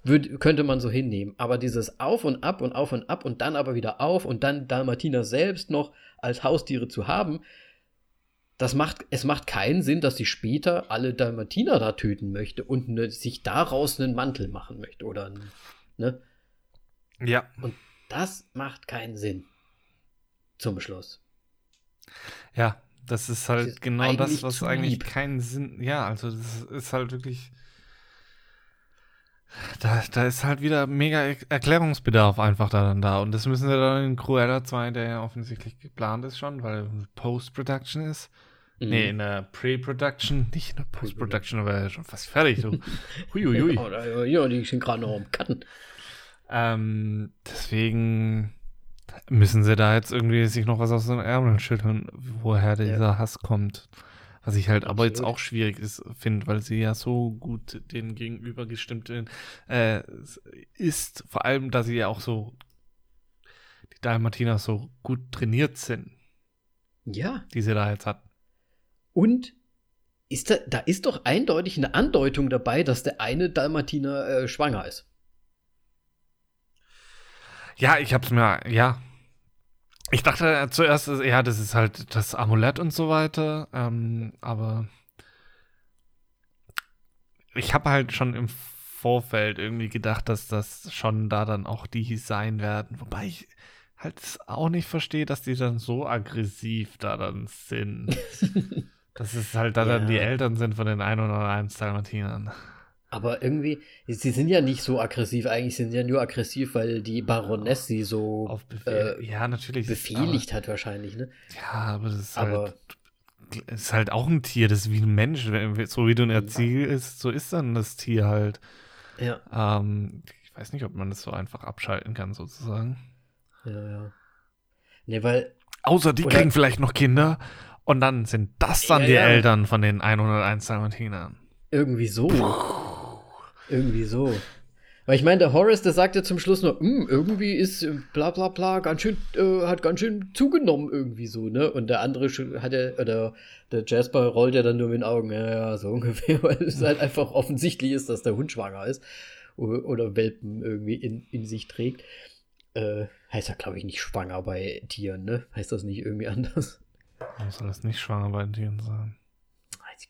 [0.02, 1.34] würd, könnte man so hinnehmen.
[1.38, 4.42] Aber dieses Auf und Ab und Auf und Ab und dann aber wieder auf und
[4.42, 7.40] dann Dalmatina selbst noch als Haustiere zu haben,
[8.60, 12.90] das macht, es macht keinen Sinn, dass sie später alle Dalmatiner da töten möchte und
[12.90, 15.32] ne, sich daraus einen Mantel machen möchte oder
[15.96, 16.20] ne?
[17.20, 17.48] Ja.
[17.62, 17.74] Und
[18.10, 19.46] das macht keinen Sinn.
[20.58, 21.22] Zum Schluss.
[22.54, 25.06] Ja, das ist halt das genau das, was eigentlich lieb.
[25.06, 25.82] keinen Sinn.
[25.82, 27.52] Ja, also das ist halt wirklich.
[29.80, 33.20] Da, da ist halt wieder mega Erklärungsbedarf einfach da dann da.
[33.20, 36.90] Und das müssen sie dann in Cruella 2, der ja offensichtlich geplant ist schon, weil
[37.14, 38.30] Post-Production ist,
[38.80, 38.88] Mhm.
[38.88, 42.60] Nee, in der Pre-Production, nicht in der Post-Production, aber ja schon fast fertig.
[42.60, 42.72] So.
[43.34, 43.74] Huiuiui.
[43.74, 45.64] ja, ja, die sind gerade noch am Cutten.
[46.48, 48.54] Ähm, deswegen
[49.28, 53.18] müssen sie da jetzt irgendwie sich noch was aus den Ärmeln schütteln, woher dieser ja.
[53.18, 53.88] Hass kommt.
[54.42, 54.98] Was ich halt Absolut.
[54.98, 55.78] aber jetzt auch schwierig
[56.16, 59.12] finde, weil sie ja so gut den gegenüber gestimmt
[59.68, 60.02] äh,
[60.78, 61.24] ist.
[61.28, 62.56] Vor allem, da sie ja auch so,
[63.92, 66.12] die Dalmatiner so gut trainiert sind.
[67.04, 67.44] Ja.
[67.52, 68.22] Die sie da jetzt hat.
[69.12, 69.54] Und
[70.28, 74.86] ist da, da ist doch eindeutig eine Andeutung dabei, dass der eine Dalmatiner äh, schwanger
[74.86, 75.06] ist.
[77.76, 79.00] Ja, ich hab's mir, ja.
[80.12, 84.88] Ich dachte zuerst, ja, das ist halt das Amulett und so weiter, ähm, aber
[87.54, 92.16] ich habe halt schon im Vorfeld irgendwie gedacht, dass das schon da dann auch die
[92.16, 93.00] sein werden.
[93.00, 93.48] Wobei ich
[93.96, 98.16] halt auch nicht verstehe, dass die dann so aggressiv da dann sind.
[99.14, 99.98] Dass es halt da ja.
[99.98, 102.50] dann die Eltern sind von den 101 Dalmatinern.
[103.12, 105.46] Aber irgendwie, sie sind ja nicht so aggressiv.
[105.46, 109.16] Eigentlich sind sie ja nur aggressiv, weil die Baroness sie so Auf Befehl.
[109.20, 109.88] äh, ja, natürlich.
[109.88, 111.28] befehligt hat wahrscheinlich, ne?
[111.50, 112.74] Aber, ja, aber das ist Aber- halt.
[113.66, 115.50] Es ist halt auch ein Tier, das ist wie ein Mensch.
[115.86, 118.60] So wie du ein Erziel ist, so ist dann das Tier halt.
[119.18, 122.96] Ja, Ähm, ich weiß nicht, ob man das so einfach abschalten kann, sozusagen.
[123.64, 124.12] ja, ja.
[125.06, 127.40] Ne, weil, Außer die Oder- kriegen vielleicht noch Kinder
[127.84, 129.26] und dann sind das dann Ja, die ja.
[129.28, 131.36] Eltern von den 101 Dalmatinern.
[131.70, 132.28] irgendwie so.
[133.68, 134.34] irgendwie so.
[135.06, 137.94] Weil ich meine, der Horace, der sagt ja zum Schluss noch, "Hm, irgendwie ist äh,
[138.12, 141.70] bla bla bla ganz schön, äh, hat ganz schön zugenommen irgendwie so, ne?
[141.72, 142.28] Und der andere
[142.60, 143.34] hat ja, oder
[143.72, 146.80] der Jasper rollt ja dann nur mit den Augen, ja, ja, so ungefähr, weil es
[146.82, 149.02] halt einfach offensichtlich ist, dass der Hund schwanger ist.
[149.56, 152.02] Oder, oder Welpen irgendwie in, in sich trägt.
[152.74, 155.44] Äh, heißt ja, glaube ich, nicht schwanger bei Tieren, ne?
[155.56, 156.80] Heißt das nicht irgendwie anders?
[157.20, 159.16] Warum soll das nicht schwanger bei Tieren sein?
[159.78, 160.08] Weiß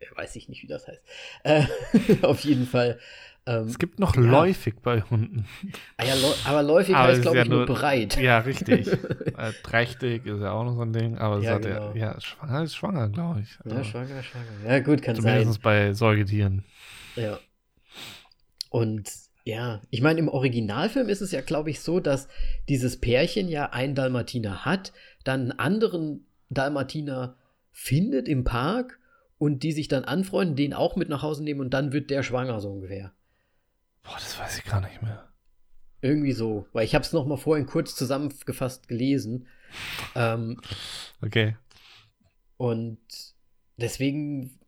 [0.00, 1.02] ich, weiß ich nicht, wie das heißt.
[1.44, 1.64] Äh,
[2.22, 2.98] auf jeden Fall.
[3.46, 4.22] Ähm, Es gibt noch Ja.
[4.22, 5.46] läufig bei Hunden.
[5.96, 6.14] ah ja,
[6.44, 8.16] aber läufig Aber heißt, glaube ist ich, ja nur nur- breit.
[8.20, 8.86] Ja, richtig.
[9.36, 11.92] äh, trächtig ist ja auch noch so ein Ding, aber es Ja, hat genau.
[11.94, 13.50] ja, ja, schwanger ist schwanger, glaube ich.
[13.64, 14.46] Ja, Aber schwanger, schwanger.
[14.66, 16.64] Ja, gut, kann Zumindest bei Säugetieren.
[17.16, 17.24] sein.
[17.24, 17.38] Ja.
[18.68, 19.10] Und
[19.44, 22.28] ja, ich meine, im Originalfilm ist es ja, glaube ich, so, dass
[22.68, 24.92] dieses Pärchen ja einen Dalmatiner hat,
[25.24, 27.36] dann einen anderen Dalmatiner
[27.72, 28.98] findet im Park
[29.38, 32.22] und die sich dann anfreunden, den auch mit nach Hause nehmen und dann wird der
[32.22, 33.12] schwanger, so ungefähr.
[34.02, 35.28] Boah, das weiß ich gar nicht mehr.
[36.02, 39.46] Irgendwie so, weil ich habe es noch mal vorhin kurz zusammengefasst gelesen.
[40.14, 40.60] Ähm,
[41.22, 41.56] Okay.
[42.56, 42.98] Und
[43.76, 44.58] deswegen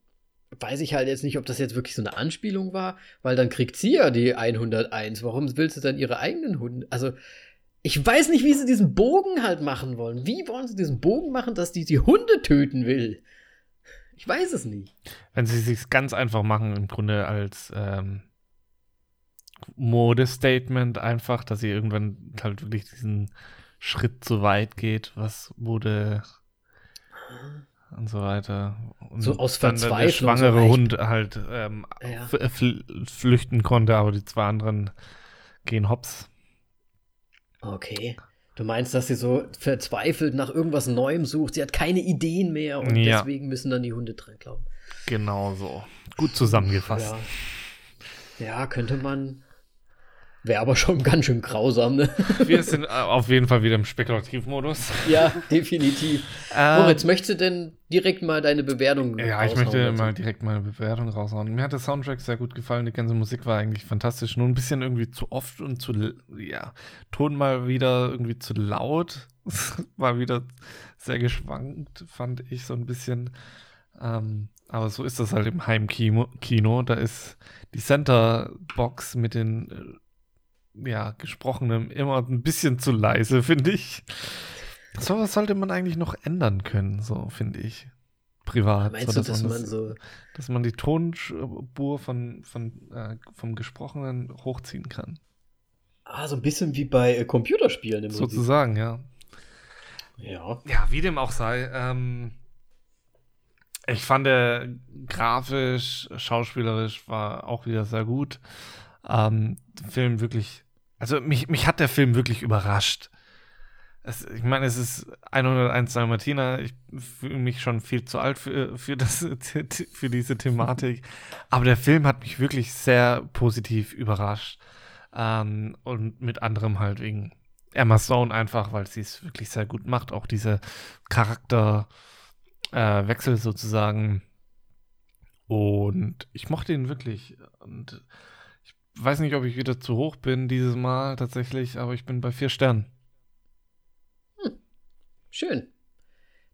[0.59, 3.49] weiß ich halt jetzt nicht, ob das jetzt wirklich so eine Anspielung war, weil dann
[3.49, 5.23] kriegt sie ja die 101.
[5.23, 6.87] Warum will sie dann ihre eigenen Hunde?
[6.91, 7.13] Also,
[7.83, 10.27] ich weiß nicht, wie sie diesen Bogen halt machen wollen.
[10.27, 13.23] Wie wollen sie diesen Bogen machen, dass die die Hunde töten will?
[14.17, 14.95] Ich weiß es nicht.
[15.35, 18.23] Wenn sie sich ganz einfach machen, im Grunde als ähm,
[19.77, 23.31] Modestatement einfach, dass sie irgendwann halt wirklich diesen
[23.79, 26.23] Schritt zu weit geht, was wurde
[27.97, 28.77] und so weiter.
[29.11, 30.71] Und So aus dann der- der Verzweiflung, so schwangere leicht.
[30.73, 32.27] Hund halt ähm, Ja.
[32.49, 34.91] fl flüchten konnte, aber die zwei anderen
[35.65, 36.29] gehen hops.
[37.63, 38.17] Okay.
[38.55, 41.55] Du meinst, dass sie so verzweifelt nach irgendwas Neuem sucht.
[41.55, 43.19] Sie hat keine Ideen mehr und Ja.
[43.19, 44.65] deswegen müssen dann die Hunde dran glauben.
[45.07, 45.83] Genau so.
[46.19, 47.15] Gut zusammengefasst.
[48.39, 48.47] Ja.
[48.47, 49.43] ja, könnte man.
[50.45, 52.11] Wäre aber schon ganz schön grausam, ne?
[52.45, 54.91] Wir sind äh, auf jeden Fall wieder im Spekulativmodus.
[55.09, 56.23] ja, definitiv.
[56.55, 60.03] Ähm, Moritz, möchtest du denn direkt mal deine Bewertung Ja, ich möchte dazu?
[60.03, 61.55] mal direkt meine Bewertung raushauen.
[61.55, 62.87] Mir hat der Soundtrack sehr gut gefallen.
[62.87, 64.37] Die ganze Musik war eigentlich fantastisch.
[64.37, 65.93] Nur ein bisschen irgendwie zu oft und zu,
[66.37, 66.73] ja,
[67.11, 69.29] Ton mal wieder irgendwie zu laut.
[69.97, 70.43] war wieder
[70.99, 73.31] sehr geschwankt, fand ich so ein bisschen.
[74.01, 76.29] Ähm, aber so ist das halt im Heimkino.
[76.41, 76.83] Kino.
[76.83, 77.37] Da ist
[77.75, 79.75] die Center-Box mit den, äh,
[80.75, 84.03] ja, gesprochenen immer ein bisschen zu leise, finde ich.
[84.99, 87.89] So was sollte man eigentlich noch ändern können, so finde ich.
[88.45, 88.93] Privat.
[88.93, 89.95] Meinst so, du, dass man das- so.
[90.35, 95.19] dass man die Tonspur von, von, äh, vom Gesprochenen hochziehen kann.
[96.05, 98.11] Ah, so ein bisschen wie bei äh, Computerspielen im.
[98.11, 98.99] Sozusagen, ja.
[100.17, 100.61] Ja.
[100.67, 101.71] Ja, wie dem auch sei.
[101.73, 102.33] Ähm,
[103.87, 104.69] ich fand der
[105.07, 108.41] grafisch, schauspielerisch war auch wieder sehr gut.
[109.09, 109.57] Ähm,
[109.89, 110.65] Film wirklich,
[110.99, 113.11] also mich, mich hat der Film wirklich überrascht.
[114.05, 116.59] Es, ich meine, es ist 101 Dalmatiner.
[116.59, 119.27] Ich fühle mich schon viel zu alt für, für, das,
[119.93, 121.03] für diese Thematik.
[121.51, 124.59] Aber der Film hat mich wirklich sehr positiv überrascht.
[125.15, 127.33] Ähm, und mit anderem halt wegen
[127.75, 130.13] Emma Stone einfach, weil sie es wirklich sehr gut macht.
[130.13, 130.61] Auch diese
[131.09, 134.23] Charakterwechsel äh, sozusagen.
[135.47, 137.37] Und ich mochte ihn wirklich.
[137.61, 138.03] Und
[138.97, 142.33] weiß nicht, ob ich wieder zu hoch bin dieses Mal tatsächlich, aber ich bin bei
[142.33, 142.87] vier Sternen.
[145.31, 145.69] Schön.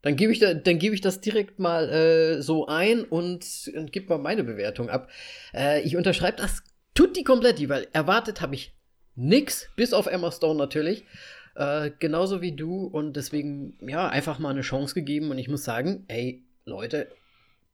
[0.03, 3.45] Dann gebe ich, da, gebe ich das direkt mal äh, so ein und,
[3.75, 5.11] und gebe mal meine Bewertung ab.
[5.53, 6.63] Äh, ich unterschreibe das
[6.95, 8.77] tutti kompletti, weil erwartet habe ich
[9.17, 11.05] nix, bis auf Emma Stone natürlich.
[11.57, 15.65] Äh, genauso wie du und deswegen, ja, einfach mal eine Chance gegeben und ich muss
[15.65, 17.09] sagen, ey, Leute,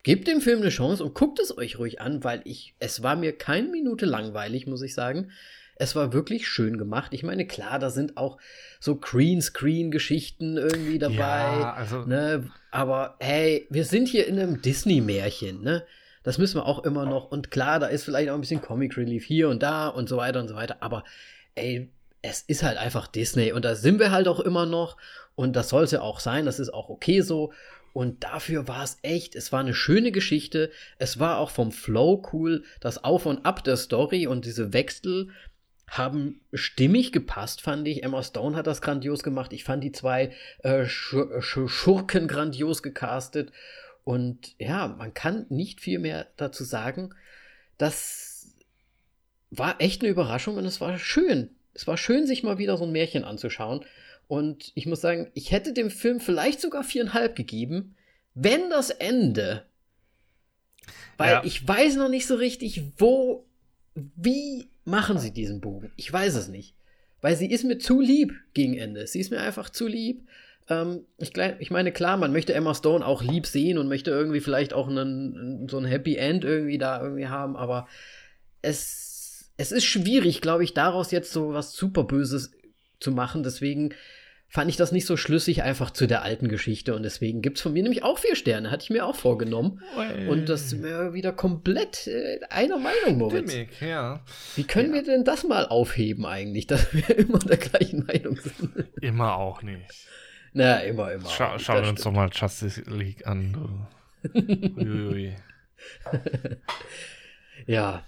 [0.05, 3.17] gebt dem Film eine Chance und guckt es euch ruhig an, weil ich, es war
[3.17, 5.33] mir keine Minute langweilig, muss ich sagen.
[5.77, 7.13] Es war wirklich schön gemacht.
[7.13, 8.39] Ich meine, klar, da sind auch
[8.79, 11.17] so Green-Screen-Geschichten irgendwie dabei.
[11.17, 12.49] Ja, also Ne?
[12.71, 15.85] Aber hey, wir sind hier in einem Disney-Märchen, ne?
[16.23, 17.31] Das müssen wir auch immer noch.
[17.31, 20.17] Und klar, da ist vielleicht auch ein bisschen Comic Relief hier und da und so
[20.17, 20.77] weiter und so weiter.
[20.81, 21.05] Aber
[21.55, 21.91] ey,
[22.23, 24.97] es ist halt einfach Disney und da sind wir halt auch immer noch.
[25.35, 26.47] Und das soll es ja auch sein.
[26.47, 27.53] Das ist auch okay so.
[27.95, 30.73] Und dafür war es echt, es war eine schöne Geschichte.
[30.99, 32.65] Es war auch vom Flow cool.
[32.81, 35.31] Das Auf und Ab der Story und diese Wechsel
[35.87, 38.03] haben stimmig gepasst, fand ich.
[38.03, 39.53] Emma Stone hat das grandios gemacht.
[39.53, 40.33] Ich fand die zwei
[40.65, 43.53] äh, Sch Sch Schurken grandios gecastet.
[44.03, 47.15] Und ja, man kann nicht viel mehr dazu sagen.
[47.79, 48.57] Das
[49.51, 51.51] war echt eine Überraschung und es war schön.
[51.75, 53.85] Es war schön, sich mal wieder so ein Märchen anzuschauen.
[54.29, 57.95] Und ich muss sagen, ich hätte dem Film vielleicht sogar viereinhalb gegeben,
[58.35, 59.65] wenn das Ende.
[61.17, 61.45] Weil Ja.
[61.45, 63.47] ich weiß noch nicht so richtig, wo,
[63.95, 65.93] wie machen sie diesen Bogen.
[65.97, 66.75] Ich weiß es nicht.
[67.21, 69.07] Weil sie ist mir zu lieb gegen Ende.
[69.07, 70.27] Sie ist mir einfach zu lieb.
[70.69, 74.41] Ähm, ich, ich meine, klar, man möchte Emma Stone auch lieb sehen und möchte irgendwie
[74.41, 77.87] vielleicht auch einen, so ein Happy End irgendwie da irgendwie haben, aber
[78.63, 82.51] es, es ist schwierig, glaube ich, daraus jetzt so was super Böses
[83.01, 83.43] zu machen.
[83.43, 83.95] Deswegen
[84.49, 87.63] fand ich das nicht so schlüssig einfach zu der alten Geschichte und deswegen gibt es
[87.63, 89.83] von mir nämlich auch vier Sterne, hatte ich mir auch vorgenommen.
[90.29, 93.51] Und das sind wir wieder komplett äh, einer Meinung, Moritz.
[93.51, 94.21] Stimmig, ja.
[94.55, 98.87] Wie können wir denn das mal aufheben eigentlich, dass wir immer der gleichen Meinung sind?
[99.01, 99.91] Immer auch nicht.
[100.53, 101.29] Na, immer, immer.
[101.29, 102.15] Schau, Das schauen wir uns stimmt.
[102.15, 103.53] doch mal Justice League an.
[103.53, 104.31] Du.
[104.77, 105.35] Uiuiui.
[107.67, 108.05] Ja.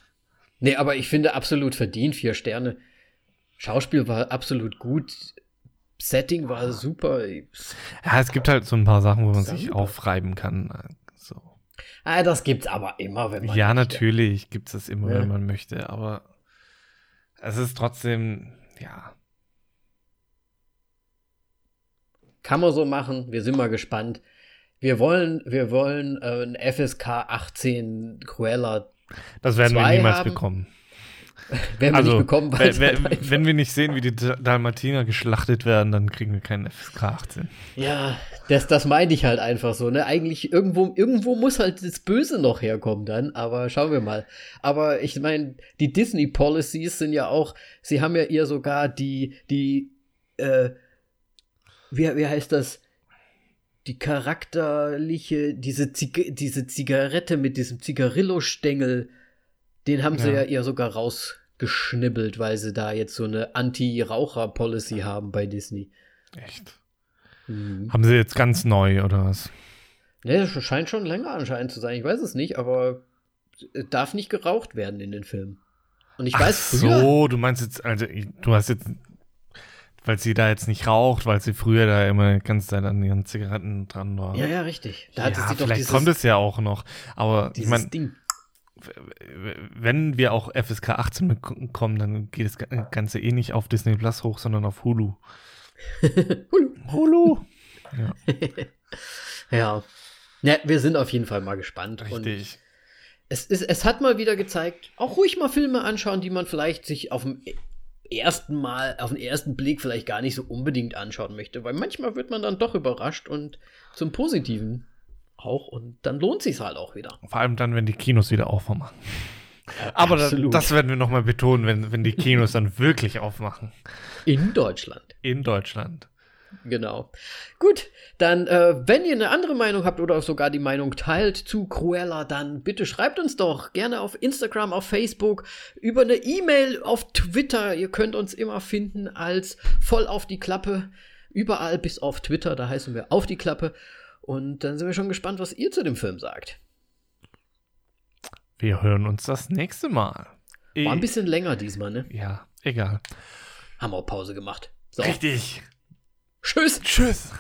[0.61, 2.77] Nee, aber ich finde absolut verdient, vier Sterne.
[3.57, 5.13] Schauspiel war absolut gut.
[6.01, 7.27] Setting war super.
[7.27, 9.77] Ja, es gibt halt so ein paar Sachen, wo man sich Super.
[9.77, 10.97] aufreiben kann.
[11.15, 11.41] So.
[12.05, 13.57] Ah, das gibt's aber immer, wenn man.
[13.57, 13.95] Ja, möchte.
[13.95, 15.21] natürlich gibt es das immer, Ja.
[15.21, 16.23] wenn man möchte, aber
[17.41, 19.15] es ist trotzdem, ja.
[22.43, 23.33] Kann man so machen.
[23.33, 24.21] Wir sind mal gespannt.
[24.79, 28.91] Wir wollen, wir wollen äh, ein FSK 18 Cruella.
[29.43, 30.29] Das werden wir niemals haben.
[30.29, 30.67] bekommen.
[31.79, 34.37] Werden wir also, nicht bekommen, weil wenn, wenn, wenn wir nicht sehen, wie die Da-
[34.37, 37.49] Dalmatiner geschlachtet werden, dann kriegen wir keinen FSK 18.
[37.77, 38.19] Ja,
[38.49, 40.07] das, das meine ich halt einfach so, ne?
[40.07, 44.27] Eigentlich irgendwo, irgendwo muss halt das Böse noch herkommen dann, aber schauen wir mal.
[44.61, 49.35] Aber ich meine, die Disney Policies sind ja auch, sie haben ja ihr sogar die,
[49.49, 49.91] die,
[50.39, 50.71] äh,
[51.91, 52.81] wie, wie heißt das?
[53.87, 59.11] Die charakterliche, diese, Zig diese Zigarette mit diesem Zigarillo-Stängel,
[59.87, 60.43] den haben sie Ja.
[60.43, 65.91] ja sogar rausgeschnibbelt, weil sie da jetzt so eine Anti-Raucher-Policy haben bei Disney.
[66.37, 66.79] Echt.
[67.47, 67.93] Mhm.
[67.93, 69.51] Haben sie jetzt ganz neu oder was?
[70.25, 71.97] Ne, das scheint schon länger anscheinend zu sein.
[71.97, 73.03] Ich weiß es nicht, aber
[73.73, 75.59] es darf nicht geraucht werden in den Filmen.
[76.19, 78.07] Und ich Ach weiß, früher, so, du meinst jetzt, also
[78.41, 78.87] du hast jetzt,
[80.05, 83.03] weil sie da jetzt nicht raucht, weil sie früher da immer die ganze Zeit an
[83.03, 84.35] ihren Zigaretten dran war.
[84.35, 85.11] Ja, ja, richtig.
[85.15, 86.85] Da hatte ja, vielleicht dieses, kommt es ja auch noch.
[87.15, 88.13] Aber ich meine, Ding.
[89.75, 92.59] Wenn wir auch FSK 18 bekommen, dann geht das
[92.91, 95.15] Ganze eh nicht auf Disney Plus hoch, sondern auf Hulu.
[96.03, 96.93] Hulu.
[96.93, 97.45] Hulu.
[97.97, 98.15] Ja,
[99.51, 99.85] Ja.
[100.43, 102.03] Ja, wir sind auf jeden Fall mal gespannt.
[102.03, 102.59] Und richtig.
[103.29, 106.85] es, ist, es hat mal wieder gezeigt, auch ruhig mal Filme anschauen, die man vielleicht
[106.85, 107.43] sich auf dem
[108.11, 111.65] ersten Mal, auf den ersten Blick vielleicht gar nicht so unbedingt anschauen möchte.
[111.65, 113.59] Weil manchmal wird man dann doch überrascht und
[113.95, 114.87] zum Positiven
[115.47, 115.69] auch.
[115.69, 117.19] Und dann lohnt sich halt auch wieder.
[117.27, 118.97] Vor allem dann, wenn die Kinos wieder aufmachen.
[119.95, 123.73] Aber das, das werden wir nochmal betonen, wenn, wenn die Kinos dann wirklich aufmachen.
[124.25, 125.03] In Deutschland.
[125.23, 126.09] In Deutschland.
[126.65, 127.11] Genau.
[127.59, 131.67] Gut, dann, äh, wenn ihr eine andere Meinung habt oder sogar die Meinung teilt zu
[131.67, 135.45] Cruella, dann bitte schreibt uns doch gerne auf Instagram, auf Facebook,
[135.81, 137.75] über eine E-Mail, auf Twitter.
[137.75, 140.91] Ihr könnt uns immer finden als voll auf die Klappe.
[141.31, 143.75] Überall bis auf Twitter, da heißen wir auf die Klappe.
[144.27, 146.61] Und dann sind wir schon gespannt, was ihr zu dem Film sagt.
[148.59, 150.27] Wir hören uns das nächste Mal.
[150.75, 152.07] War ein bisschen länger diesmal, ne?
[152.11, 153.01] Ja, egal.
[153.79, 154.73] Haben wir Pause gemacht.
[154.91, 155.63] So, Richtig.
[156.43, 156.81] tschüss.
[156.81, 157.33] Tschüss.